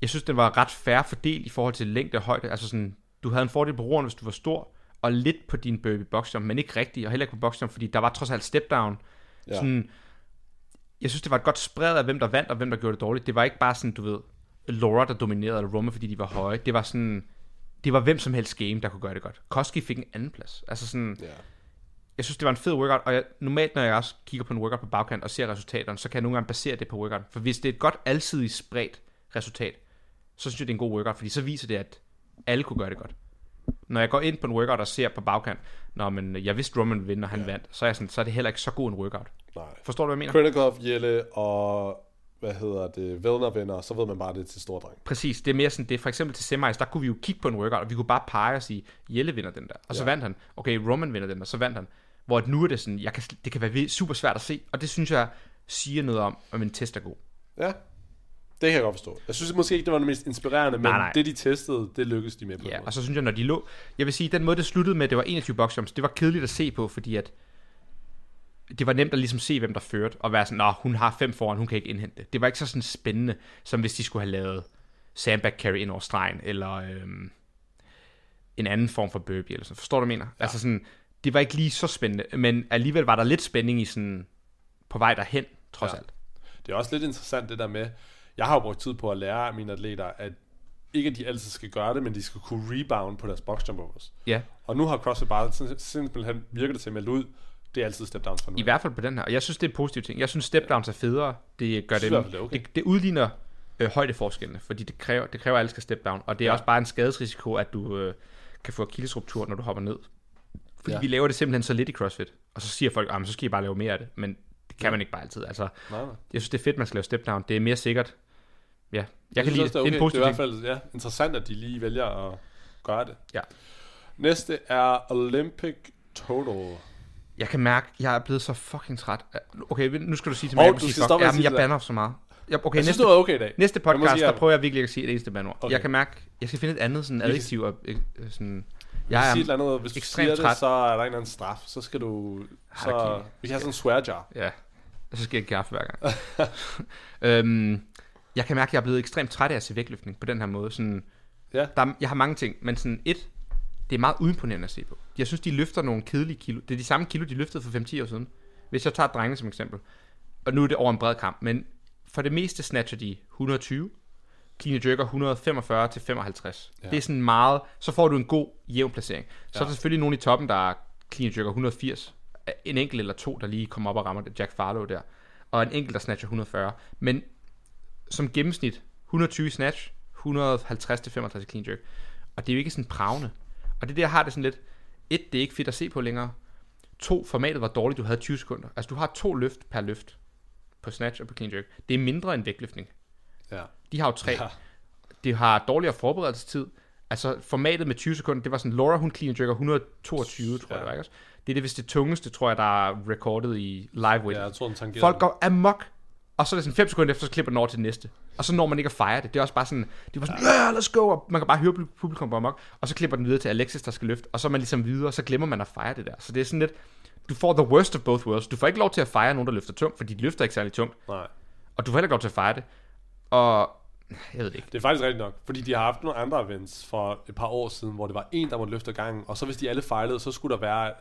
Jeg 0.00 0.08
synes, 0.08 0.22
den 0.22 0.36
var 0.36 0.56
ret 0.56 0.70
færre 0.70 1.04
fordelt 1.04 1.46
i 1.46 1.48
forhold 1.48 1.74
til 1.74 1.86
længde 1.86 2.18
og 2.18 2.22
højde. 2.22 2.50
Altså 2.50 2.68
sådan, 2.68 2.96
du 3.22 3.30
havde 3.30 3.42
en 3.42 3.48
fordel 3.48 3.74
på 3.74 3.82
roeren, 3.82 4.04
hvis 4.06 4.14
du 4.14 4.24
var 4.24 4.32
stor, 4.32 4.68
og 5.02 5.12
lidt 5.12 5.36
på 5.48 5.56
din 5.56 5.78
burpee 5.78 6.04
box 6.04 6.34
jump, 6.34 6.46
men 6.46 6.58
ikke 6.58 6.76
rigtig, 6.76 7.06
og 7.06 7.10
heller 7.10 7.24
ikke 7.24 7.34
på 7.34 7.40
box 7.40 7.62
jump, 7.62 7.72
fordi 7.72 7.86
der 7.86 7.98
var 7.98 8.08
trods 8.08 8.30
alt 8.30 8.44
step 8.44 8.70
down. 8.70 8.96
Ja. 9.48 9.54
Sådan, 9.54 9.90
jeg 11.04 11.10
synes, 11.10 11.22
det 11.22 11.30
var 11.30 11.36
et 11.36 11.42
godt 11.42 11.58
spread 11.58 11.96
af, 11.98 12.04
hvem 12.04 12.18
der 12.18 12.26
vandt, 12.26 12.50
og 12.50 12.56
hvem 12.56 12.70
der 12.70 12.76
gjorde 12.76 12.92
det 12.92 13.00
dårligt. 13.00 13.26
Det 13.26 13.34
var 13.34 13.44
ikke 13.44 13.58
bare 13.58 13.74
sådan, 13.74 13.92
du 13.92 14.02
ved, 14.02 14.18
Laura, 14.68 15.04
der 15.04 15.14
dominerede, 15.14 15.58
eller 15.58 15.70
Roma, 15.70 15.90
fordi 15.90 16.06
de 16.06 16.18
var 16.18 16.26
høje. 16.26 16.56
Det 16.56 16.74
var 16.74 16.82
sådan, 16.82 17.24
det 17.84 17.92
var 17.92 18.00
hvem 18.00 18.18
som 18.18 18.34
helst 18.34 18.58
game, 18.58 18.80
der 18.80 18.88
kunne 18.88 19.00
gøre 19.00 19.14
det 19.14 19.22
godt. 19.22 19.42
Koski 19.48 19.80
fik 19.80 19.98
en 19.98 20.04
anden 20.12 20.30
plads. 20.30 20.64
Altså 20.68 20.86
sådan, 20.86 21.16
Ja. 21.20 21.26
jeg 22.16 22.24
synes, 22.24 22.36
det 22.36 22.44
var 22.44 22.50
en 22.50 22.56
fed 22.56 22.72
workout, 22.72 23.00
og 23.06 23.14
jeg, 23.14 23.24
normalt, 23.40 23.74
når 23.74 23.82
jeg 23.82 23.94
også 23.94 24.14
kigger 24.26 24.44
på 24.44 24.52
en 24.52 24.58
workout 24.58 24.80
på 24.80 24.86
bagkant 24.86 25.24
og 25.24 25.30
ser 25.30 25.46
resultaterne, 25.48 25.98
så 25.98 26.08
kan 26.08 26.14
jeg 26.16 26.22
nogle 26.22 26.36
gange 26.36 26.46
basere 26.46 26.76
det 26.76 26.88
på 26.88 26.96
workout. 26.96 27.22
For 27.30 27.40
hvis 27.40 27.58
det 27.58 27.68
er 27.68 27.72
et 27.72 27.78
godt 27.78 27.94
alsidigt 28.04 28.52
spredt 28.52 29.00
resultat, 29.36 29.74
så 30.36 30.50
synes 30.50 30.60
jeg, 30.60 30.66
det 30.68 30.72
er 30.72 30.74
en 30.74 30.78
god 30.78 30.90
workout, 30.92 31.16
fordi 31.16 31.28
så 31.28 31.42
viser 31.42 31.66
det, 31.66 31.76
at 31.76 32.00
alle 32.46 32.64
kunne 32.64 32.78
gøre 32.78 32.90
det 32.90 32.98
godt. 32.98 33.14
Når 33.88 34.00
jeg 34.00 34.10
går 34.10 34.20
ind 34.20 34.36
på 34.36 34.46
en 34.46 34.52
workout 34.52 34.80
og 34.80 34.86
ser 34.86 35.08
på 35.08 35.20
bagkant, 35.20 35.58
Nå, 35.94 36.10
men 36.10 36.36
jeg 36.36 36.56
vidste, 36.56 36.80
Roman 36.80 36.98
ville 36.98 37.06
vinde, 37.06 37.26
og 37.26 37.28
han 37.30 37.40
ja. 37.40 37.46
vandt, 37.46 37.64
så 37.70 37.84
er, 37.84 37.88
jeg 37.88 37.96
sådan, 37.96 38.08
så 38.08 38.20
er 38.20 38.24
det 38.24 38.32
heller 38.32 38.48
ikke 38.48 38.60
så 38.60 38.70
god 38.70 38.88
en 38.92 38.94
workout. 38.98 39.26
Nej. 39.56 39.64
Forstår 39.84 40.04
du, 40.04 40.14
hvad 40.14 40.24
jeg 40.26 40.32
mener? 40.32 40.32
Kritikov, 40.32 40.78
Jelle 40.80 41.24
og 41.32 42.00
hvad 42.40 42.54
hedder 42.54 42.88
det, 42.88 43.24
vinder, 43.54 43.80
så 43.80 43.94
ved 43.94 44.06
man 44.06 44.18
bare, 44.18 44.34
det 44.34 44.40
er 44.40 44.44
til 44.44 44.60
stor 44.60 44.78
dreng. 44.78 44.98
Præcis, 45.04 45.40
det 45.42 45.50
er 45.50 45.54
mere 45.54 45.70
sådan, 45.70 45.86
det 45.88 45.94
er 45.94 45.98
for 45.98 46.08
eksempel 46.08 46.34
til 46.34 46.44
semis, 46.44 46.76
der 46.76 46.84
kunne 46.84 47.00
vi 47.00 47.06
jo 47.06 47.16
kigge 47.22 47.40
på 47.40 47.48
en 47.48 47.54
workout, 47.54 47.80
og 47.82 47.90
vi 47.90 47.94
kunne 47.94 48.06
bare 48.06 48.20
pege 48.28 48.56
og 48.56 48.62
sige, 48.62 48.84
Jelle 49.08 49.34
vinder 49.34 49.50
den 49.50 49.62
der, 49.68 49.74
og 49.88 49.94
så 49.94 50.02
Ja. 50.02 50.10
vandt 50.10 50.22
han. 50.22 50.34
Okay, 50.56 50.76
Roman 50.76 51.12
vinder 51.12 51.28
den 51.28 51.38
der, 51.38 51.44
så 51.44 51.56
vandt 51.56 51.76
han. 51.76 51.86
Hvor 52.26 52.38
at 52.38 52.48
nu 52.48 52.62
er 52.64 52.66
det 52.68 52.80
sådan, 52.80 52.98
jeg 52.98 53.12
kan, 53.12 53.22
det 53.44 53.52
kan 53.52 53.60
være 53.60 53.88
super 53.88 54.14
svært 54.14 54.36
at 54.36 54.42
se, 54.42 54.60
og 54.72 54.80
det 54.80 54.88
synes 54.88 55.10
jeg 55.10 55.28
siger 55.66 56.02
noget 56.02 56.20
om, 56.20 56.36
om 56.52 56.62
en 56.62 56.70
test 56.70 56.96
er 56.96 57.00
god. 57.00 57.14
Ja, 57.58 57.66
det 57.66 57.74
kan 58.60 58.72
jeg 58.72 58.82
godt 58.82 58.94
forstå. 58.94 59.18
Jeg 59.26 59.34
synes 59.34 59.54
måske 59.54 59.74
ikke, 59.74 59.84
det 59.84 59.92
var 59.92 59.98
det 59.98 60.06
mest 60.06 60.26
inspirerende, 60.26 60.78
men 60.78 60.82
Nej, 60.82 60.98
nej. 60.98 61.12
det 61.12 61.26
de 61.26 61.32
testede, 61.32 61.90
det 61.96 62.06
lykkedes 62.06 62.36
de 62.36 62.46
med 62.46 62.58
på. 62.58 62.64
Ja, 62.68 62.78
måde. 62.78 62.86
og 62.86 62.92
så 62.92 63.02
synes 63.02 63.14
jeg, 63.14 63.22
når 63.22 63.30
de 63.30 63.42
lå... 63.42 63.66
Jeg 63.98 64.06
vil 64.06 64.14
sige, 64.14 64.28
den 64.28 64.44
måde, 64.44 64.56
det 64.56 64.64
sluttede 64.64 64.96
med, 64.96 65.08
det 65.08 65.16
var 65.16 65.22
21 65.26 65.56
boxjumps, 65.56 65.92
det 65.92 66.02
var 66.02 66.08
kedeligt 66.16 66.44
at 66.44 66.50
se 66.50 66.70
på, 66.70 66.88
fordi 66.88 67.16
at 67.16 67.32
det 68.78 68.86
var 68.86 68.92
nemt 68.92 69.12
at 69.12 69.18
ligesom 69.18 69.38
se, 69.38 69.58
hvem 69.58 69.72
der 69.72 69.80
førte, 69.80 70.16
og 70.20 70.32
være 70.32 70.46
sådan, 70.46 70.58
nå, 70.58 70.70
hun 70.72 70.94
har 70.94 71.16
fem 71.18 71.32
foran, 71.32 71.58
hun 71.58 71.66
kan 71.66 71.76
ikke 71.76 71.88
indhente 71.88 72.16
det. 72.16 72.32
Det 72.32 72.40
var 72.40 72.46
ikke 72.46 72.58
så 72.58 72.66
sådan 72.66 72.82
spændende, 72.82 73.34
som 73.64 73.80
hvis 73.80 73.94
de 73.94 74.04
skulle 74.04 74.22
have 74.22 74.30
lavet 74.30 74.64
sandbag 75.14 75.52
carry 75.58 75.76
ind 75.76 75.90
over 75.90 76.00
stregen, 76.00 76.40
eller 76.42 76.70
øhm, 76.72 77.30
en 78.56 78.66
anden 78.66 78.88
form 78.88 79.10
for 79.10 79.18
burpee, 79.18 79.52
eller 79.54 79.64
sådan. 79.64 79.76
Forstår 79.76 80.00
du, 80.00 80.06
mener? 80.06 80.26
Ja. 80.38 80.42
Altså 80.44 80.58
sådan, 80.58 80.84
det 81.24 81.34
var 81.34 81.40
ikke 81.40 81.54
lige 81.54 81.70
så 81.70 81.86
spændende, 81.86 82.36
men 82.36 82.66
alligevel 82.70 83.04
var 83.04 83.16
der 83.16 83.24
lidt 83.24 83.42
spænding 83.42 83.80
i 83.80 83.84
sådan, 83.84 84.26
på 84.88 84.98
vej 84.98 85.14
derhen, 85.14 85.44
trods 85.72 85.92
Ja. 85.92 85.98
alt. 85.98 86.12
Det 86.66 86.72
er 86.72 86.76
også 86.76 86.94
lidt 86.94 87.02
interessant 87.04 87.48
det 87.48 87.58
der 87.58 87.66
med, 87.66 87.88
jeg 88.36 88.46
har 88.46 88.54
jo 88.54 88.60
brugt 88.60 88.80
tid 88.80 88.94
på 88.94 89.10
at 89.10 89.16
lære 89.16 89.52
mine 89.52 89.72
atleter, 89.72 90.04
at 90.18 90.32
ikke 90.92 91.10
at 91.10 91.16
de 91.16 91.26
altid 91.26 91.50
skal 91.50 91.70
gøre 91.70 91.94
det, 91.94 92.02
men 92.02 92.14
de 92.14 92.22
skal 92.22 92.40
kunne 92.40 92.80
rebound 92.80 93.18
på 93.18 93.26
deres 93.26 93.40
box 93.40 93.68
jump 93.68 93.78
overs. 93.80 94.12
Ja, 94.26 94.40
Og 94.64 94.76
nu 94.76 94.86
har 94.86 94.96
CrossFit 94.98 95.28
bare 95.28 95.48
sim- 95.48 95.78
simpelthen 95.78 96.44
virker 96.52 96.72
det 96.72 96.80
til 96.82 96.90
at 96.90 96.94
melde 96.94 97.10
ud, 97.10 97.24
det 97.74 97.80
er 97.80 97.84
altid 97.84 98.06
step 98.06 98.24
downs 98.24 98.42
for 98.42 98.50
nu. 98.50 98.56
i 98.58 98.62
hvert 98.62 98.80
fald 98.80 98.92
på 98.92 99.00
den 99.00 99.18
her. 99.18 99.24
Og 99.24 99.32
jeg 99.32 99.42
synes, 99.42 99.56
det 99.58 99.66
er 99.66 99.70
en 99.70 99.76
positiv 99.76 100.02
ting. 100.02 100.20
Jeg 100.20 100.28
synes, 100.28 100.44
step 100.44 100.68
downs 100.68 100.88
er 100.88 100.92
federe. 100.92 101.34
Det 101.58 101.86
gør 101.86 101.98
det, 101.98 102.10
det 102.12 102.34
er 102.34 102.38
okay. 102.40 102.58
det, 102.60 102.76
det 102.76 102.82
udligner 102.82 103.28
øh, 103.78 103.90
højdeforskellene, 103.90 104.60
fordi 104.60 104.82
det 104.84 104.98
kræver, 104.98 105.26
det 105.26 105.40
kræver, 105.40 105.56
at 105.56 105.60
alle 105.60 105.70
skal 105.70 105.82
step 105.82 106.04
down. 106.04 106.22
Og 106.26 106.38
det 106.38 106.44
er 106.44 106.48
Ja. 106.48 106.52
også 106.52 106.64
bare 106.64 106.78
en 106.78 106.86
skadesrisiko, 106.86 107.54
at 107.54 107.72
du 107.72 107.98
øh, 107.98 108.14
kan 108.64 108.74
få 108.74 108.82
akillesruptur, 108.82 109.46
når 109.46 109.54
du 109.56 109.62
hopper 109.62 109.82
ned. 109.82 109.96
Fordi 110.80 110.92
Ja. 110.94 111.00
vi 111.00 111.06
laver 111.06 111.26
det 111.26 111.36
simpelthen 111.36 111.62
så 111.62 111.72
lidt 111.72 111.88
i 111.88 111.92
CrossFit. 111.92 112.32
Og 112.54 112.62
så 112.62 112.68
siger 112.68 112.90
folk, 112.90 113.10
at 113.12 113.26
så 113.26 113.32
skal 113.32 113.46
I 113.46 113.48
bare 113.48 113.62
lave 113.62 113.74
mere 113.74 113.92
af 113.92 113.98
det. 113.98 114.08
Men 114.14 114.30
det 114.68 114.76
kan 114.76 114.86
Ja. 114.86 114.90
man 114.90 115.00
ikke 115.00 115.12
bare 115.12 115.22
altid. 115.22 115.44
Altså, 115.44 115.68
Nej, 115.90 116.00
nej. 116.04 116.14
jeg 116.32 116.40
synes, 116.40 116.48
det 116.48 116.58
er 116.58 116.62
fedt, 116.64 116.78
man 116.78 116.86
skal 116.86 116.96
lave 116.96 117.04
step 117.04 117.26
down. 117.26 117.44
Det 117.48 117.56
er 117.56 117.60
mere 117.60 117.76
sikkert. 117.76 118.14
Ja, 118.92 118.96
jeg, 118.98 119.06
Jeg 119.36 119.44
kan 119.44 119.52
synes 119.52 119.56
lide 119.56 119.64
det. 119.64 119.72
det 119.74 119.78
er, 119.80 119.82
Det 119.84 119.94
er 119.94 120.02
okay. 120.02 120.04
en 120.04 120.10
det 120.10 120.16
er 120.16 120.20
i 120.20 120.26
hvert 120.26 120.36
fald 120.36 120.64
ja, 120.64 120.78
interessant, 120.94 121.36
at 121.36 121.48
de 121.48 121.54
lige 121.54 121.80
vælger 121.80 122.04
at 122.32 122.38
gøre 122.82 123.04
det. 123.04 123.14
Ja. 123.34 123.40
Næste 124.16 124.58
er 124.68 125.12
Olympic 125.12 125.74
Total. 126.14 126.76
Jeg 127.38 127.48
kan 127.48 127.60
mærke, 127.60 127.86
jeg 128.00 128.14
er 128.14 128.18
blevet 128.18 128.42
så 128.42 128.52
fucking 128.52 128.98
træt. 128.98 129.20
Okay, 129.70 129.88
nu 129.88 130.16
skal 130.16 130.32
du 130.32 130.36
sige 130.36 130.50
til 130.50 130.56
mig, 130.56 130.62
Hov, 130.62 130.66
jeg 130.66 130.72
må 130.72 130.78
du 130.78 130.84
sige 130.86 130.94
fuck. 130.94 131.10
at 131.10 131.26
Jamen, 131.26 131.42
jeg 131.42 131.50
det 131.50 131.56
banner 131.58 131.78
så 131.78 131.92
meget. 131.92 132.12
Jeg, 132.48 132.66
okay, 132.66 132.76
Jeg 132.76 132.84
synes, 132.84 132.86
næste, 132.98 133.02
det 133.02 133.08
var 133.10 133.16
okay 133.16 133.34
i 133.34 133.38
dag. 133.38 133.54
Næste 133.58 133.76
Jeg 133.76 133.82
podcast, 133.82 134.12
sige, 134.12 134.22
der 134.22 134.28
at- 134.32 134.34
prøver 134.38 134.50
jeg 134.52 134.62
virkelig 134.62 134.78
ikke 134.80 134.86
at 134.88 134.90
sige 134.94 135.04
et 135.04 135.10
eneste 135.10 135.30
bandord. 135.30 135.56
Okay. 135.60 135.72
Jeg 135.72 135.80
kan 135.80 135.90
mærke, 135.90 136.10
jeg 136.40 136.48
skal 136.48 136.60
finde 136.60 136.74
et 136.74 136.78
andet 136.80 137.06
sådan 137.06 137.22
adjektiv. 137.22 137.60
Og, 137.62 137.74
øh, 137.84 137.96
sådan, 138.30 138.64
Jeg 139.10 139.20
jeg 139.22 139.30
sige 139.32 139.42
et 139.42 139.48
er, 139.48 139.52
eller 139.54 139.64
andet, 139.66 139.80
hvis 139.80 139.92
du 139.92 139.98
ekstremt 139.98 140.26
siger 140.26 140.34
det, 140.36 140.44
træt. 140.44 140.56
så 140.56 140.66
er 140.66 140.86
der 140.88 140.94
en 140.94 141.00
eller 141.06 141.18
anden 141.18 141.30
straf. 141.30 141.58
Så 141.66 141.80
skal 141.80 142.00
du... 142.00 142.40
Så, 142.82 142.90
Okay. 142.90 143.24
vi 143.42 143.48
have 143.48 143.58
sådan 143.60 143.68
en 143.68 143.72
swear 143.72 144.02
jar. 144.06 144.26
ja, 144.34 144.50
så 145.14 145.24
skal 145.24 145.38
jeg 145.38 145.46
kaffe 145.46 145.70
hver 145.70 145.84
gang. 145.86 146.14
øhm, 147.22 147.82
jeg 148.36 148.44
kan 148.44 148.56
mærke, 148.56 148.68
at 148.70 148.72
jeg 148.72 148.78
er 148.78 148.82
blevet 148.82 148.98
ekstremt 148.98 149.30
træt 149.30 149.50
af 149.50 149.56
at 149.56 149.62
se 149.62 149.76
vægtløftning 149.76 150.20
på 150.20 150.26
den 150.26 150.38
her 150.38 150.46
måde. 150.46 150.70
Sådan, 150.70 151.04
Ja. 151.54 151.66
der, 151.76 151.82
er- 151.82 151.92
jeg 152.00 152.08
har 152.08 152.16
mange 152.16 152.34
ting, 152.34 152.56
men 152.62 152.76
sådan 152.76 153.00
et, 153.04 153.28
det 153.90 153.96
er 153.96 154.00
meget 154.00 154.16
uimponerende 154.20 154.64
at 154.64 154.70
se 154.70 154.84
på. 154.84 154.98
Jeg 155.18 155.26
synes, 155.26 155.40
de 155.40 155.50
løfter 155.50 155.82
nogle 155.82 156.02
kedelige 156.02 156.36
kilo. 156.38 156.60
Det 156.68 156.74
er 156.74 156.78
de 156.78 156.84
samme 156.84 157.06
kilo, 157.06 157.24
de 157.24 157.34
løftede 157.34 157.62
for 157.64 157.70
5-10 157.70 158.02
år 158.02 158.06
siden. 158.06 158.28
Hvis 158.70 158.84
jeg 158.84 158.94
tager 158.94 159.06
drengene 159.06 159.36
som 159.36 159.48
eksempel, 159.48 159.78
og 160.44 160.54
nu 160.54 160.62
er 160.62 160.66
det 160.66 160.76
over 160.76 160.90
en 160.90 160.98
bred 160.98 161.14
kamp, 161.14 161.36
men 161.42 161.66
for 162.12 162.22
det 162.22 162.32
meste 162.32 162.62
snatcher 162.62 162.98
de 162.98 163.16
120, 163.32 163.90
clean 164.62 164.80
jerker 164.84 165.04
145 165.04 165.88
til 165.88 166.02
55. 166.02 166.72
Ja. 166.84 166.90
Det 166.90 166.96
er 166.96 167.00
sådan 167.00 167.22
meget, 167.22 167.60
så 167.78 167.92
får 167.92 168.08
du 168.08 168.16
en 168.16 168.24
god 168.24 168.48
jævn 168.68 168.90
placering. 168.90 169.26
Så 169.52 169.58
er 169.58 169.62
Ja. 169.62 169.66
der 169.68 169.70
selvfølgelig 169.74 170.00
nogen 170.00 170.14
i 170.14 170.16
toppen, 170.16 170.48
der 170.48 170.70
er 170.70 170.74
clean 171.14 171.32
jerker 171.36 171.50
180. 171.50 172.14
En 172.64 172.78
enkelt 172.78 173.00
eller 173.00 173.14
to, 173.14 173.38
der 173.40 173.46
lige 173.46 173.66
kommer 173.66 173.90
op 173.90 173.96
og 173.96 174.06
rammer 174.06 174.22
det. 174.22 174.38
Jack 174.40 174.52
Farlow 174.56 174.84
der. 174.84 175.00
Og 175.50 175.62
en 175.62 175.72
enkelt, 175.72 175.94
der 175.94 176.00
snatcher 176.00 176.26
140. 176.26 176.72
Men 177.00 177.22
som 178.10 178.28
gennemsnit, 178.32 178.82
120 179.06 179.46
i 179.46 179.50
snatch, 179.50 179.92
150 180.18 181.00
til 181.00 181.12
65 181.12 181.44
i 181.44 181.46
clean 181.46 181.66
jerk. 181.68 181.78
Og 182.36 182.46
det 182.46 182.52
er 182.52 182.56
jo 182.56 182.58
ikke 182.58 182.70
sådan 182.70 182.84
pravende. 182.84 183.30
Og 183.84 183.88
det 183.88 183.96
der 183.96 184.06
har 184.06 184.22
det 184.22 184.32
sådan 184.32 184.42
lidt, 184.42 184.60
et, 185.10 185.32
det 185.32 185.38
er 185.38 185.42
ikke 185.42 185.54
fedt 185.54 185.68
at 185.68 185.74
se 185.74 185.88
på 185.88 186.00
længere. 186.00 186.32
To, 186.98 187.24
formatet 187.24 187.60
var 187.60 187.68
dårligt, 187.68 187.98
du 187.98 188.02
havde 188.02 188.20
20 188.20 188.38
sekunder. 188.38 188.68
Altså 188.76 188.88
du 188.88 188.94
har 188.94 189.12
to 189.14 189.34
løft 189.34 189.70
per 189.70 189.80
løft 189.80 190.18
på 190.82 190.90
snatch 190.90 191.20
og 191.20 191.26
på 191.28 191.34
clean 191.34 191.52
jerk. 191.54 191.64
Det 191.88 191.94
er 191.94 191.98
mindre 191.98 192.34
end 192.34 192.44
vægtløftning. 192.44 192.88
Ja. 193.50 193.62
De 193.92 194.00
har 194.00 194.06
jo 194.06 194.12
tre. 194.12 194.32
Ja. 194.32 194.46
Det 195.24 195.36
har 195.36 195.64
dårligere 195.68 195.94
forberedelsestid. 195.94 196.66
Altså 197.10 197.36
formatet 197.40 197.86
med 197.86 197.94
20 197.94 198.14
sekunder, 198.14 198.42
det 198.42 198.52
var 198.52 198.58
sådan, 198.58 198.72
Laura 198.72 198.96
hun 198.96 199.10
clean 199.14 199.36
jerker 199.40 199.52
122, 199.52 200.58
tror 200.58 200.66
jeg 200.68 200.74
Ja. 200.74 200.78
det 200.78 200.86
var, 200.86 200.92
ikke 200.92 201.00
også? 201.00 201.10
Det 201.46 201.52
er 201.52 201.54
det 201.54 201.62
vist 201.62 201.76
det 201.76 201.86
tungeste, 201.86 202.30
tror 202.30 202.50
jeg, 202.50 202.56
der 202.56 202.88
er 202.88 203.08
recordet 203.08 203.56
i 203.58 203.88
live 203.92 204.04
weight. 204.04 204.38
Ja, 204.38 204.42
jeg 204.42 204.52
tror, 204.52 204.68
den 204.68 204.94
Folk 205.00 205.18
går 205.18 205.38
amok, 205.42 205.86
og 206.36 206.46
så 206.46 206.56
er 206.56 206.58
det 206.58 206.64
sådan 206.64 206.76
5 206.76 206.88
sekunder 206.88 207.14
efter, 207.14 207.26
så 207.26 207.32
klipper 207.32 207.50
den 207.50 207.56
over 207.56 207.66
til 207.66 207.76
det 207.76 207.82
næste. 207.82 208.10
Og 208.38 208.44
så 208.44 208.54
når 208.54 208.66
man 208.66 208.78
ikke 208.78 208.88
at 208.88 208.92
fejre 208.92 209.20
det. 209.20 209.34
Det 209.34 209.40
er 209.40 209.42
også 209.42 209.54
bare 209.54 209.66
sådan, 209.66 209.88
det 210.14 210.20
var 210.20 210.26
sådan, 210.26 210.42
ja, 210.42 210.70
let's 210.70 210.92
go, 210.92 211.08
og 211.08 211.26
man 211.28 211.40
kan 211.40 211.46
bare 211.46 211.58
høre 211.58 211.72
publikum 212.00 212.30
på 212.30 212.36
amok, 212.36 212.58
og 212.80 212.88
så 212.88 212.94
klipper 212.94 213.16
den 213.16 213.26
videre 213.26 213.38
til 213.38 213.48
Alexis, 213.48 213.82
der 213.82 213.90
skal 213.90 214.08
løfte, 214.08 214.28
og 214.32 214.40
så 214.40 214.48
er 214.48 214.50
man 214.50 214.60
ligesom 214.60 214.84
videre, 214.84 215.06
og 215.06 215.14
så 215.14 215.22
glemmer 215.22 215.46
man 215.46 215.60
at 215.60 215.66
fejre 215.66 215.94
det 215.94 216.06
der. 216.06 216.14
Så 216.18 216.32
det 216.32 216.40
er 216.40 216.44
sådan 216.44 216.60
lidt, 216.60 216.72
du 217.28 217.34
får 217.34 217.52
the 217.52 217.62
worst 217.62 217.96
of 217.96 218.02
both 218.02 218.26
worlds. 218.26 218.46
Du 218.46 218.56
får 218.56 218.66
ikke 218.66 218.78
lov 218.78 218.90
til 218.90 219.00
at 219.00 219.08
fejre 219.08 219.34
nogen, 219.34 219.46
der 219.46 219.52
løfter 219.52 219.72
tungt, 219.72 219.96
fordi 219.96 220.14
de 220.14 220.22
løfter 220.22 220.44
ikke 220.44 220.54
særlig 220.54 220.72
tungt, 220.72 221.08
Nej. 221.08 221.26
og 221.76 221.86
du 221.86 221.90
får 221.90 221.98
heller 221.98 222.06
ikke 222.06 222.12
lov 222.12 222.20
til 222.20 222.28
at 222.28 222.34
fejre 222.34 222.54
det. 222.54 222.62
Og 223.30 223.70
jeg 224.34 224.44
ved 224.44 224.50
det 224.50 224.54
ikke. 224.54 224.68
Det 224.72 224.78
er 224.78 224.82
faktisk 224.82 225.02
rigtigt 225.02 225.18
nok, 225.18 225.34
fordi 225.46 225.60
de 225.60 225.74
har 225.74 225.80
haft 225.80 226.02
nogle 226.02 226.18
andre 226.18 226.42
events 226.42 226.86
for 226.86 227.20
et 227.28 227.34
par 227.34 227.46
år 227.46 227.68
siden, 227.68 227.94
hvor 227.94 228.06
det 228.06 228.14
var 228.14 228.28
en, 228.32 228.50
der 228.50 228.58
måtte 228.58 228.70
løfte 228.70 228.92
gangen, 228.92 229.24
og 229.26 229.36
så 229.36 229.44
hvis 229.44 229.56
de 229.56 229.70
alle 229.70 229.82
fejlede, 229.82 230.20
så 230.20 230.32
skulle 230.32 230.54
der 230.54 230.60
være 230.60 230.92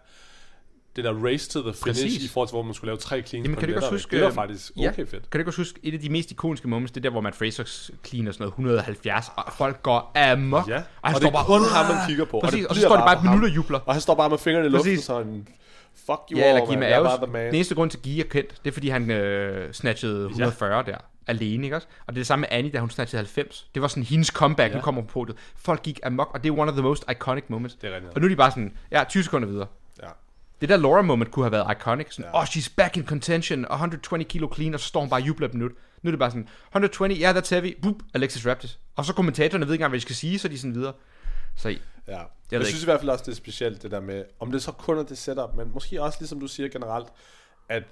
det 0.96 1.04
der 1.04 1.14
race 1.26 1.50
to 1.50 1.62
the 1.62 1.74
finish, 1.74 2.04
Præcis. 2.04 2.24
i 2.26 2.28
forhold 2.28 2.48
til, 2.50 2.54
hvor 2.54 2.62
man 2.64 2.74
skulle 2.74 2.90
lave 2.90 2.98
tre 2.98 3.22
cleans 3.22 3.34
Jamen, 3.46 3.56
på 3.56 3.60
kan 3.60 3.70
du 3.70 3.74
lettervægt. 3.74 3.92
huske, 4.02 4.16
Det 4.16 4.22
var 4.24 4.30
øh, 4.30 4.34
faktisk 4.36 4.72
ja. 4.78 4.90
okay 4.90 5.08
fedt. 5.08 5.12
Kan 5.12 5.32
du 5.32 5.38
ikke 5.38 5.50
også 5.50 5.60
huske, 5.62 5.80
et 5.84 5.94
af 5.94 6.00
de 6.00 6.10
mest 6.10 6.32
ikoniske 6.32 6.68
moments, 6.68 6.92
det 6.92 6.98
er 6.98 7.02
der, 7.02 7.10
hvor 7.10 7.22
Matt 7.22 7.36
Fraser 7.36 7.64
cleaner 8.06 8.32
sådan 8.32 8.44
noget 8.44 8.52
170, 8.52 9.32
og 9.36 9.54
folk 9.54 9.84
går 9.84 10.12
amok. 10.16 10.68
Ja, 10.70 10.78
og, 10.78 10.84
og 11.16 11.22
det 11.22 11.28
er 11.28 11.44
kun 11.44 11.62
ham, 11.76 11.96
man 11.96 12.08
kigger 12.08 12.26
på, 12.26 12.38
og 12.38 12.44
Præcis, 12.44 12.60
det 12.60 12.68
og, 12.68 12.76
så 12.76 12.82
står 12.82 12.90
de 12.96 12.98
bare 13.00 13.16
bare 13.16 13.26
et 13.26 13.32
minut 13.32 13.50
og 13.50 13.56
jubler. 13.56 13.80
Og 13.86 13.94
han 13.94 14.02
står 14.02 14.16
bare 14.16 14.30
med 14.30 14.38
fingrene 14.38 14.66
i 14.66 14.70
luften, 14.70 14.92
Præcis. 14.92 15.06
sådan, 15.06 15.48
fuck 15.96 16.20
you 16.32 16.40
Ja, 16.40 16.50
eller 16.50 16.62
all, 16.62 16.80
man. 16.80 16.84
Jeg 16.84 16.92
er 16.92 16.96
Aarhus. 16.96 17.10
bare 17.20 17.26
the 17.28 17.34
man. 17.34 17.46
Den 17.46 17.56
eneste 17.56 17.76
grund 17.76 17.90
til, 17.90 17.98
at 17.98 18.04
Gia 18.04 18.24
er 18.24 18.28
kendt, 18.28 18.50
det 18.64 18.70
er, 18.70 18.74
fordi 18.74 18.90
han 18.90 19.12
øh, 19.12 19.74
snatchede 19.74 20.26
140 20.26 20.84
der 20.86 20.98
alene, 21.28 21.64
ikke 21.64 21.76
også? 21.76 21.88
Og 22.08 22.14
det 22.14 22.18
er 22.18 22.20
det 22.20 22.28
samme 22.28 22.42
med 22.42 22.58
Annie, 22.58 22.72
da 22.72 22.80
hun 22.80 22.90
snatchede 22.90 23.20
90. 23.20 23.68
Det 23.74 23.82
var 23.82 23.88
sådan 23.88 24.04
hendes 24.04 24.28
comeback, 24.28 24.70
ja. 24.70 24.74
Ja. 24.74 24.78
nu 24.80 24.84
kommer 24.84 25.02
hun 25.02 25.08
på 25.08 25.26
det. 25.26 25.36
Folk 25.56 25.82
gik 25.84 26.00
amok, 26.04 26.32
og 26.34 26.44
det 26.44 26.50
er 26.50 26.54
one 26.58 26.72
of 26.72 26.74
the 26.76 26.84
most 26.84 27.06
iconic 27.12 27.44
moments. 27.48 27.76
Det 27.76 27.90
er 27.92 27.96
rigtigt. 27.96 28.14
Og 28.14 28.22
nu 28.22 28.26
er 28.26 28.30
de 28.30 28.36
bare 28.36 28.52
sådan, 28.52 28.74
ja, 28.92 29.04
20 29.10 29.24
sekunder 29.24 29.48
videre. 29.48 29.68
Ja. 30.04 30.08
Det 30.62 30.70
der 30.70 30.78
Laura 30.78 31.02
moment 31.02 31.32
kunne 31.32 31.46
have 31.46 31.52
været 31.52 31.78
iconic. 31.78 32.08
Sådan, 32.14 32.32
Ja. 32.34 32.40
oh, 32.40 32.44
she's 32.44 32.74
back 32.78 32.98
in 32.98 33.06
contention, 33.06 33.66
120 33.72 34.24
kilo 34.24 34.50
clean, 34.56 34.74
og 34.74 34.80
så 34.80 34.86
står 34.88 35.00
hun 35.00 35.10
bare 35.10 35.22
og 35.22 35.28
jubler 35.28 35.48
et 35.48 35.54
minut. 35.54 35.72
Nu 36.02 36.08
er 36.08 36.12
det 36.12 36.20
bare 36.20 36.32
sådan, 36.32 36.48
120, 36.72 37.10
yeah, 37.10 37.36
that's 37.38 37.50
heavy, 37.50 37.78
boop, 37.82 37.96
Alexis 38.14 38.48
Raptis. 38.48 38.80
Og 38.96 39.06
så 39.06 39.14
kommentatorerne 39.14 39.66
ved 39.66 39.74
ikke 39.74 39.82
engang, 39.82 39.90
hvad 39.92 40.00
de 40.00 40.02
skal 40.02 40.16
sige, 40.16 40.40
så 40.40 40.48
de 40.48 40.58
sådan 40.60 40.76
videre. 40.76 40.94
Så 41.56 41.70
Ja. 41.70 42.14
Jeg, 42.14 42.26
jeg 42.52 42.60
ikke. 42.60 42.66
synes 42.70 42.84
i 42.84 42.86
hvert 42.86 43.00
fald 43.00 43.10
også, 43.10 43.24
det 43.26 43.32
er 43.32 43.36
specielt, 43.36 43.84
det 43.84 43.92
der 43.92 44.00
med, 44.00 44.24
om 44.40 44.52
det 44.52 44.64
så 44.64 44.72
kun 44.72 44.98
er 44.98 45.04
det 45.04 45.18
setup, 45.18 45.50
men 45.58 45.72
måske 45.74 46.02
også, 46.02 46.18
ligesom 46.22 46.40
du 46.40 46.48
siger 46.48 46.70
generelt, 46.70 47.08
at 47.70 47.84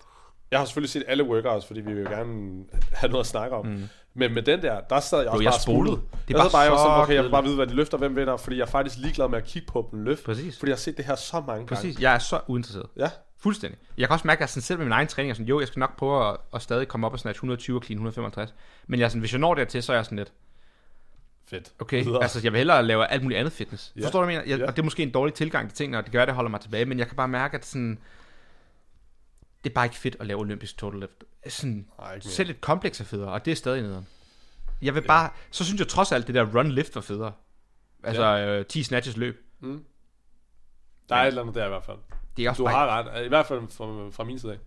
jeg 0.52 0.60
har 0.60 0.66
selvfølgelig 0.66 0.89
set 0.89 1.04
alle 1.08 1.24
workouts, 1.24 1.66
fordi 1.66 1.82
vi 1.82 1.93
vil 1.93 2.04
jo 2.04 2.10
gerne 2.10 2.64
have 2.93 3.10
noget 3.12 3.24
at 3.24 3.28
snakke 3.28 3.56
om. 3.56 3.66
Mm. 3.66 3.89
Men 4.14 4.34
med 4.34 4.41
den 4.41 4.62
der, 4.62 4.82
der 4.82 4.99
sad 4.99 5.20
jeg 5.22 5.30
også 5.30 5.43
jeg 5.43 5.52
bare 5.52 5.60
spolede. 5.60 5.95
Det 6.28 6.36
er 6.36 6.43
jeg 6.43 6.52
bare 6.52 6.62
jeg 6.62 6.72
var 6.72 6.78
så 6.78 6.84
sådan, 6.84 7.02
okay, 7.02 7.14
jeg 7.14 7.24
vil 7.24 7.30
bare 7.30 7.43
vide, 7.43 7.56
hvad 7.56 7.68
de 7.68 7.74
løfter, 7.74 7.97
hvem 7.97 8.16
vinder, 8.16 8.38
fordi 8.38 8.58
jeg 8.58 8.62
er 8.64 8.68
faktisk 8.68 8.97
ligeglad 8.97 9.28
med 9.28 9.38
at 9.38 9.43
kigge 9.43 9.68
på 9.68 9.88
dem 9.91 10.04
løfte. 10.04 10.26
Præcis. 10.26 10.60
Fordi 10.60 10.70
jeg 10.70 10.76
har 10.76 10.80
set 10.80 10.97
det 10.97 11.06
her 11.06 11.16
så 11.16 11.43
mange 11.47 11.66
præcis, 11.68 11.95
gange. 11.95 12.02
jeg 12.10 12.16
er 12.16 12.20
så 12.20 12.39
uinteresseret. 12.47 12.88
Ja, 12.97 13.10
Fuldstændig. 13.38 13.80
Jeg 13.97 14.08
kan 14.08 14.14
også 14.14 14.28
mærke, 14.28 14.38
at 14.38 14.41
jeg 14.41 14.49
sådan 14.49 14.62
selv 14.62 14.80
med 14.80 14.86
min 14.86 14.91
egen 14.93 15.08
træning 15.08 15.30
er 15.30 15.34
sådan, 15.34 15.47
jo, 15.47 15.60
jeg 15.60 15.68
skal 15.68 15.80
nok 15.80 15.97
prøve 15.97 16.30
at, 16.30 16.38
at 16.54 16.62
stadig 16.62 16.88
komme 16.88 17.08
op 17.08 17.14
og 17.14 17.20
snatch 17.20 17.38
120 17.38 17.78
og 17.78 17.84
clean 17.84 17.95
165. 17.97 18.54
Men 18.88 18.99
jeg 18.99 19.06
er 19.06 19.10
sådan, 19.10 19.20
hvis 19.20 19.32
jeg 19.32 19.39
når 19.39 19.54
dertil, 19.54 19.84
så 19.84 19.91
er 19.91 19.97
jeg 19.97 20.06
sådan 20.06 20.18
lidt, 20.18 20.34
fedt. 21.49 21.72
okay, 21.80 22.04
Videre. 22.04 22.22
altså 22.24 22.39
jeg 22.43 22.52
vil 22.52 22.58
hellere 22.58 22.84
lave 22.84 23.08
alt 23.08 23.24
muligt 23.24 23.39
andet 23.39 23.54
fitness. 23.54 23.93
Ja. 23.95 24.04
Forstår 24.06 24.20
du, 24.20 24.26
hvad 24.26 24.34
jeg 24.34 24.41
mener? 24.43 24.54
Jeg, 24.54 24.60
Ja. 24.60 24.68
Og 24.68 24.76
det 24.76 24.82
er 24.82 24.84
måske 24.84 25.04
en 25.04 25.12
dårlig 25.12 25.34
tilgang 25.34 25.70
til 25.70 25.78
tingene, 25.78 25.97
og 25.97 26.04
det 26.04 26.12
gør, 26.12 26.22
at 26.22 26.28
det 26.28 26.36
holder 26.36 26.49
mig 26.52 26.62
tilbage, 26.62 26.86
men 26.86 26.99
jeg 26.99 27.08
kan 27.08 27.16
bare 27.16 27.28
mærke, 27.28 27.58
at 27.58 27.66
sådan, 27.66 27.99
det 29.64 29.70
er 29.70 29.74
bare 29.74 29.86
ikke 29.86 29.95
fedt 29.97 30.16
at 30.20 30.28
lave 30.28 30.39
olympisk 30.39 30.78
total 30.78 30.99
lift. 30.99 31.24
Sådan, 31.47 31.78
ikke 31.78 31.88
mere. 31.99 32.22
selv 32.22 32.49
et 32.49 32.62
kompleks 32.62 32.99
er 32.99 33.03
federe, 33.05 33.32
og 33.32 33.45
det 33.45 33.51
er 33.51 33.55
stadig 33.55 33.82
nederen. 33.82 34.07
Jeg 34.82 34.95
vil 34.95 35.01
bare, 35.07 35.30
så 35.51 35.66
synes 35.66 35.80
jeg 35.80 35.88
trods 35.88 36.12
alt, 36.12 36.28
det 36.28 36.36
der 36.36 36.55
run 36.57 36.72
lift 36.72 36.95
var 36.95 37.01
federe. 37.01 37.34
Altså 38.03 38.24
ja. 38.26 38.59
øh, 38.59 38.66
10 38.66 38.84
snatches 38.84 39.18
løb. 39.18 39.45
Der 41.09 41.16
er 41.16 41.22
et 41.24 41.28
eller 41.28 41.41
andet 41.41 41.55
der 41.55 41.66
i 41.66 41.70
hvert 41.70 41.84
fald. 41.84 41.97
Det 42.38 42.45
er 42.45 42.49
også 42.49 42.59
Du 42.64 42.66
bare, 42.68 42.74
har 42.76 43.14
ret, 43.14 43.26
i 43.26 43.28
hvert 43.28 43.45
fald 43.45 43.59
fra, 43.70 44.09
fra 44.09 44.24
min 44.24 44.39
side 44.39 44.51
af. 44.51 44.57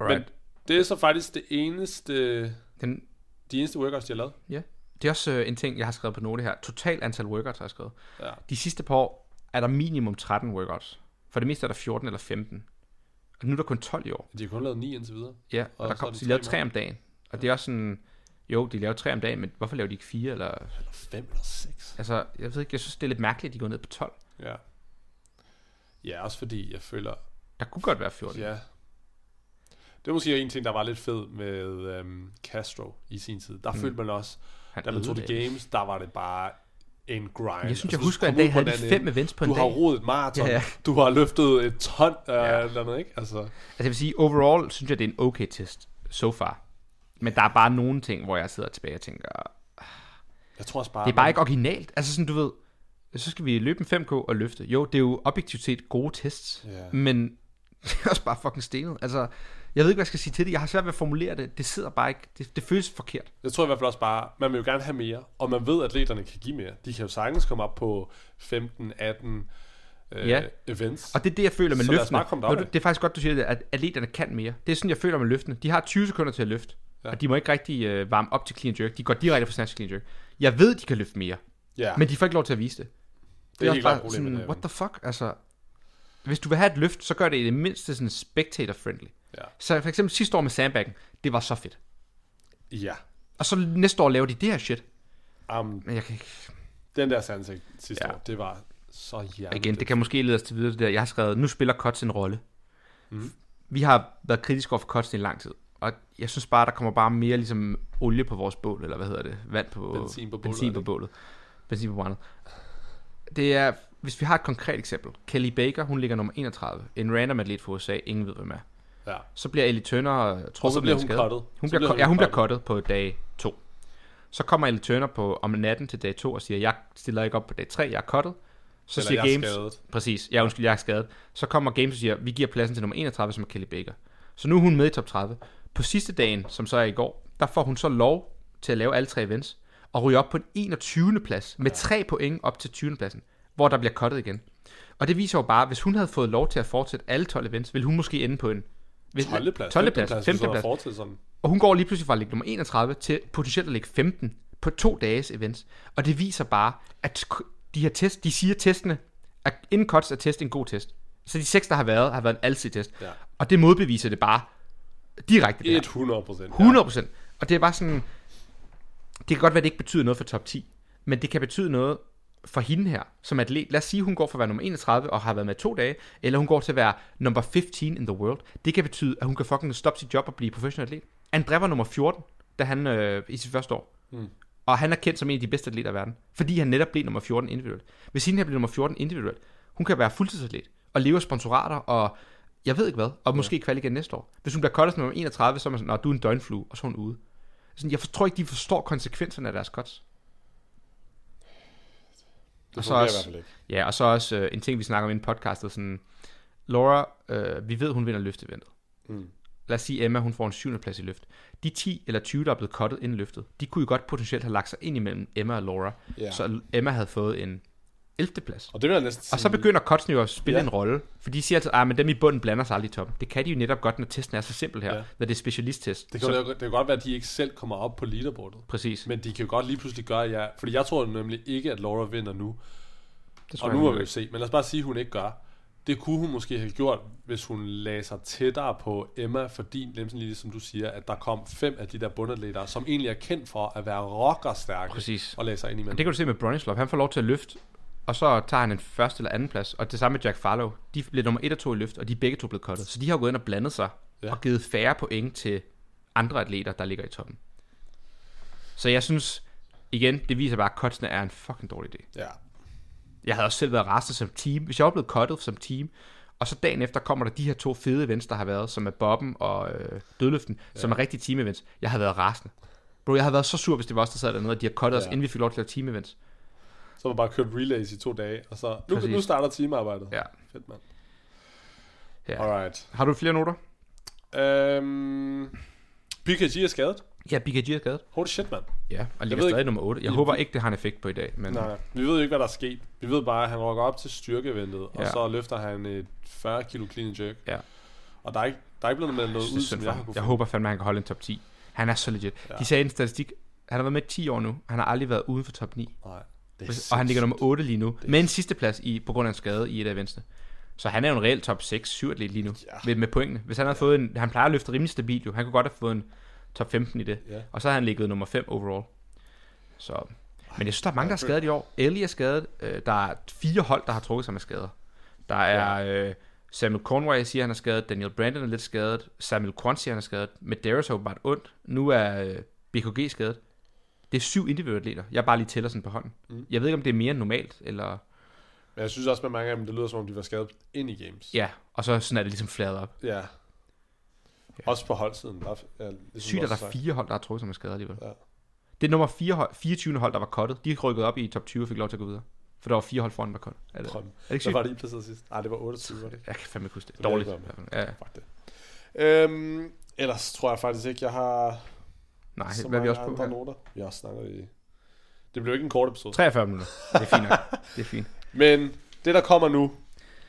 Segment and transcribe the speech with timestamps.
[0.00, 0.18] Alright.
[0.20, 0.28] Men
[0.68, 2.42] det er så faktisk det eneste,
[2.80, 3.02] Den,
[3.50, 4.32] de eneste workouts, de har lavet.
[4.48, 4.62] ja.
[5.02, 6.54] Det er også øh, en ting, jeg har skrevet på note her.
[6.62, 7.92] Total antal workouts har jeg skrevet.
[8.20, 8.30] Ja.
[8.50, 11.00] De sidste par år er der minimum 13 workouts.
[11.30, 12.64] For det meste er der 14 eller 15.
[13.40, 14.30] Og nu er der kun 12 i år.
[14.38, 15.34] De har kun lavet ni indtil videre.
[15.52, 16.98] Ja, og, Og der kom, de lavede tre tre om dagen.
[17.30, 18.00] Og det er også sådan,
[18.48, 20.32] jo, de laver tre om dagen, men hvorfor laver de ikke fire?
[20.32, 21.94] Eller, Eller fem eller seks.
[21.98, 23.86] altså, jeg ved ikke, jeg synes, det er lidt mærkeligt, at de går ned på
[23.86, 24.12] 12.
[24.40, 24.54] Ja.
[26.04, 27.14] Ja, også fordi jeg føler,
[27.60, 28.40] Der kunne godt være 14.
[28.40, 28.58] ja.
[30.04, 31.62] Det er måske en ting, der var lidt fed med
[31.98, 33.58] øhm, Castro i sin tid.
[33.58, 33.78] Der mm.
[33.78, 34.38] følte man også,
[34.72, 35.26] Han da man tog det.
[35.28, 36.50] games, der var det bare
[37.08, 37.68] en grind.
[37.68, 39.54] Jeg synes, jeg du husker, at dag havde de den fem events på en Du
[39.56, 39.62] dag.
[39.62, 40.46] har rodet et maraton.
[40.46, 40.62] Ja, Ja.
[40.86, 42.64] Du har løftet et ton af Ja.
[42.66, 43.10] eller andet, ikke?
[43.16, 46.60] Altså, Altså jeg vil sige, overall synes jeg, det er en okay test, so far.
[47.20, 49.28] Men der er bare nogle ting, hvor jeg sidder tilbage og tænker,
[50.58, 51.04] jeg tror også bare...
[51.06, 51.92] det er bare ikke originalt.
[51.96, 52.50] Altså sådan, du ved,
[53.16, 54.64] så skal vi løbe en 5K og løfte.
[54.64, 56.70] Jo, det er jo objektivt set gode tests, Ja.
[56.92, 57.30] men
[57.90, 58.96] det er også bare fucking stenet.
[59.02, 59.26] Altså,
[59.74, 60.52] jeg ved ikke, hvad jeg skal sige til det.
[60.52, 61.58] Jeg har svært ved at formulere det.
[61.58, 62.20] Det sidder bare ikke.
[62.38, 63.32] Det, det føles forkert.
[63.42, 65.66] Jeg tror i hvert fald også bare, man vil jo gerne have mere, og man
[65.66, 66.70] ved, at atleterne kan give mere.
[66.84, 69.44] De kan jo sagtens komme op på 15, 18
[70.12, 70.42] øh, Ja.
[70.66, 71.14] events.
[71.14, 72.18] Og det er det, jeg føler med Så løftene.
[72.40, 74.54] Når du, det er faktisk godt, du siger det, at atleterne kan mere.
[74.66, 75.54] Det er sådan, jeg føler med løftene.
[75.62, 76.74] De har 20 sekunder til at løfte.
[77.04, 77.10] Ja.
[77.10, 78.96] Og de må ikke rigtig øh, varme op til clean jerk.
[78.96, 80.02] De går direkte fra snatch clean jerk.
[80.40, 81.36] Jeg ved, de kan løfte mere.
[81.78, 82.90] ja, Men de får ikke lov til at vise det.
[83.60, 84.98] det er også helt klart sådan, der, what the fuck?
[85.02, 85.32] Altså,
[86.26, 89.08] hvis du vil have et løft, så gør det i det mindste sådan spectator-friendly.
[89.38, 89.42] Ja.
[89.58, 91.78] Så for eksempel sidste år med sandbaggen, det var så fedt.
[92.72, 92.94] Ja.
[93.38, 94.84] Og så næste år laver de det her shit.
[95.58, 96.24] Um, Men jeg kan ikke...
[96.96, 98.14] den der sandsigt sidste Ja.
[98.14, 98.60] år, det var
[98.90, 99.66] så hjerteligt.
[99.66, 100.88] Igen, det kan måske lede os til videre det der.
[100.88, 102.40] Jeg har skrevet, nu spiller Kots en rolle.
[103.10, 103.32] Mhm.
[103.68, 105.50] Vi har været kritiske over for Kots i lang tid.
[105.80, 109.06] Og jeg synes bare, der kommer bare mere ligesom olie på vores bål, eller hvad
[109.06, 109.38] hedder det?
[109.46, 109.98] Vand på...
[110.00, 111.10] Benzin på bålet, Benzin på bålet.
[111.68, 112.18] Benzin på brændet.
[113.36, 113.72] Det er,
[114.06, 115.10] hvis vi har et konkret eksempel.
[115.26, 116.84] Kelly Baker, hun ligger nummer 31.
[116.96, 118.58] En random atlet for USA, ingen ved, hvem er.
[119.06, 119.16] Ja.
[119.34, 121.18] Så bliver Ellie Turner øh, trukket Og så bliver med hun skade.
[121.20, 121.42] cuttet.
[121.60, 122.62] Hun Så bliver, hun ja, hun bliver cuttet.
[122.64, 123.54] på dag 2.
[124.30, 127.36] Så kommer Ellie Turner på, om natten til dag 2 og siger, jeg stiller ikke
[127.36, 128.34] op på dag 3, jeg er cuttet.
[128.86, 129.80] Så Eller siger jeg er Games, skadet.
[129.92, 131.06] præcis, ja undskyld, jeg er skadet.
[131.34, 133.92] Så kommer Games og siger, vi giver pladsen til nummer 31, som er Kelly Baker.
[134.34, 135.36] Så nu er hun med i top 30.
[135.74, 138.78] På sidste dagen, som så er i går, der får hun så lov til at
[138.78, 139.56] lave alle tre events,
[139.92, 141.20] og ryge op på en 21.
[141.20, 142.96] plads, med tre point op til 20.
[142.96, 143.22] pladsen,
[143.56, 144.40] hvor der bliver cuttet igen.
[144.98, 147.46] Og det viser jo bare, hvis hun havde fået lov til at fortsætte alle 12
[147.46, 148.64] events, ville hun måske ende på en...
[149.12, 149.52] Hvis, 12.
[149.52, 149.72] plads.
[149.72, 149.90] 12.
[149.90, 150.18] plads, 5.
[150.18, 150.54] Hvis hun plads.
[150.54, 151.18] har fortsat sådan.
[151.42, 154.36] Og hun går lige pludselig fra at ligge nummer 31 til potentielt at ligge 15
[154.60, 155.66] på to dages events.
[155.96, 157.24] Og det viser bare, at
[157.74, 158.98] de her test, de siger testene,
[159.44, 160.94] at inden cuts er test en god test.
[161.24, 162.90] Så de seks, der har været, har været en alsidig test.
[163.00, 163.10] Ja.
[163.38, 164.40] Og det modbeviser det bare
[165.28, 165.64] direkte.
[165.64, 165.80] Det her.
[165.80, 166.48] 100 procent.
[166.48, 167.10] 100 procent.
[167.40, 168.02] Og det er bare sådan,
[169.18, 170.66] det kan godt være, at det ikke betyder noget for top 10,
[171.04, 171.98] men det kan betyde noget
[172.46, 173.66] for hende her, som atlet.
[173.70, 175.74] Lad os sige, hun går fra at være nummer 31 og har været med to
[175.74, 178.40] dage, eller hun går til at være number 15 in the world.
[178.64, 181.02] Det kan betyde, at hun kan fucking stoppe sit job og blive professionel atlet.
[181.36, 182.22] André var nummer 14,
[182.58, 183.94] da han øh, i sit første år.
[184.10, 184.26] Mm.
[184.66, 186.88] Og han er kendt som en af de bedste atleter i verden, fordi han netop
[186.88, 187.84] blev nummer 14 individuelt.
[188.12, 189.38] Hvis hende her bliver nummer 14 individuelt,
[189.74, 190.62] hun kan være fuldtidsatlet
[190.94, 192.16] og leve af sponsorater og
[192.66, 194.34] jeg ved ikke hvad, og måske kval igen næste år.
[194.42, 196.18] Hvis hun bliver cuttet som nummer 31, så er man sådan, "Nå, du er en
[196.18, 197.16] døgnflue, og så er hun ude.
[197.74, 200.02] Sådan, jeg for- tror ikke, de forstår konsekvenserne af deres cuts.
[202.76, 203.30] Og så også-.
[203.70, 206.00] Ja, og så også øh, en ting, vi snakker om i en podcast, er sådan,
[206.66, 208.68] Laura, øh, vi ved, hun vinder løfteventet.
[209.08, 209.28] Mm.
[209.68, 211.26] Lad os sige, Emma, hun får en syvende plads i løft.
[211.62, 214.42] De 10 eller 20, der er blevet cuttet inden løftet, de kunne jo godt potentielt
[214.44, 216.30] have lagt sig ind imellem Emma og Laura, Ja.
[216.30, 217.60] så Emma havde fået en
[218.18, 218.40] 11.
[218.40, 218.70] plads.
[218.74, 220.62] Og det vil jeg næsten Og så sige- begynder cutsene jo at spille Ja.
[220.62, 220.66] ja.
[220.66, 222.92] en rolle, for de siger altid, at men dem i bunden blander sig aldrig i
[222.92, 223.16] toppen.
[223.20, 224.96] Det kan de jo netop godt, når testen er så simpel her, Ja.
[224.96, 225.04] ja.
[225.18, 226.12] når det er specialisttest.
[226.12, 226.44] Det kan, så...
[226.48, 228.58] det kan godt være, at de ikke selv kommer op på leaderboardet.
[228.68, 229.06] præcis.
[229.06, 230.46] Men de kan jo godt lige pludselig gøre, ja.
[230.58, 232.56] Fordi jeg tror nemlig ikke, at Laura vinder nu.
[233.52, 234.28] Det Og nu må vi jo se.
[234.32, 235.30] Men lad os bare sige, at hun ikke gør.
[235.86, 240.14] Det kunne hun måske have gjort, hvis hun lagde sig tættere på Emma, fordi, nemlig
[240.14, 243.14] lige som du siger, at der kom fem af de der bundatleter, som egentlig er
[243.14, 245.34] kendt for at være rockerstærke, Præcis.
[245.38, 245.96] og lagde sig ind imellem.
[245.96, 246.76] Det kan du se med Bronislav.
[246.76, 247.58] Han får lov til at løfte,
[248.06, 249.74] og så tager han en første eller anden plads.
[249.74, 250.72] Og det samme med Jack Farlow.
[250.94, 252.86] De blev nummer 1 og 2 i løft, og de er begge to blevet cuttet.
[252.86, 253.88] Så de har gået ind og blandet sig,
[254.22, 254.30] Ja.
[254.30, 255.62] og givet færre point til
[256.14, 257.36] andre atleter, der ligger i toppen.
[258.76, 259.42] Så jeg synes,
[259.92, 262.04] igen, det viser bare, at cutsene er en fucking dårlig idé.
[262.16, 262.26] Ja.
[263.24, 264.64] Jeg havde også selv været rastet som team.
[264.64, 265.90] Hvis jeg var blevet cuttet som team,
[266.38, 268.86] og så dagen efter kommer der de her to fede events, der har været, som
[268.86, 270.80] er Bobben og øh, Dødløften, ja.
[270.80, 271.64] som er rigtige team events.
[271.82, 272.54] Jeg havde været rasende.
[273.04, 274.66] Bro, jeg havde været så sur, hvis det var os, der sad dernede, og de
[274.66, 275.02] har cuttet ja.
[275.02, 276.16] os, inden vi fik lov til at lave team events.
[276.98, 279.10] Så har man bare kørt relays i to dage, og så nu, Præcis.
[279.10, 280.08] nu starter teamarbejdet.
[280.12, 280.22] Ja.
[280.52, 280.80] Fedt, mand.
[282.28, 282.42] ja.
[282.42, 282.88] Alright.
[282.92, 283.52] Har du flere noter?
[284.36, 285.56] Øhm,
[286.24, 287.02] BKG er skadet.
[287.30, 288.00] Ja, BKG er skadet.
[288.10, 288.62] Holy shit, mand.
[288.90, 290.02] Ja, og ligger stadig ikke- nummer 8.
[290.04, 291.32] Jeg håber ikke, det har en effekt på i dag.
[291.36, 291.76] Men Nej.
[291.94, 292.78] Vi ved jo ikke, hvad der er sket.
[293.00, 295.10] Vi ved bare, at han rykker op til styrkeventet, og Ja.
[295.10, 297.36] så løfter han et 40 kilo clean jerk.
[297.46, 297.56] Ja.
[298.24, 300.14] Og der er ikke, der er ikke blevet meldt noget ud, som jeg har kunne
[300.14, 301.42] Jeg håber fandme, at han kan holde en top 10.
[301.72, 302.34] Han er så legit.
[302.50, 302.54] Ja.
[302.58, 303.32] De sagde en statistik,
[303.68, 304.56] han har været med i 10 år nu.
[304.68, 305.94] Han har aldrig været uden for top 9.
[306.04, 306.22] Nej,
[306.60, 307.88] er Og han ligger nummer 8 lige nu.
[307.88, 310.22] er Med en sidste plads i, på grund af en skade i et af eventsene.
[310.76, 312.54] Så han er jo en reelt top 6-7 atlet lige nu.
[312.66, 312.78] Ja.
[312.84, 313.40] Med, med pointene.
[313.44, 314.12] Hvis han havde fået en...
[314.16, 315.32] Han plejer at løfte rimelig stabilt jo.
[315.32, 316.04] Han kunne godt have fået en
[316.54, 317.18] top 15 i det.
[317.30, 317.40] Ja.
[317.52, 318.84] Og så har han ligget nummer 5 overall.
[319.78, 319.92] Så...
[320.58, 321.72] Men jeg synes, der er mange, der er skadet i år.
[321.76, 322.46] Ellie er skadet.
[322.60, 324.68] Øh, Der er fire hold, der har trukket sig med skader.
[325.28, 326.14] Der er øh,
[326.52, 327.88] Samuel Conway, siger, han er skadet.
[327.88, 329.08] Daniel Brandon er lidt skadet.
[329.18, 330.30] Samuel Quan siger, han er skadet.
[330.40, 331.52] Medeiros har åbenbart ondt.
[331.64, 332.36] Nu er øh,
[332.72, 333.38] BKG skadet.
[334.12, 335.04] Det er syv individuelle atleter.
[335.12, 336.12] Jeg bare lige tæller sådan på hånden.
[336.28, 336.46] Mm.
[336.50, 337.98] Jeg ved ikke, om det er mere end normalt, eller...
[338.74, 340.48] Men jeg synes også med mange af dem, det lyder som om, de var skadet
[340.74, 341.34] ind i games.
[341.34, 342.96] Ja, og så sådan er det ligesom fladet op.
[343.02, 343.22] Ja.
[344.66, 345.40] Også på holdsiden.
[345.40, 347.54] Der er, ja, ligesom Sygt, at der er fire hold, der har trukket sig med
[347.54, 347.98] skader alligevel.
[348.02, 348.08] Ja.
[348.80, 349.98] Det er nummer 4 hold, 24.
[349.98, 350.64] hold, der var cuttet.
[350.64, 352.22] De rykkede op i top 20 og fik lov til at gå videre.
[352.60, 353.60] For der var fire hold foran, der var cuttet.
[353.74, 354.02] Er det, er Drøm.
[354.02, 354.54] det ikke Hvad sygt?
[354.54, 355.30] var det, I placeret sidst?
[355.30, 356.20] Nej, det var 28, var det?
[356.26, 356.96] Jeg kan fandme ikke huske det.
[356.96, 357.30] Det Dårligt.
[357.72, 357.84] Ja, ja.
[357.90, 358.22] Fuck det.
[358.94, 361.58] Øhm, ellers tror jeg faktisk ikke, jeg har
[362.36, 363.26] Nej, så hvad er vi også på her?
[363.28, 363.52] noter.
[363.74, 364.48] Vi har snakket i...
[365.34, 366.14] Det blev ikke en kort episode.
[366.14, 366.66] 43 minutter.
[366.92, 367.38] Det er fint nok.
[367.76, 368.06] Det er fint.
[368.32, 368.70] Men
[369.04, 369.70] det, der kommer nu,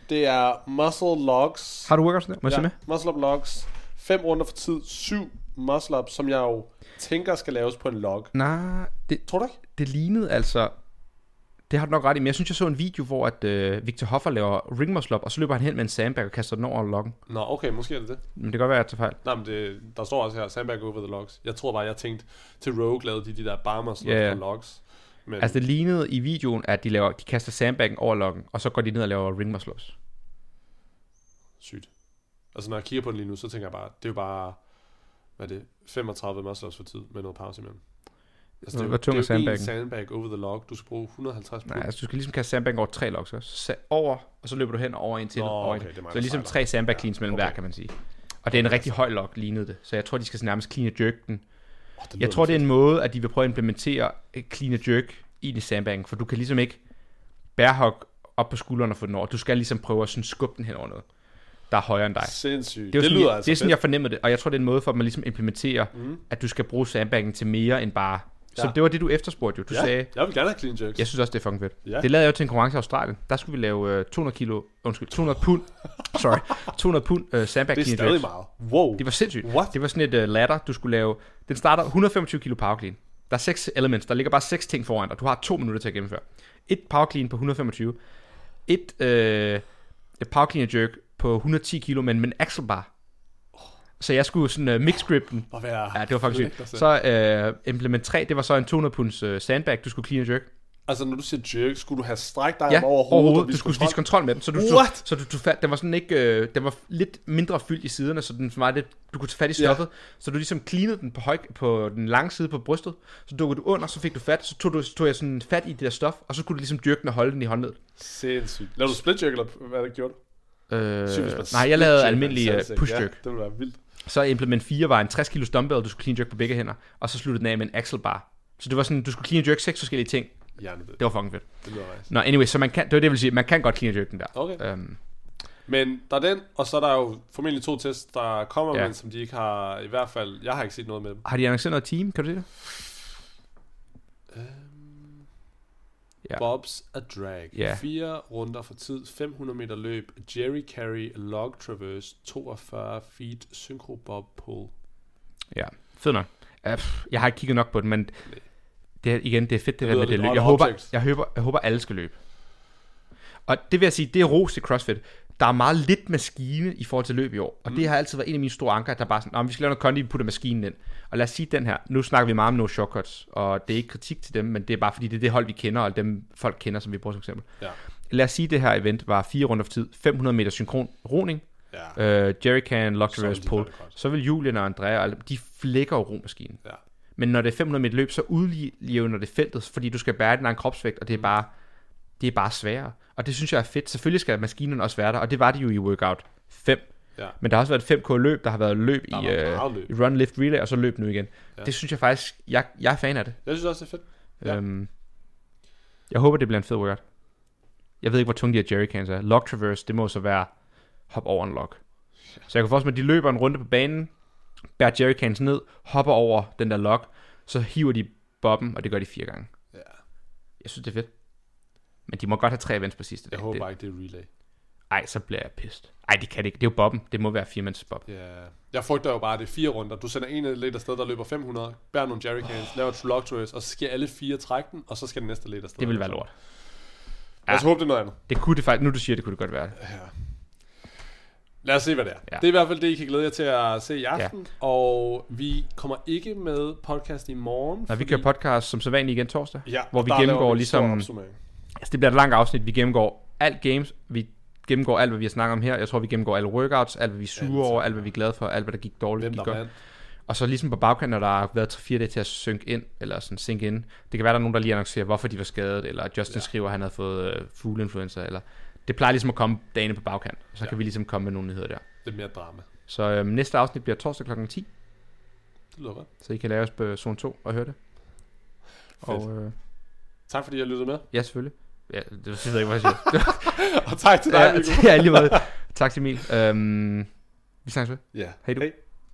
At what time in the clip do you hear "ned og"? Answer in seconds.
28.92-29.08